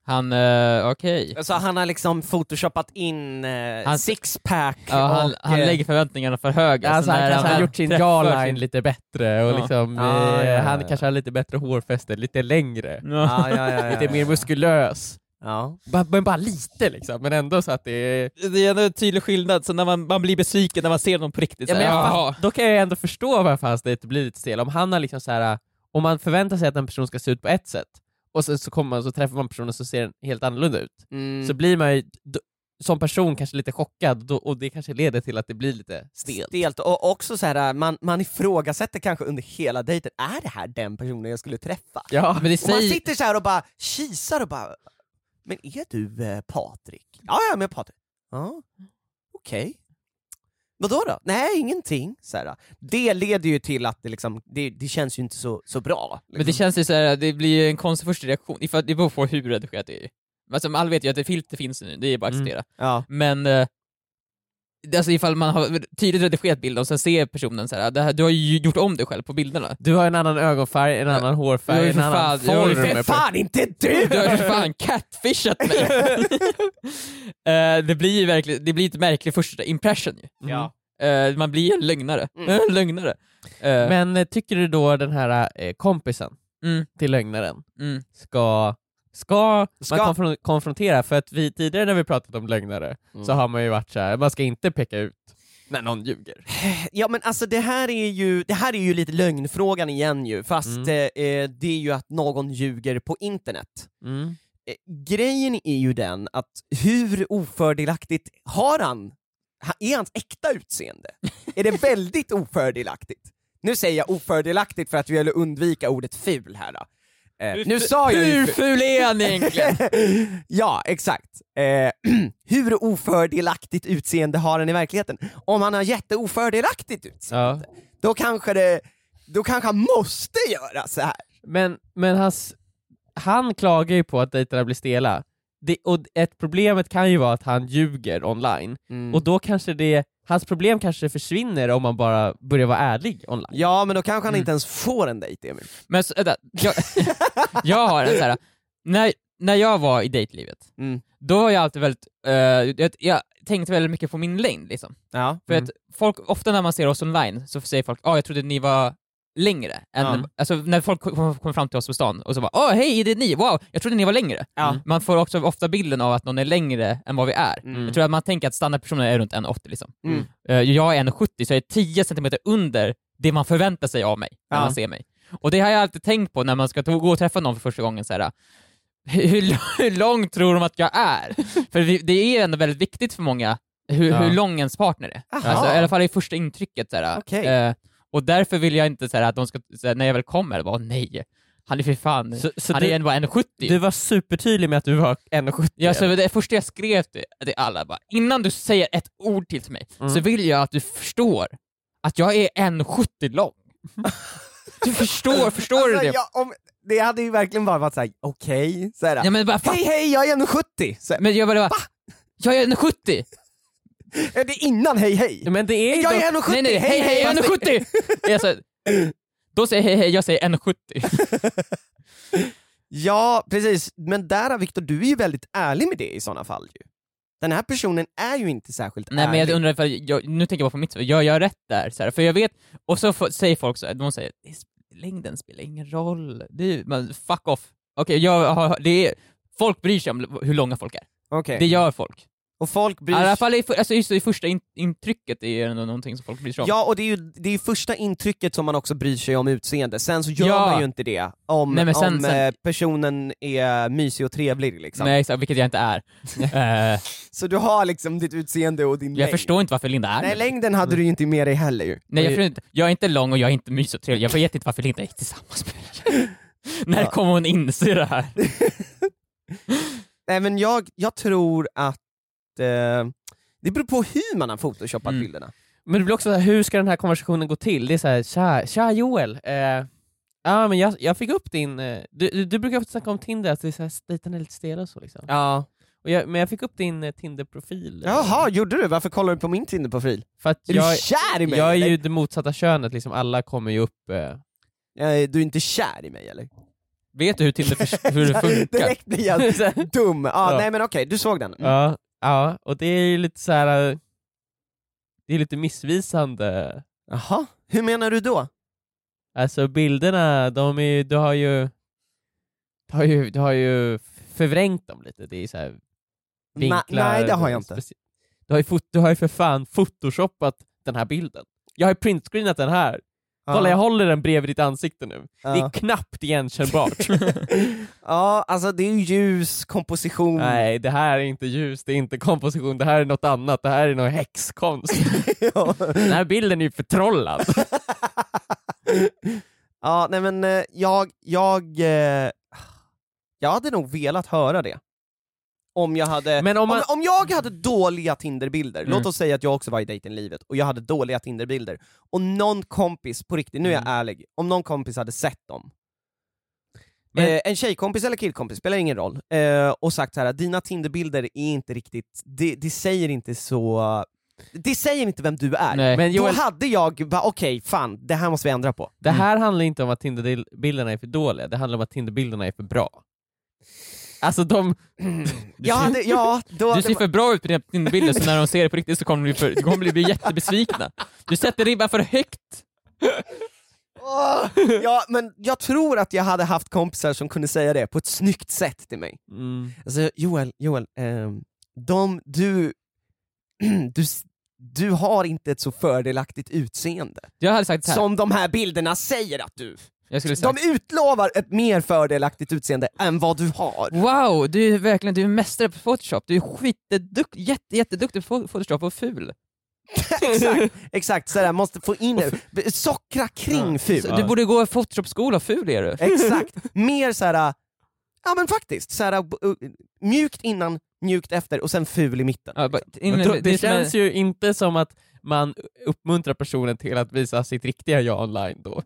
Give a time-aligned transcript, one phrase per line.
[0.06, 1.34] Han, uh, okej.
[1.42, 5.36] Så han har liksom photoshoppat in eh, Han- sixpack Ja, han, och...
[5.42, 6.90] han eh, lägger förväntningarna för höga.
[6.90, 9.56] Alltså så han när kanske har väl gjort sin träffar jawline lite bättre och Ja.
[9.58, 10.88] liksom, Ja, eh, ja, ja, han ja.
[10.88, 13.48] kanske har lite bättre hårfäste, lite längre, Ja.
[13.50, 15.16] ja, ja, ja, lite ja, mer muskulös.
[15.40, 15.78] Ja.
[16.08, 18.30] Men bara lite liksom, men ändå så att det är...
[18.50, 21.18] Det är ändå en tydlig skillnad, så när man, man blir besviken när man ser
[21.18, 21.68] någon på riktigt.
[21.68, 24.60] Ja, men jag då kan jag ändå förstå varför hans dejt blir lite stel.
[24.60, 25.58] Om han har liksom så här,
[25.92, 27.88] om man förväntar sig att en person ska se ut på ett sätt,
[28.34, 31.06] och sen så, kommer man, så träffar man personen så ser den helt annorlunda ut,
[31.10, 31.46] Mm.
[31.46, 32.40] så blir man ju då,
[32.84, 36.08] som person kanske lite chockad, då, och det kanske leder till att det blir lite
[36.14, 36.48] stelt.
[36.48, 40.68] Stelt, och också så här, man, man ifrågasätter kanske under hela dejten, är det här
[40.68, 42.02] den personen jag skulle träffa?
[42.10, 42.94] Ja, Men det Och man säger...
[42.94, 44.74] sitter så här och bara kisar och bara,
[45.44, 47.06] men är du eh, Patrik?
[47.22, 47.96] Ja, jag är med Patrik.
[48.30, 48.62] Ja,
[49.32, 49.74] okej.
[50.78, 51.18] Vadå då?
[51.22, 52.16] Nej, ingenting.
[52.20, 55.62] Så här, det leder ju till att det, liksom, det, det känns ju inte så,
[55.64, 56.20] så bra.
[56.28, 56.58] Men det liksom.
[56.58, 59.86] känns ju såhär, det blir en konstig första reaktion, ifall, det beror på hur redigerat
[59.86, 60.10] det är.
[60.52, 62.42] Alltså, alla vet ju att det filter finns nu, det är bara att Mm.
[62.46, 62.64] acceptera.
[62.76, 63.04] ja.
[63.08, 63.66] Men eh,
[64.96, 68.12] Alltså ifall man har tydligt redigerat bilden och sen ser personen så här, det här,
[68.12, 69.76] du har ju gjort om dig själv på bilderna.
[69.78, 72.74] Du har en annan ögonfärg, en annan har hårfärg, en annan fan- form.
[72.74, 74.06] för För fan inte du!
[74.10, 75.88] Du har ju fan catfishat mig!
[77.48, 80.50] Eh, det blir ju verkligen, det blir ett märkligt första impression ju.
[80.50, 80.72] Ja.
[81.06, 82.28] Eh, man blir ju en lögnare.
[82.38, 82.48] Mm.
[82.68, 83.14] En lögnare.
[83.60, 86.32] Eh, Men tycker du då den här kompisen
[86.64, 88.02] mm, till lögnaren mm.
[88.14, 88.74] ska,
[89.20, 91.02] ska, Ska- man konfron- konfrontera?
[91.02, 93.26] För att vi tidigare när vi pratat om lögnare Mm.
[93.26, 95.14] så har man ju varit så här, man ska inte peka ut
[95.68, 96.44] när någon ljuger.
[96.92, 100.42] Ja men alltså det här är ju, det här är ju lite lögnfrågan igen ju,
[100.42, 100.88] fast Mm.
[100.88, 103.88] eh, eh, det är ju att någon ljuger på internet.
[104.04, 104.36] Mm.
[104.66, 104.74] Eh,
[105.06, 106.50] grejen är ju den att
[106.82, 109.12] hur ofördelaktigt har han,
[109.66, 111.10] ha- är hans äkta utseende?
[111.56, 113.20] är det väldigt ofördelaktigt?
[113.62, 116.80] Nu säger jag ofördelaktigt för att vi vill undvika ordet ful här då.
[117.40, 119.76] Eh, nu sa jag Hur ful är han egentligen?
[120.48, 121.30] ja, exakt.
[121.58, 122.12] Eh,
[122.48, 125.18] hur ofördelaktigt utseende har han i verkligheten?
[125.44, 127.74] Om han har jätteofördelaktigt utseende, Ja.
[128.00, 128.80] då kanske det,
[129.26, 131.14] då kanske han måste göra så här.
[131.42, 132.54] Men, men hans,
[133.14, 135.22] han klagar ju på att dejterna blir stela.
[135.60, 138.76] Det, och ett problemet kan ju vara att han ljuger online,
[139.14, 143.46] och då kanske det, hans problem kanske försvinner om man bara börjar vara ärlig online.
[143.52, 144.38] Ja, men då kanske han Mm.
[144.38, 145.64] inte ens får en dejt, Emil.
[145.88, 146.74] Men så, vänta, jag,
[147.64, 148.36] jag har en så här.
[148.84, 151.00] När, när jag var i dejtlivet, Mm.
[151.18, 154.94] då var jag alltid väldigt, eh, jag, jag tänkte väldigt mycket på min längd liksom.
[155.12, 155.38] Ja.
[155.46, 155.64] För Mm.
[155.64, 158.58] att folk, ofta när man ser oss online så säger folk ja jag trodde ni
[158.58, 158.94] var
[159.40, 159.72] längre.
[159.96, 160.28] Än, Ja.
[160.36, 163.00] Alltså när folk kommer kom fram till oss på stan och så bara åh hej,
[163.00, 163.34] är det ni?
[163.34, 164.44] Wow, jag trodde ni var längre.
[164.54, 164.76] Ja.
[164.84, 167.58] Man får också ofta bilden av att någon är längre än vad vi är.
[167.64, 167.84] Mm.
[167.84, 169.92] Jag tror att man tänker att standardpersonen är runt 1,80 liksom.
[170.04, 170.24] Mm.
[170.48, 174.18] Eh, jag är 1,70 så jag är 10 cm under det man förväntar sig av
[174.18, 174.64] mig när Ja.
[174.64, 175.02] man ser mig.
[175.40, 177.60] Och det har jag alltid tänkt på när man ska gå och träffa någon för
[177.60, 178.04] första gången.
[178.04, 178.30] Så här,
[179.08, 181.34] hur, hur, långt tror de att jag är?
[181.72, 184.16] för det är ändå väldigt viktigt för många hur, Ja.
[184.18, 185.22] hur lång ens partner är.
[185.36, 185.48] Aha.
[185.48, 186.90] Alltså, I alla fall i första intrycket.
[186.90, 187.46] Så här, Okej.
[187.46, 187.74] eh,
[188.12, 190.22] och därför vill jag inte så här, att de ska, så här, när jag väl
[190.22, 191.24] kommer, bara nej,
[191.64, 193.44] han är för fan, Så, så han du, är bara 1,70.
[193.58, 195.68] du var supertydlig med att du var 1,70?
[195.74, 197.24] Ja, så det första jag skrev till,
[197.56, 200.14] alla bara, innan du säger ett ord till mig, Mm.
[200.14, 201.46] så vill jag att du förstår
[202.02, 203.52] att jag är 1,70 lång.
[204.84, 206.12] Du förstår, förstår Alltså, du det?
[206.14, 206.52] ja, om,
[206.88, 210.28] det hade ju verkligen bara varit såhär, okej, Ja, men bara, fan, hej hej, jag
[210.28, 210.96] är 1,70!
[211.00, 211.70] Så, men jag bara,
[212.36, 213.24] jag är 1,70!
[214.34, 215.42] Är det innan hej hej?
[215.46, 216.50] Men det är Jag dock- är 1,70!
[216.52, 217.86] Nej nej, hej hej, är 1,70!
[218.30, 218.62] Jag säger-
[219.54, 221.64] Då säger hej hej, jag säger 1,70.
[222.92, 226.68] Ja, precis, men där Viktor, du är ju väldigt ärlig med det i sådana fall
[226.74, 226.80] ju.
[227.40, 229.54] Den här personen är ju inte särskilt Nej men jag ärlig.
[229.54, 231.90] undrar, ifall jag, nu tänker jag bara på mitt gör jag rätt där?
[231.90, 232.52] Så här, för jag vet,
[232.86, 234.64] och så får, säger folk så här, de säger "Det sp-
[235.00, 237.68] längden spelar ingen roll, det är, men fuck off.
[237.96, 239.14] Okej, jag har, det är,
[239.58, 241.02] folk bryr sig om hur långa folk är.
[241.30, 241.56] Okej.
[241.58, 242.26] Det gör folk.
[242.60, 245.70] Och folk I bryr alla fall i, alltså just i första in, intrycket är det
[245.70, 246.68] ändå någonting som folk bryr sig om.
[246.68, 249.36] Ja, och det är ju det är ju första intrycket som man också bryr sig
[249.36, 250.66] om utseende, sen så gör Ja.
[250.66, 254.80] man ju inte det om, Nej, sen- om sen- eh, personen är mysig och trevlig
[254.80, 255.04] liksom.
[255.06, 256.02] Nej exakt, vilket jag inte är.
[256.94, 257.00] Eh,
[257.30, 259.30] Så du har liksom ditt utseende och din jag längd.
[259.30, 261.98] förstår inte varför Linda är Nej, längden hade du ju inte med dig heller ju.
[262.08, 264.30] Nej jag, inte, jag är inte lång och jag är inte mysig och trevlig, jag
[264.32, 265.74] vet inte varför Linda är tillsammans med
[266.14, 266.28] mig.
[266.86, 267.10] När Ja.
[267.10, 268.24] kommer hon inse det här?
[270.28, 271.96] Nej men jag, jag tror att
[272.58, 273.06] eh,
[273.62, 275.20] det beror på hur man har photoshoppat Mm.
[275.22, 275.52] bilderna.
[275.84, 277.86] Men det blir också så här, hur ska den här konversationen gå till?
[277.86, 279.52] Det är såhär, tja, tja Joel, eh,
[280.42, 283.18] ja men jag, jag fick upp din, eh, du, du, du brukar ofta snacka om
[283.18, 285.24] Tinder, att det är så här, dejten är lite stela och så liksom.
[285.28, 285.64] Ja.
[286.04, 288.02] Och jag, men jag fick upp din eh, Tinder-profil.
[288.06, 288.88] Jaha, gjorde du?
[288.88, 290.24] Varför kollar du på min Tinder-profil?
[290.42, 291.58] För att Är jag, du kär i mig?
[291.58, 291.86] jag är eller?
[291.86, 294.10] ju det motsatta könet, liksom alla kommer ju upp...
[294.10, 294.34] Eh,
[294.98, 296.48] Eh, Du är inte kär i mig eller?
[297.12, 298.78] Vet du hur Tinder hur det funkar?
[298.78, 300.26] Direkt blir jag Så här, dum.
[300.26, 300.58] Ah, Ja.
[300.58, 301.54] Nej men okej, du såg den?
[301.58, 303.90] ja, ja, och det är ju lite så här.
[303.92, 303.98] eh,
[305.26, 306.82] Det är lite missvisande.
[307.06, 308.48] Jaha, hur menar du då?
[309.34, 311.68] Alltså bilderna, de är du har ju...
[312.88, 313.98] Du har ju, du har ju
[314.34, 315.80] förvrängt dem lite, det är så här Na,
[316.60, 317.04] vinklar.
[317.12, 317.80] nej det har jag inte.
[318.46, 321.44] Du har, ju du har ju för fan photoshoppat den här bilden.
[321.74, 323.00] Jag har ju printscreenat den här.
[323.54, 325.22] Kolla jag håller den bredvid ditt ansikte nu.
[325.42, 327.08] Det är knappt igenkännbart.
[328.06, 330.36] ja, alltså det är ju ljus, komposition.
[330.36, 333.62] nej, det här är inte ljus, det är inte komposition, det här är något annat,
[333.62, 334.92] det här är någon häxkonst.
[335.54, 335.74] Ja.
[335.78, 337.44] Den här bilden är ju förtrollad.
[339.82, 342.30] ja, nej men eh, jag, jag, eh,
[343.38, 344.78] jag hade nog velat höra det.
[345.84, 348.90] Om jag hade, Men om man- om, om jag hade dåliga Tinderbilder, Mm.
[348.98, 351.78] låt oss säga att jag också var i dejtinglivet och jag hade dåliga Tinderbilder,
[352.10, 353.92] och någon kompis, på riktigt, nu är jag Mm.
[353.92, 355.70] ärlig, om någon kompis hade sett dem,
[357.12, 360.60] Men- eh, en tjejkompis eller killkompis, spelar ingen roll, eh, och sagt så här: dina
[360.60, 364.04] Tinderbilder är inte riktigt, det, det säger inte så,
[364.52, 365.76] det säger inte vem du är.
[365.76, 365.96] Nej.
[365.96, 368.90] Men Joel, Då hade jag bara, okej, fan, det här måste vi ändra på.
[368.98, 372.46] det här handlar inte om att Tinderbilderna är för dåliga, det handlar om att Tinderbilderna
[372.46, 373.02] är för bra.
[374.20, 374.74] Alltså de...
[375.56, 378.46] Jag hade, ja, då, Du ser för bra ut på dina Tinderbilder, så när de
[378.46, 380.90] ser det på riktigt så kommer de bli, för, de kommer bli jättebesvikna.
[381.24, 382.64] Du sätter ribban för högt.
[384.02, 384.46] Åh!
[384.82, 388.06] ja, men jag tror att jag hade haft kompisar som kunde säga det på ett
[388.06, 389.16] snyggt sätt till mig.
[389.30, 389.70] Mm.
[389.84, 391.42] Alltså Joel, Joel, ehm,
[391.86, 392.72] de, du,
[393.94, 394.04] du,
[394.58, 397.94] du har inte ett så fördelaktigt utseende Jag hade sagt här.
[397.94, 399.76] som de här bilderna säger att du...
[400.12, 403.90] Jag skulle De utlovar ett mer fördelaktigt utseende än vad du har.
[403.90, 408.48] wow, du är verkligen du är mästare på Photoshop, du är skitduktig, jätte, jätteduktig på
[408.48, 409.32] Photoshop och ful.
[410.22, 414.02] exakt, exakt sådär, måste få in det, sockra kring ful.
[414.02, 415.96] Så Du borde gå Photoshop-skola, ful är du.
[415.98, 417.34] Exakt, mer såhär,
[418.24, 419.24] ja men faktiskt, såhär,
[420.00, 422.54] mjukt innan, mjukt efter och sen ful i mitten.
[422.56, 425.54] Ja, då, det, är som känns en- ju inte som att man
[425.86, 428.82] uppmuntrar personen till att visa sitt riktiga jag online då.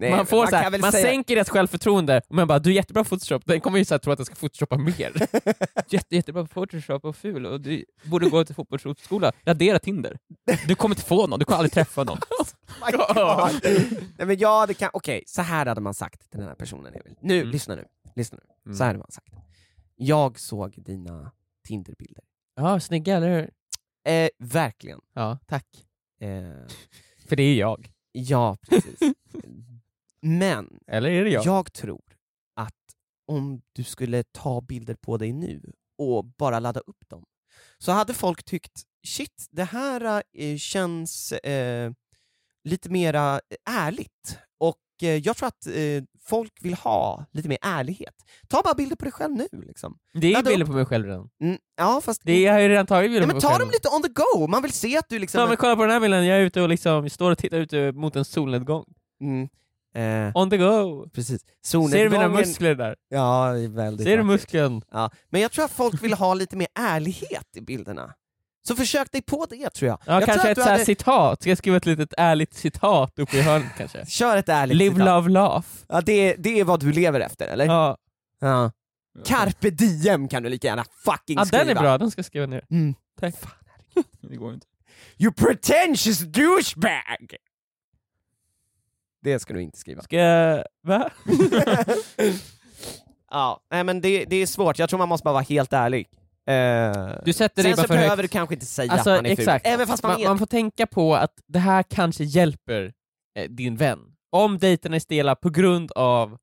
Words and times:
Nej, 0.00 0.10
man 0.10 0.26
får 0.26 0.46
så 0.46 0.56
här, 0.56 0.78
man 0.78 0.92
säga- 0.92 1.04
sänker 1.04 1.34
deras 1.34 1.48
självförtroende, 1.48 2.22
och 2.28 2.34
man 2.34 2.48
bara 2.48 2.58
du 2.58 2.70
är 2.70 2.74
jättebra 2.74 3.04
på 3.04 3.08
photoshop, 3.08 3.42
den 3.46 3.60
kommer 3.60 3.78
ju 3.78 3.84
så 3.84 3.94
här, 3.94 3.98
tro 3.98 4.12
att 4.12 4.18
den 4.18 4.26
ska 4.26 4.34
photoshoppa 4.34 4.76
mer. 4.78 5.12
Jätte, 5.88 6.16
jättebra 6.16 6.42
på 6.46 6.48
Photoshop 6.48 7.04
och 7.04 7.16
ful 7.16 7.46
och 7.46 7.60
du 7.60 7.84
borde 8.04 8.30
gå 8.30 8.44
till 8.44 8.54
fotbollsskola. 8.54 9.32
Radera 9.46 9.78
Tinder. 9.78 10.18
Du 10.68 10.74
kommer 10.74 10.94
inte 10.94 11.06
få 11.08 11.26
någon, 11.26 11.38
du 11.38 11.44
kommer 11.44 11.58
aldrig 11.58 11.72
träffa 11.72 12.04
någon. 12.04 12.18
God. 12.92 13.60
Nej 14.18 14.26
men 14.26 14.38
ja, 14.38 14.66
det 14.66 14.74
kan, 14.74 14.90
okej, 14.92 15.22
så 15.26 15.42
här 15.42 15.66
hade 15.66 15.80
man 15.80 15.94
sagt 15.94 16.30
till 16.30 16.40
den 16.40 16.48
här 16.48 16.54
personen 16.54 16.86
Emil. 16.94 17.14
Nu, 17.20 17.38
Mm. 17.40 17.50
lyssna 17.50 17.74
nu, 17.74 17.84
lyssna 18.16 18.38
nu. 18.42 18.54
Mm. 18.66 18.76
Så 18.76 18.82
här 18.84 18.88
hade 18.88 18.98
man 18.98 19.10
sagt. 19.10 19.34
Jag 19.96 20.38
såg 20.40 20.74
dina 20.84 21.32
Tinderbilder. 21.68 22.24
Ja, 22.56 22.80
snygga 22.80 23.16
eller 23.16 23.28
hur? 23.40 23.50
Eh, 24.14 24.28
verkligen. 24.38 25.00
Ja, 25.14 25.38
tack. 25.46 25.66
Eh, 26.20 26.28
För 27.28 27.36
det 27.36 27.42
är 27.42 27.54
jag. 27.54 27.90
ja, 28.12 28.56
precis. 28.70 29.00
Men, 30.22 30.78
Eller 30.86 31.10
är 31.10 31.24
det 31.24 31.30
jag? 31.30 31.46
jag 31.46 31.72
tror 31.72 32.02
att 32.56 32.74
om 33.26 33.60
du 33.72 33.84
skulle 33.84 34.22
ta 34.22 34.60
bilder 34.60 34.94
på 34.94 35.16
dig 35.16 35.32
nu 35.32 35.72
och 35.98 36.24
bara 36.24 36.58
ladda 36.60 36.80
upp 36.80 37.08
dem, 37.08 37.24
så 37.78 37.92
hade 37.92 38.14
folk 38.14 38.44
tyckt 38.44 38.82
shit, 39.06 39.46
det 39.50 39.64
här 39.64 40.22
eh, 40.38 40.56
känns 40.56 41.32
eh, 41.32 41.92
lite 42.64 42.90
mera 42.90 43.40
ärligt. 43.70 44.38
Och 44.58 44.78
eh, 45.02 45.08
jag 45.16 45.36
tror 45.36 45.48
att 45.48 45.66
eh, 45.66 46.02
folk 46.22 46.52
vill 46.60 46.74
ha 46.74 47.24
lite 47.32 47.48
mer 47.48 47.58
ärlighet. 47.62 48.14
Ta 48.48 48.62
bara 48.64 48.74
bilder 48.74 48.96
på 48.96 49.04
dig 49.04 49.12
själv 49.12 49.34
nu 49.34 49.48
liksom. 49.52 49.98
Det 50.12 50.26
är 50.26 50.32
Ladda 50.32 50.50
bilder 50.50 50.64
upp 50.64 50.70
på 50.70 50.74
mig 50.76 50.84
själv 50.86 51.06
redan. 51.06 51.30
Mm, 51.42 51.58
ja 51.76 52.00
fast... 52.00 52.22
Det 52.24 52.40
jag 52.40 52.52
har 52.52 52.60
ju 52.60 52.68
redan 52.68 52.86
tagit 52.86 53.10
bilder 53.10 53.20
ja, 53.20 53.26
på 53.26 53.26
men 53.26 53.34
mig 53.36 53.40
ta 53.42 53.48
själv. 53.48 53.60
dem 53.60 53.70
lite 53.70 53.88
on 53.88 54.02
the 54.02 54.08
go, 54.08 54.46
man 54.46 54.62
vill 54.62 54.72
se 54.72 54.98
att 54.98 55.08
du 55.08 55.18
liksom... 55.18 55.40
Ja, 55.40 55.46
men 55.46 55.56
kolla 55.56 55.76
på 55.76 55.82
den 55.82 55.90
här 55.90 56.00
bilden, 56.00 56.26
jag 56.26 56.38
är 56.38 56.42
ute 56.42 56.62
och 56.62 56.68
liksom, 56.68 57.10
står 57.10 57.30
och 57.30 57.38
tittar 57.38 57.58
ut 57.58 57.94
mot 57.94 58.16
en 58.16 58.24
solnedgång. 58.24 58.84
mm, 59.20 59.48
eh, 59.94 60.30
On 60.34 60.50
the 60.50 60.56
go! 60.56 61.08
precis. 61.14 61.40
Ser 61.64 62.04
du 62.04 62.10
mina 62.10 62.28
muskler 62.28 62.74
där? 62.74 62.96
Ja, 63.08 63.52
det 63.52 63.60
är 63.64 63.68
väldigt 63.68 64.06
Ser 64.06 64.16
du 64.16 64.22
muskeln? 64.22 64.82
Ja, 64.92 65.10
men 65.30 65.40
jag 65.40 65.52
tror 65.52 65.64
att 65.64 65.70
folk 65.70 66.02
vill 66.02 66.12
ha 66.14 66.34
lite 66.34 66.56
mer 66.56 66.68
ärlighet 66.78 67.46
i 67.56 67.60
bilderna. 67.60 68.14
Så 68.68 68.76
försök 68.76 69.12
dig 69.12 69.22
på 69.22 69.46
det 69.50 69.70
tror 69.70 69.88
jag. 69.88 69.98
Ja, 70.06 70.12
jag 70.14 70.24
kanske 70.26 70.42
tror 70.42 70.50
ett 70.52 70.58
att 70.58 70.64
du 70.64 70.68
så 70.68 70.70
hade... 70.70 70.84
citat, 70.84 71.42
ska 71.42 71.50
jag 71.50 71.58
skriva 71.58 71.76
ett 71.76 71.86
litet 71.86 72.14
ärligt 72.18 72.54
citat 72.54 73.18
uppe 73.18 73.36
i 73.36 73.40
hörnet 73.42 73.72
kanske? 73.78 74.06
Kör 74.08 74.36
ett 74.36 74.48
ärligt 74.48 74.76
Live, 74.76 74.94
citat. 74.94 75.06
love, 75.06 75.28
laugh. 75.30 75.66
Ja, 75.88 76.00
det, 76.00 76.34
det 76.38 76.60
är 76.60 76.64
vad 76.64 76.80
du 76.80 76.92
lever 76.92 77.20
efter, 77.20 77.48
eller? 77.48 77.66
Ja, 77.66 77.96
Ja. 78.40 78.72
Carpe 79.24 79.70
diem 79.70 80.28
kan 80.28 80.42
du 80.42 80.48
lika 80.48 80.68
gärna 80.68 80.84
fucking 81.04 81.38
ja 81.38 81.44
skriva. 81.44 81.64
den 81.64 81.76
är 81.76 81.80
bra, 81.80 81.98
den 81.98 82.10
ska 82.10 82.18
jag 82.18 82.26
skriva 82.26 82.46
ner. 82.46 82.64
Mm. 82.70 82.94
Tack. 83.20 83.34
Det 84.20 84.36
går 84.36 84.54
inte. 84.54 84.66
You 85.18 85.32
pretentious 85.32 86.18
douchebag! 86.18 87.36
Det 89.22 89.38
ska 89.38 89.54
du 89.54 89.62
inte 89.62 89.78
skriva. 89.78 90.02
Ska 90.02 90.16
jag... 90.16 90.64
Va? 90.82 91.10
ja, 93.30 93.60
nej 93.70 93.84
men 93.84 94.00
det, 94.00 94.24
det 94.24 94.36
är 94.36 94.46
svårt, 94.46 94.78
jag 94.78 94.88
tror 94.88 94.98
man 94.98 95.08
måste 95.08 95.24
bara 95.24 95.32
vara 95.32 95.42
helt 95.42 95.72
ärlig. 95.72 96.08
Eh, 96.48 97.14
Du 97.24 97.32
sätter 97.32 97.62
Sen 97.62 97.70
ribban 97.70 97.76
så 97.84 97.88
för 97.88 97.94
behöver 97.94 98.16
högt. 98.16 98.22
du 98.22 98.28
kanske 98.28 98.54
inte 98.54 98.66
säga 98.66 98.92
Alltså 98.92 99.10
att 99.10 99.18
man 99.18 99.26
är 99.26 99.30
exakt, 99.30 99.66
ful, 99.66 99.74
även 99.74 99.86
fast 99.86 100.02
man, 100.02 100.12
man, 100.12 100.20
är 100.22 100.28
man 100.28 100.38
får 100.38 100.46
tänka 100.46 100.86
på 100.86 101.14
att 101.14 101.32
det 101.46 101.58
här 101.58 101.82
kanske 101.82 102.24
hjälper 102.24 102.92
eh, 103.38 103.50
din 103.50 103.76
vän. 103.76 103.98
Om 104.32 104.58
dejterna 104.58 104.96
är 104.96 105.00
stela 105.00 105.34
på 105.34 105.50
grund 105.50 105.92
av 105.92 106.38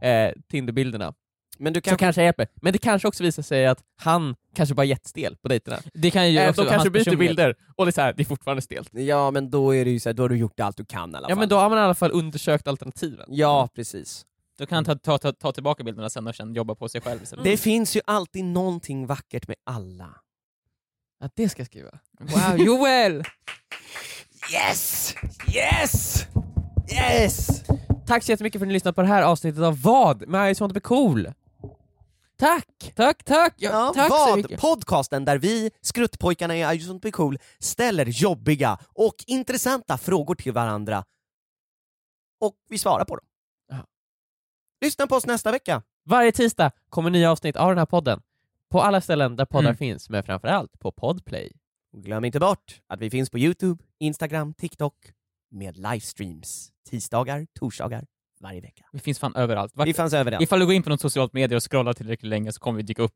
eh, 0.00 0.32
Tinderbilderna, 0.50 1.14
Men 1.58 1.72
du 1.72 1.78
så 1.78 1.82
kanske... 1.82 2.04
kanske 2.04 2.20
det 2.20 2.24
hjälper. 2.24 2.48
Men 2.62 2.72
det 2.72 2.78
kanske 2.78 3.08
också 3.08 3.22
visar 3.24 3.42
sig 3.42 3.66
att 3.66 3.78
han 3.96 4.34
kanske 4.54 4.74
bara 4.74 4.84
jättestel 4.86 5.36
på 5.36 5.48
dejterna. 5.48 5.78
Det 5.94 6.10
kan 6.10 6.32
ju 6.32 6.38
Eh, 6.38 6.48
också 6.50 6.64
de 6.64 6.70
kanske 6.70 6.90
byter 6.90 7.16
bilder, 7.16 7.54
och 7.76 7.86
det 7.86 7.90
är, 7.90 7.92
så 7.92 8.00
här, 8.00 8.12
det 8.12 8.22
är 8.22 8.24
fortfarande 8.24 8.62
stelt. 8.62 8.88
Ja 8.92 9.30
men 9.30 9.50
då 9.50 9.74
är 9.74 9.84
det 9.84 9.90
ju 9.90 10.00
så 10.00 10.08
här, 10.08 10.14
då 10.14 10.22
har 10.22 10.28
du 10.28 10.36
gjort 10.36 10.60
allt 10.60 10.76
du 10.76 10.84
kan 10.84 11.10
i 11.12 11.16
alla 11.16 11.24
Ja 11.24 11.28
fall. 11.28 11.38
men 11.38 11.48
då 11.48 11.56
har 11.56 11.68
man 11.68 11.78
i 11.78 11.80
alla 11.80 11.94
fall 11.94 12.10
undersökt 12.12 12.68
alternativen. 12.68 13.26
Ja, 13.28 13.68
precis. 13.74 14.24
Då 14.58 14.66
kan 14.66 14.76
han 14.76 14.84
ta, 14.84 14.94
ta, 14.94 15.18
ta, 15.18 15.32
ta 15.32 15.52
tillbaka 15.52 15.84
bilderna 15.84 16.10
sen 16.10 16.26
och 16.26 16.34
sen 16.34 16.54
jobba 16.54 16.74
på 16.74 16.88
sig 16.88 17.00
själv 17.00 17.22
istället. 17.22 17.44
Det 17.44 17.56
finns 17.56 17.96
ju 17.96 18.00
alltid 18.04 18.44
någonting 18.44 19.06
vackert 19.06 19.48
med 19.48 19.56
alla. 19.66 20.08
Att 21.24 21.32
det 21.36 21.48
ska 21.48 21.60
jag 21.60 21.66
skriva. 21.66 21.90
Wow, 22.20 22.58
Joel! 22.66 23.24
Yes! 24.52 25.14
Yes! 25.54 26.26
Yes! 26.92 27.62
Tack 28.06 28.22
så 28.22 28.32
jättemycket 28.32 28.58
för 28.58 28.66
att 28.66 28.68
ni 28.68 28.72
lyssnade 28.72 28.94
på 28.94 29.02
det 29.02 29.08
här 29.08 29.22
avsnittet 29.22 29.62
av 29.62 29.82
Vad? 29.82 30.28
med 30.28 30.46
I 30.46 30.48
just 30.48 30.60
want 30.60 30.70
to 30.70 30.74
be 30.74 30.80
cool. 30.80 31.32
Tack! 32.38 32.92
Tack, 32.96 33.24
tack! 33.24 33.54
Ja, 33.56 33.70
Ja, 33.70 33.92
tack 33.94 34.08
så 34.08 34.14
vad? 34.18 34.36
mycket. 34.36 34.60
Podcasten 34.60 35.24
där 35.24 35.38
vi, 35.38 35.70
skruttpojkarna 35.80 36.56
i 36.56 36.60
I 36.60 36.78
just 36.78 37.00
be 37.00 37.10
cool, 37.10 37.38
ställer 37.58 38.06
jobbiga 38.06 38.78
och 38.88 39.14
intressanta 39.26 39.98
frågor 39.98 40.34
till 40.34 40.52
varandra. 40.52 41.04
Och 42.40 42.54
vi 42.68 42.78
svarar 42.78 43.04
på 43.04 43.16
dem. 43.16 43.26
Ja. 43.68 43.86
Lyssna 44.84 45.06
på 45.06 45.14
oss 45.14 45.26
nästa 45.26 45.50
vecka. 45.52 45.82
Varje 46.04 46.32
tisdag 46.32 46.70
kommer 46.88 47.10
nya 47.10 47.30
avsnitt 47.32 47.56
av 47.56 47.68
den 47.68 47.78
här 47.78 47.86
podden. 47.86 48.22
På 48.70 48.82
alla 48.82 49.00
ställen 49.00 49.36
där 49.36 49.44
poddar 49.44 49.64
Mm. 49.68 49.76
finns, 49.76 50.10
men 50.10 50.22
framförallt 50.24 50.78
på 50.78 50.92
Podplay. 50.92 51.52
Och 51.92 52.02
glöm 52.02 52.24
inte 52.24 52.40
bort 52.40 52.80
att 52.86 53.00
vi 53.00 53.10
finns 53.10 53.30
på 53.30 53.38
Youtube, 53.38 53.84
Instagram, 53.98 54.54
TikTok 54.54 54.94
med 55.50 55.76
livestreams. 55.76 56.72
Tisdagar, 56.88 57.46
torsdagar, 57.58 58.06
varje 58.40 58.60
vecka. 58.60 58.84
Vi 58.92 58.98
finns 58.98 59.18
fan 59.18 59.34
överallt. 59.36 59.72
Vart, 59.74 59.88
Vi 59.88 59.94
fanns 59.94 60.12
överallt. 60.14 60.42
ifall 60.42 60.58
du 60.60 60.66
går 60.66 60.74
in 60.74 60.82
på 60.82 60.90
något 60.90 61.00
socialt 61.00 61.32
medier 61.32 61.56
och 61.56 61.70
scrollar 61.70 61.92
tillräckligt 61.92 62.30
länge 62.30 62.52
så 62.52 62.60
kommer 62.60 62.76
vi 62.76 62.82
dyka 62.82 63.02
upp. 63.02 63.14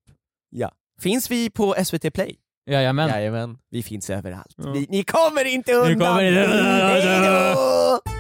Ja. 0.51 0.73
Finns 1.01 1.31
vi 1.31 1.51
på 1.51 1.75
SVT 1.85 2.11
Play? 2.15 2.37
Jajamän. 2.71 3.09
Jajamän. 3.09 3.59
Vi 3.71 3.83
finns 3.83 4.11
överallt. 4.11 4.55
Ja. 4.57 4.73
Vi, 4.73 4.87
ni 4.91 5.05
kommer 5.05 5.45
inte 5.45 5.73
undan! 5.75 5.93
Ni 5.93 5.99
kommer 6.05 6.27
inte- 6.27 7.55
då! 7.55 8.12